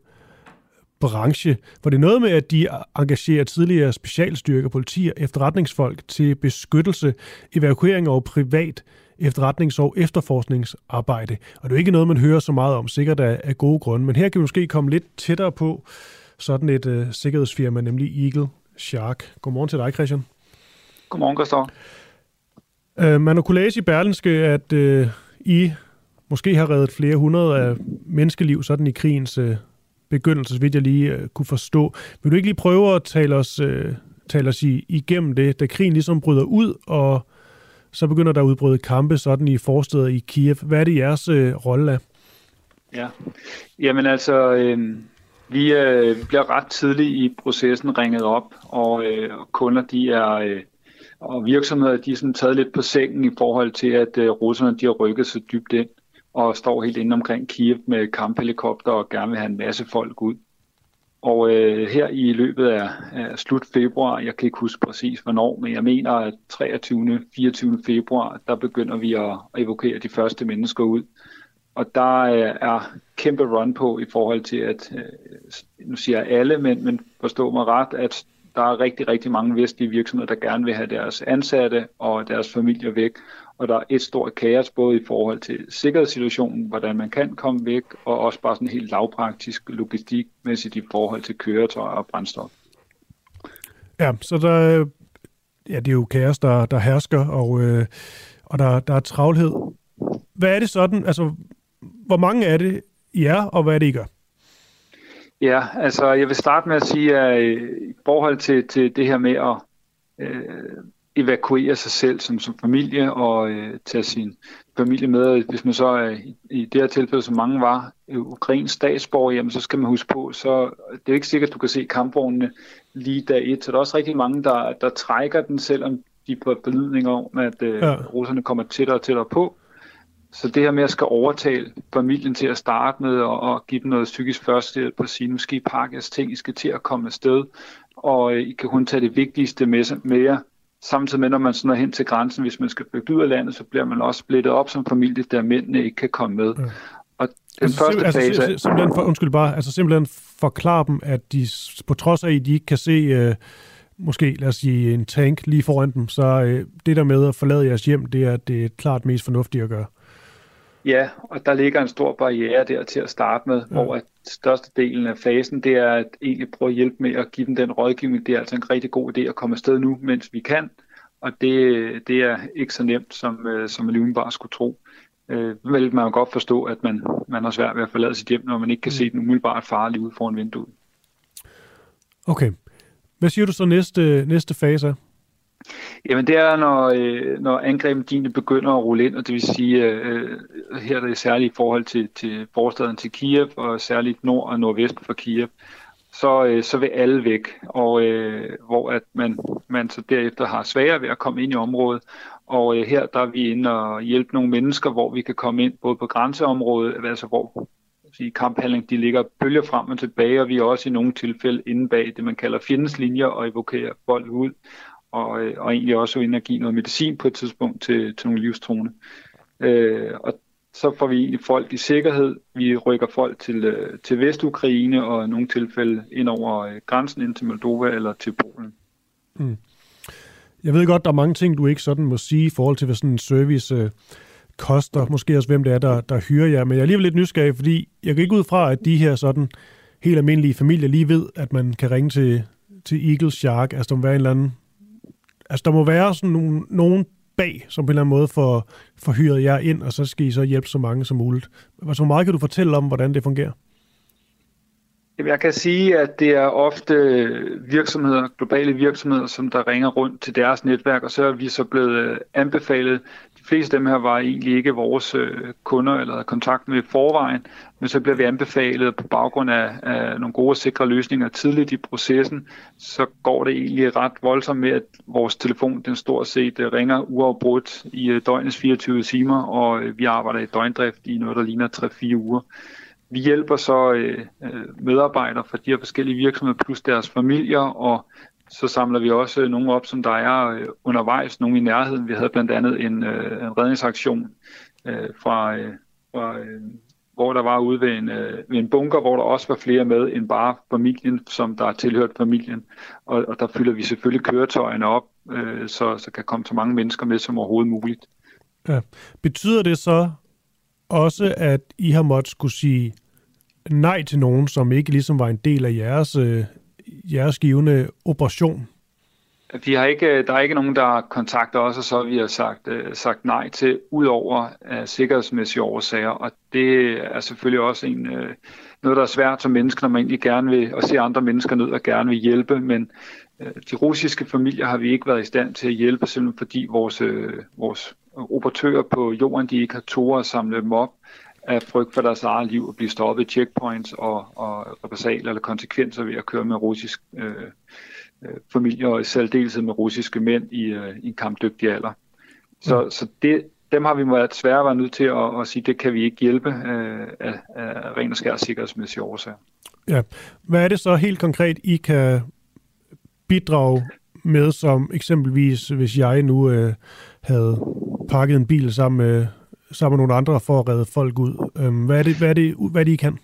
[1.01, 2.69] branche, hvor det er noget med, at de
[2.99, 7.15] engagerer tidligere specialstyrker, politi og efterretningsfolk til beskyttelse,
[7.57, 8.85] evakuering og privat
[9.19, 11.37] efterretnings- og efterforskningsarbejde.
[11.57, 13.79] Og det er jo ikke noget, man hører så meget om, sikkert af, af gode
[13.79, 15.85] grunde, men her kan vi måske komme lidt tættere på
[16.39, 19.33] sådan et uh, sikkerhedsfirma, nemlig Eagle Shark.
[19.43, 20.25] Godmorgen til dig, Christian.
[21.09, 21.73] Godmorgen, Christoffer.
[22.97, 25.07] Uh, man har kunne læse i Berlinske, at uh,
[25.41, 25.73] I
[26.29, 29.55] måske har reddet flere hundrede af menneskeliv sådan i krigens uh,
[30.09, 31.95] begyndelse, så vidt jeg lige øh, kunne forstå.
[32.23, 33.93] Vil du ikke lige prøve at tale os, øh,
[34.29, 37.27] tale os i, igennem det, da krigen ligesom bryder ud, og
[37.93, 40.57] så begynder der at udbryde kampe sådan i forsteder i Kiev.
[40.63, 41.99] Hvad er det jeres øh, rolle af?
[42.95, 43.09] Ja,
[43.79, 44.97] jamen altså, øh,
[45.49, 50.61] vi øh, bliver ret tidligt i processen ringet op, og øh, kunder de er, øh,
[51.21, 54.79] og virksomheder de er sådan taget lidt på sengen i forhold til, at øh, russerne
[54.79, 55.89] de har rykket så dybt ind
[56.37, 60.23] og står helt inde omkring Kiev med kamphelikopter og gerne vil have en masse folk
[60.23, 60.35] ud.
[61.23, 65.59] Og øh, her i løbet af, af slut februar, jeg kan ikke huske præcis hvornår,
[65.61, 67.21] men jeg mener at 23.
[67.37, 67.79] 24.
[67.87, 71.03] februar, der begynder vi at, at evokere de første mennesker ud.
[71.75, 75.03] Og der øh, er kæmpe run på i forhold til, at, øh,
[75.87, 79.57] nu siger jeg alle, men, men forstå mig ret, at der er rigtig, rigtig mange
[79.63, 83.13] vestlige virksomheder, der gerne vil have deres ansatte og deres familier væk.
[83.59, 87.61] Og der er et stort kaos, både i forhold til sikkerhedssituationen, hvordan man kan komme
[87.65, 92.51] væk, og også bare sådan helt lavpraktisk logistikmæssigt i forhold til køretøj og brændstof.
[94.01, 94.87] Ja, så der,
[95.69, 97.87] ja, det er jo kaos, der, der hersker, og, øh,
[98.45, 99.53] og der, der er travlhed.
[100.35, 101.35] Hvad er det sådan, altså,
[101.81, 104.05] hvor mange er det, I er, og hvad er det, I gør?
[105.41, 109.19] Ja, altså jeg vil starte med at sige, at i forhold til, til det her
[109.19, 109.57] med at
[110.19, 110.85] øh,
[111.17, 114.37] evakuere sig selv som, som familie og øh, tage sin
[114.77, 116.17] familie med, hvis man så er
[116.51, 120.33] i, det her tilfælde, som mange var, ukrainsk statsborger, jamen så skal man huske på,
[120.33, 122.51] så det er ikke sikkert, at du kan se kampvognene
[122.95, 126.37] lige dag et, så der er også rigtig mange, der, der trækker den, selvom de
[126.37, 127.95] på forlydning om, at øh, ja.
[127.95, 129.57] russerne kommer tættere og tættere på.
[130.33, 133.81] Så det her med at skal overtale familien til at starte med og, og give
[133.81, 136.69] dem noget psykisk førstehjælp og sige, nu skal I pakke jeres ting, I skal til
[136.69, 137.45] at komme afsted,
[137.97, 140.39] og øh, I kan kun tage det vigtigste med, med jer.
[140.91, 143.29] Samtidig med, når man sådan er hen til grænsen, hvis man skal flygte ud af
[143.29, 146.55] landet, så bliver man også splittet op som familie, der mændene ikke kan komme med.
[146.59, 146.65] Ja.
[147.19, 148.59] Og den altså, første altså, fase...
[148.59, 150.07] Simpelthen for, undskyld bare, altså simpelthen
[150.41, 151.47] forklare dem, at de
[151.87, 152.91] på trods af, at de ikke kan se...
[152.91, 153.35] Øh,
[153.99, 157.35] måske, lad os sige, en tank lige foran dem, så øh, det der med at
[157.35, 159.87] forlade jeres hjem, det er det er klart mest fornuftigt at gøre.
[160.87, 163.75] Ja, og der ligger en stor barriere der til at starte med, ja.
[163.75, 167.47] hvor at størstedelen af fasen, det er at egentlig prøve at hjælpe med at give
[167.47, 168.27] dem den rådgivning.
[168.27, 170.71] Det er altså en rigtig god idé at komme afsted nu, mens vi kan,
[171.21, 174.81] og det, det er ikke så nemt, som, øh, som man bare skulle tro.
[175.29, 178.29] Øh, vel man jo godt forstå, at man, man har svært ved at forlade sit
[178.29, 178.95] hjem, når man ikke kan mm.
[178.95, 180.69] se den umiddelbart farlige ud foran vinduet.
[182.27, 182.53] Okay.
[183.19, 184.95] Hvad siger du så næste, næste fase
[186.09, 189.85] Jamen det er, når, øh, når angrebene begynder at rulle ind, og det vil sige,
[189.85, 190.41] øh,
[190.83, 194.61] her er det særligt i forhold til, til forstaden til Kiev, og særligt nord og
[194.61, 195.49] nordvest for Kiev,
[196.13, 199.39] så, øh, så vil alle væk, og øh, hvor at man,
[199.69, 202.03] man så derefter har sværere ved at komme ind i området.
[202.47, 205.65] Og øh, her der er vi inde og hjælpe nogle mennesker, hvor vi kan komme
[205.65, 207.69] ind både på grænseområdet, altså hvor
[208.17, 211.63] sige, kamphandling de ligger bølger frem og tilbage, og vi er også i nogle tilfælde
[211.67, 214.51] inde bag det, man kalder fjendens linjer, og evokerer folk ud
[215.13, 218.29] og, øh, og egentlig også ind og give noget medicin på et tidspunkt til, til
[218.29, 218.93] nogle livstruende.
[219.61, 220.41] Øh, og
[220.75, 222.37] så får vi egentlig folk i sikkerhed.
[222.55, 227.23] Vi rykker folk til, øh, til Vestukraine og i nogle tilfælde ind over øh, grænsen
[227.23, 228.73] ind til Moldova eller til Polen.
[229.35, 229.57] Mm.
[230.65, 232.85] Jeg ved godt, der er mange ting, du ikke sådan må sige i forhold til,
[232.85, 233.91] hvad sådan en service øh,
[234.59, 235.07] koster.
[235.11, 236.65] Måske også, hvem det er, der, der hyrer jer.
[236.65, 239.17] Men jeg er alligevel lidt nysgerrig, fordi jeg kan ikke ud fra, at de her
[239.17, 239.49] sådan
[240.03, 242.43] helt almindelige familier lige ved, at man kan ringe til,
[242.85, 243.73] til Eagle Shark.
[243.73, 244.53] Altså, der må være en eller anden
[245.51, 247.07] altså der må være sådan nogen, nogen
[247.37, 250.27] bag, som på en eller anden måde får, får hyret jer ind, og så skal
[250.27, 251.49] I så hjælpe så mange som muligt.
[251.89, 253.53] Altså, hvor meget kan du fortælle om, hvordan det fungerer?
[255.19, 256.95] Jeg kan sige, at det er ofte
[257.61, 261.65] virksomheder, globale virksomheder, som der ringer rundt til deres netværk, og så er vi så
[261.65, 263.01] blevet øh, anbefalet
[263.39, 267.47] De fleste af dem her var egentlig ikke vores øh, kunder eller kontakt med forvejen,
[267.81, 271.73] men så bliver vi anbefalet på baggrund af, af nogle gode og sikre løsninger tidligt
[271.73, 272.49] i processen,
[272.79, 277.01] så går det egentlig ret voldsomt med, at vores telefon den stort set øh, ringer
[277.01, 281.69] uafbrudt i døgnets 24 timer, og vi arbejder i døgndrift i noget, der ligner
[282.13, 282.41] 3-4 uger.
[283.11, 288.07] Vi hjælper så øh, øh, medarbejdere fra de her forskellige virksomheder plus deres familier, og
[288.51, 292.09] så samler vi også øh, nogle op, som der er øh, undervejs, nogle i nærheden.
[292.09, 294.27] Vi havde blandt andet en, øh, en redningsaktion
[294.85, 295.75] øh, fra, øh,
[296.15, 296.61] fra øh,
[297.15, 299.85] hvor der var ude ved en, øh, ved en bunker, hvor der også var flere
[299.85, 302.65] med end bare familien, som der er tilhørt familien.
[303.07, 306.75] Og, og der fylder vi selvfølgelig køretøjerne op, øh, så, så kan komme så mange
[306.75, 308.07] mennesker med som overhovedet muligt.
[308.69, 308.81] Ja.
[309.23, 310.11] Betyder det så
[310.89, 312.95] også, at I har måttet skulle sige
[313.71, 316.45] nej til nogen, som ikke ligesom var en del af jeres øh,
[317.13, 318.69] jeres givende operation?
[319.65, 322.69] Vi har ikke, der er ikke nogen, der kontakter os, og så vi har sagt,
[322.69, 326.09] øh, sagt nej til, udover af sikkerhedsmæssige årsager.
[326.09, 328.35] Og det er selvfølgelig også en, øh,
[328.83, 331.57] noget, der er svært som mennesker, når man egentlig gerne vil og se andre mennesker
[331.57, 332.61] ned og gerne vil hjælpe.
[332.61, 332.91] Men
[333.41, 337.01] de russiske familier har vi ikke været i stand til at hjælpe, simpelthen fordi vores,
[337.01, 340.93] øh, vores operatører på jorden, de ikke har tåret at samle dem op
[341.43, 345.41] af frygt for deres eget liv at blive stoppet i checkpoints og, og repressalier eller
[345.41, 347.35] konsekvenser ved at køre med russisk øh,
[348.23, 351.93] øh, familier og i særdeleshed med russiske mænd i, øh, i en kampdygtig alder.
[352.61, 352.91] Så, mm.
[352.91, 355.93] så det, dem har vi været svære været nødt til at, at sige, det kan
[355.93, 359.37] vi ikke hjælpe øh, af, af ren og skær sikkerhedsmæssige årsager.
[359.89, 360.03] Ja.
[360.43, 362.21] Hvad er det så helt konkret, I kan
[363.29, 363.83] bidrage
[364.25, 366.75] med, som eksempelvis, hvis jeg nu øh,
[367.23, 367.61] havde
[368.09, 369.27] pakket en bil sammen med,
[369.73, 371.51] sammen med nogle andre for at redde folk ud?
[371.57, 373.19] Øh, hvad, er det, hvad, er det, hvad er det, I kan?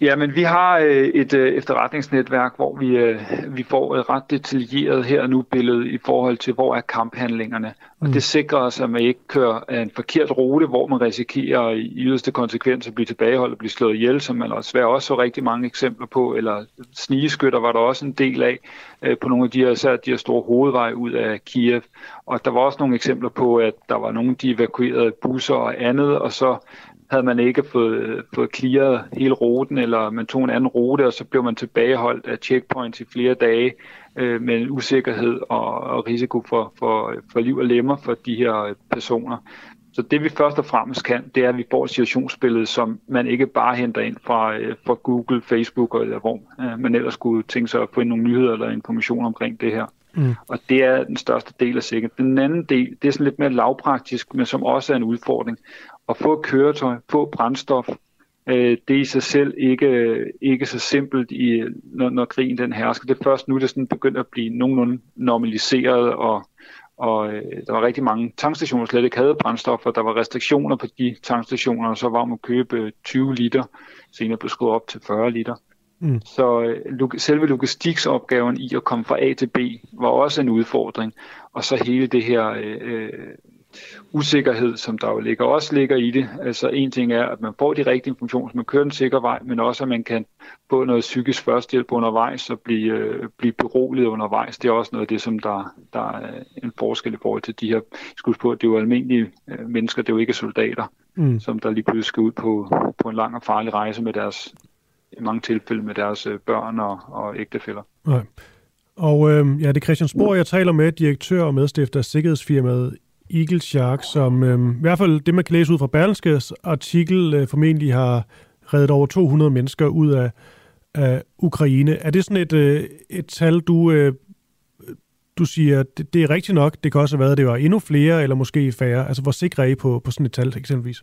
[0.00, 4.30] Ja, men vi har øh, et øh, efterretningsnetværk, hvor vi, øh, vi får et ret
[4.30, 7.74] detaljeret her og nu billede i forhold til, hvor er kamphandlingerne.
[8.00, 8.12] Og Mm.
[8.12, 12.32] det sikrer os, at man ikke kører en forkert rute, hvor man risikerer i yderste
[12.32, 15.66] konsekvens at blive tilbageholdt og blive slået ihjel, som man desværre også så rigtig mange
[15.66, 16.64] eksempler på, eller
[16.94, 18.58] snigeskytter var der også en del af
[19.02, 21.82] øh, på nogle af de her, især de her store hovedveje ud af Kiev.
[22.26, 25.82] Og der var også nogle eksempler på, at der var nogle, de evakuerede busser og
[25.82, 26.56] andet, og så
[27.14, 31.12] havde man ikke fået, fået clearet hele ruten, eller man tog en anden rute, og
[31.12, 33.72] så blev man tilbageholdt af checkpoints i flere dage
[34.16, 38.34] øh, med en usikkerhed og, og risiko for, for, for liv og lemmer for de
[38.34, 39.36] her personer.
[39.92, 43.00] Så det vi først og fremmest kan, det er, at vi får et situationsbillede, som
[43.08, 47.14] man ikke bare henter ind fra, øh, fra Google, Facebook eller hvor øh, man ellers
[47.14, 49.86] skulle tænke sig at få ind nogle nyheder eller information omkring det her.
[50.16, 50.34] Mm.
[50.48, 52.26] Og det er den største del af sikkerheden.
[52.26, 55.58] Den anden del, det er sådan lidt mere lavpraktisk, men som også er en udfordring.
[56.08, 57.88] At få køretøj, få brændstof,
[58.48, 62.72] øh, det er i sig selv ikke, ikke så simpelt, i, når, når krigen den
[62.72, 63.06] hersker.
[63.06, 66.48] Det er først nu, det sådan begynder at blive nogenlunde normaliseret, og,
[66.96, 70.16] og øh, der var rigtig mange tankstationer, der slet ikke havde brændstof, og der var
[70.16, 73.62] restriktioner på de tankstationer, og så var man at købe 20 liter,
[74.12, 75.54] senere blev skruet op til 40 liter.
[75.98, 76.20] Mm.
[76.24, 79.58] Så øh, log- selve logistiksopgaven i at komme fra A til B
[79.92, 81.12] var også en udfordring.
[81.52, 83.08] Og så hele det her øh, øh,
[84.14, 86.28] usikkerhed, som der jo ligger, også ligger i det.
[86.42, 89.20] Altså en ting er, at man får de rigtige informationer, så man kører en sikker
[89.20, 90.26] vej, men også at man kan
[90.70, 94.58] få noget psykisk førstehjælp undervejs og blive, øh, blive beroliget undervejs.
[94.58, 97.60] Det er også noget af det, som der, der er en forskel i forhold til
[97.60, 97.80] de her,
[98.16, 100.86] skulle på, at det er jo almindelige øh, mennesker, det er jo ikke soldater,
[101.16, 101.40] Mm.
[101.40, 102.68] som der lige pludselig skal ud på,
[102.98, 104.54] på en lang og farlig rejse med deres,
[105.12, 107.82] i mange tilfælde med deres øh, børn og, og ægtefæller.
[108.06, 108.20] Nej.
[108.96, 112.96] Og øh, ja, det er Christian Spor, jeg taler med, direktør og medstifter af sikkerhedsfirmaet
[113.30, 117.34] Eagle Shark, som øh, i hvert fald det, man kan læse ud fra Berlingskes artikel,
[117.34, 118.26] øh, formentlig har
[118.64, 120.30] reddet over 200 mennesker ud af,
[120.94, 121.96] af Ukraine.
[121.96, 124.12] Er det sådan et, øh, et tal, du, øh,
[125.38, 127.56] du siger, det, det er rigtigt nok, det kan også have været, at det var
[127.56, 129.08] endnu flere, eller måske færre?
[129.08, 131.02] Altså, hvor sikre er I på, på sådan et tal, eksempelvis?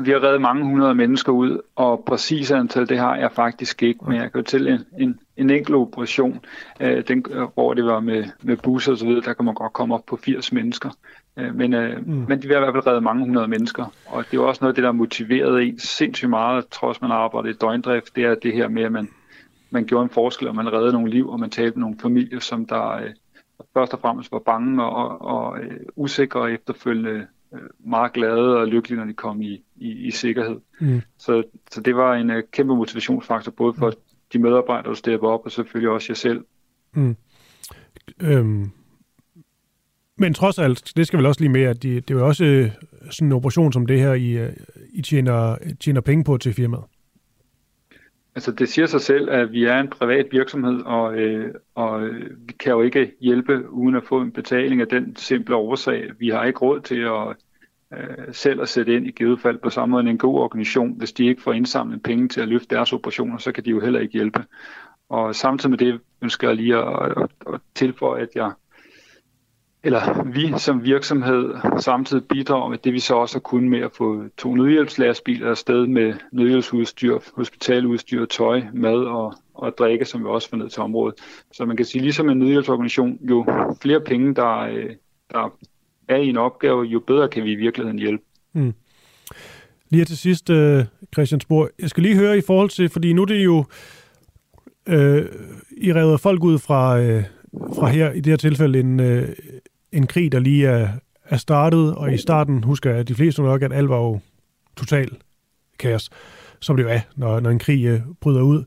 [0.00, 4.00] Vi har reddet mange hundrede mennesker ud, og præcis antal, det har jeg faktisk ikke,
[4.04, 6.40] men jeg kan til en, en, en enkelt operation,
[6.80, 9.54] øh, den, øh, hvor det var med, med busser og så videre, der kan man
[9.54, 10.90] godt komme op på 80 mennesker.
[11.36, 12.24] Øh, men, øh, Mm.
[12.28, 14.72] men de vil i hvert fald redde mange hundrede mennesker, og det er også noget
[14.72, 18.24] af det, der har motiveret en sindssygt meget, trods man har arbejdet i døgndrift, det
[18.24, 19.08] er det her med, at man,
[19.70, 22.66] man gjorde en forskel, og man reddede nogle liv, og man talte nogle familier, som
[22.66, 23.10] der øh,
[23.74, 27.26] først og fremmest var bange og, og, og øh, usikre og efterfølgende
[27.86, 30.56] meget glade og lykkelige, når de kom i, i, i sikkerhed.
[30.80, 31.00] Mm.
[31.18, 33.92] Så, så det var en øh, kæmpe motivationsfaktor, både for
[34.32, 36.44] de medarbejdere, der stepper op, og selvfølgelig også jer selv.
[36.94, 37.16] Mm.
[38.20, 38.70] Øhm.
[40.16, 42.44] Men trods alt, det skal vel også lige med, at de, det er jo også
[42.44, 42.70] øh,
[43.10, 44.52] sådan en operation som det her, I, øh,
[44.92, 46.84] I tjener, tjener penge på til firmaet.
[48.34, 52.48] Altså det siger sig selv, at vi er en privat virksomhed, og, øh, og øh,
[52.48, 56.10] vi kan jo ikke hjælpe uden at få en betaling af den simple årsag.
[56.18, 57.36] Vi har ikke råd til at
[57.98, 60.98] øh, selv at sætte ind i givet fald på samme måde end en god organisation.
[60.98, 63.80] Hvis de ikke får indsamlet penge til at løfte deres operationer, så kan de jo
[63.80, 64.44] heller ikke hjælpe.
[65.08, 68.52] Og samtidig med det ønsker jeg lige at, at, at tilføje, at jeg
[69.84, 73.90] eller vi som virksomhed samtidig bidrager med det, vi så også har kunnet med at
[73.96, 80.50] få to nødhjælpslastbiler afsted med nødhjælpsudstyr, hospitaludstyr, tøj, mad og, og drikke, som vi også
[80.50, 81.14] får ned til området.
[81.52, 83.46] Så man kan sige, ligesom en nødhjælpsorganisation, jo
[83.82, 84.90] flere penge, der, øh,
[85.30, 85.54] der
[86.08, 88.24] er i en opgave, jo bedre kan vi i virkeligheden hjælpe.
[88.52, 88.74] Mm.
[89.90, 90.84] Lige her til sidst, øh,
[91.14, 93.64] Christian Spor, jeg skal lige høre i forhold til, fordi nu er det jo,
[94.88, 95.26] øh,
[95.76, 99.28] I redder folk ud fra, øh, fra her, i det her tilfælde, en, øh,
[99.92, 100.88] en krig, der lige er,
[101.24, 104.20] er startet, og i starten husker jeg, at de fleste nok, at alt var jo
[104.76, 105.10] total
[105.78, 106.10] kaos,
[106.60, 108.64] som det jo er, når, når en krig øh, bryder ud.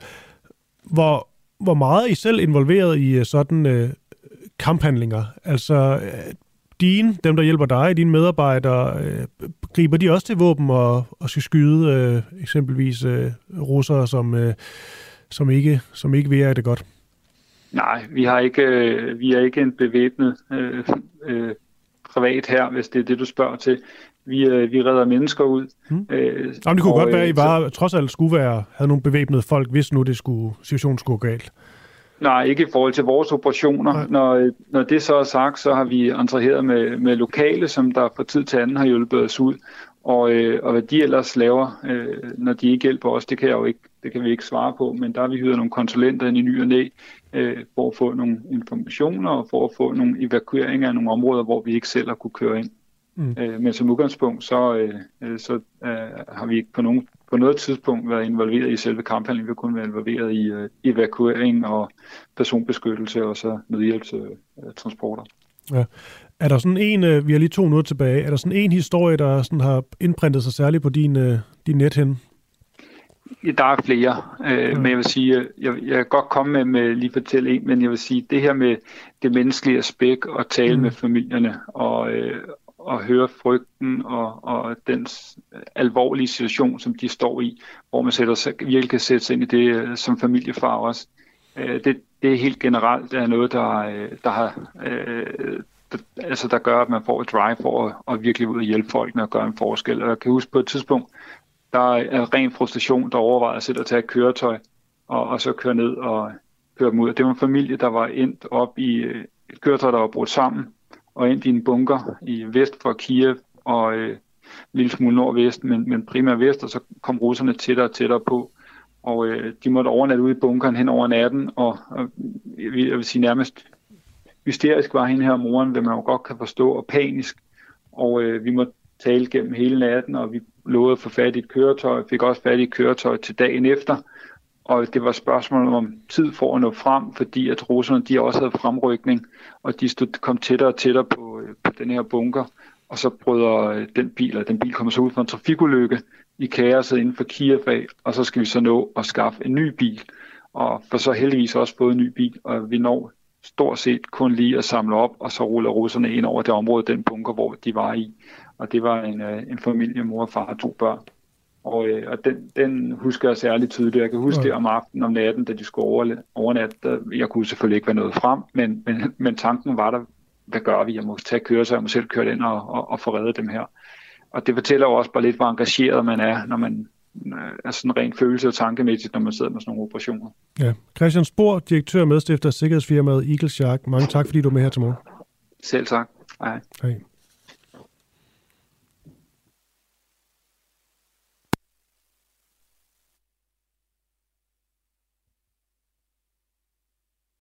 [0.84, 1.28] Hvor,
[1.60, 3.90] hvor meget er I selv involveret i øh, sådan øh,
[4.60, 5.26] kamphandlinger?
[5.44, 6.34] Altså, øh,
[6.82, 9.26] dine, dem der hjælper dig, dine medarbejdere, øh,
[9.74, 14.54] griber de også til våben og, og skal skyde øh, eksempelvis øh, russere, som, øh,
[15.30, 16.86] som, ikke, som ikke vil det godt?
[17.76, 20.84] Nej, vi har ikke, øh, vi er ikke en bevæbnet øh,
[21.26, 21.56] øh,
[22.14, 23.82] privat her, hvis det er det, du spørger til.
[24.26, 25.68] Vi, øh, vi redder mennesker ud.
[25.90, 26.08] Hmm.
[26.10, 28.64] Øh, Jamen, det kunne og, godt være, at I øh, bare, trods alt skulle være,
[28.72, 31.52] havde nogle bevæbnede folk, hvis nu det skulle, situationen skulle gå galt.
[32.20, 34.08] Nej, ikke i forhold til vores operationer.
[34.10, 38.10] Når, når det så er sagt, så har vi interageret med, med lokale, som der
[38.16, 39.54] fra tid til anden har hjulpet os ud.
[40.04, 43.50] Og, øh, og hvad de ellers laver, øh, når de ikke hjælper os, det kan,
[43.50, 45.72] jeg jo ikke, det kan vi ikke svare på, men der har vi hyret nogle
[45.72, 46.88] konsulenter ind i ny og næ,
[47.34, 51.44] øh, for at få nogle informationer og for at få nogle evakueringer af nogle områder,
[51.44, 52.70] hvor vi ikke selv har kunne køre ind.
[53.16, 53.36] Mm.
[53.40, 55.54] Øh, men som udgangspunkt, så, øh, øh så
[55.86, 55.90] øh,
[56.28, 59.48] har vi ikke på, nogen, på noget tidspunkt været involveret i selve kamphandlingen.
[59.48, 61.90] Vi har kun været involveret i øh, evakuering og
[62.38, 65.24] personbeskyttelse og så nødhjælpstransporter.
[65.72, 65.86] Ja.
[66.40, 68.72] Er der sådan en, øh, vi har lige to minutter tilbage, er der sådan en
[68.72, 72.12] historie, der sådan har indprintet sig særligt på din, øh, din nethænde?
[72.12, 72.35] Ja,
[73.58, 74.82] der er flere, øh, mm.
[74.82, 77.82] men jeg vil sige, jeg, jeg kan godt komme med, med lige fortælle en, men
[77.82, 78.78] jeg vil sige, det her med
[79.22, 80.82] det menneskelige aspekt og tale mm.
[80.82, 82.42] med familierne og, øh,
[82.78, 85.08] og høre frygten og, og den
[85.76, 89.46] alvorlige situation, som de står i, hvor man sætter, virkelig kan sætte sig ind i
[89.46, 91.08] det øh, som familiefar også.
[91.56, 95.60] Øh, det, det er helt generelt er noget, der, øh, der har øh,
[95.92, 98.64] der, altså der gør, at man får et drive for at, at virkelig ud og
[98.64, 100.04] hjælpe folkene og gøre en forskel.
[100.04, 101.12] Og jeg kan huske på et tidspunkt,
[101.76, 104.58] der er ren frustration, der overvejer at tage et køretøj
[105.08, 106.32] og, og så køre ned og
[106.80, 107.14] køre dem ud.
[107.14, 110.30] Det var en familie, der var endt op i øh, et køretøj, der var brudt
[110.30, 110.66] sammen,
[111.16, 113.36] og ind i en bunker i vest for Kiev
[113.66, 114.18] og øh, en
[114.74, 118.52] lille smule nordvest, men, men primært vest, og så kom russerne tættere og tættere på.
[119.04, 122.10] Og øh, de måtte overnatte ude i bunkeren hen over natten, og, og
[122.58, 123.66] jeg, vil, jeg vil sige nærmest
[124.46, 127.38] hysterisk var hende her moren, hvad man jo godt kan forstå, og panisk.
[127.92, 128.74] Og øh, vi måtte
[129.06, 132.42] talte gennem hele natten, og vi lovede at få fat i et køretøj, fik også
[132.42, 133.98] fat i et køretøj til dagen efter.
[134.64, 138.40] Og det var spørgsmål om tid for at nå frem, fordi at russerne de også
[138.40, 139.26] havde fremrykning,
[139.64, 142.44] og de stod, kom tættere og tættere på, øh, på den her bunker.
[142.90, 146.00] Og så bryder øh, den bil, og den bil kommer så ud fra en trafikulykke
[146.38, 149.56] i kaoset inden for Kiev af, og så skal vi så nå at skaffe en
[149.56, 150.02] ny bil.
[150.54, 153.12] Og for så heldigvis også fået en ny bil, og vi når
[153.44, 156.94] stort set kun lige at samle op, og så ruller russerne ind over det område,
[156.94, 158.14] den bunker, hvor de var i.
[158.58, 161.00] Og det var en, øh, en familie, mor og far og to børn.
[161.64, 164.02] Og, øh, og den, den husker jeg særligt tydeligt.
[164.02, 164.44] Jeg kan huske ja.
[164.44, 167.00] det om aftenen, om natten, da de skulle over, overnatte.
[167.14, 170.00] Jeg kunne selvfølgelig ikke være noget frem, men, men, men tanken var der,
[170.46, 170.96] hvad gør vi?
[170.96, 173.48] Jeg må tage køretøj, jeg må selv køre ind og, og, og få reddet dem
[173.48, 173.70] her.
[174.32, 176.88] Og det fortæller jo også bare lidt, hvor engageret man er, når man
[177.66, 180.30] er sådan rent følelse- og tankemæssigt, når man sidder med sådan nogle operationer.
[180.60, 180.74] Ja.
[180.98, 183.88] Christian Spor, direktør og medstifter af sikkerhedsfirmaet Eagle Shark.
[183.88, 184.96] Mange tak, fordi du er med her til morgen.
[185.64, 186.10] Selv tak.
[186.42, 186.60] Hej.
[186.82, 186.96] Hej.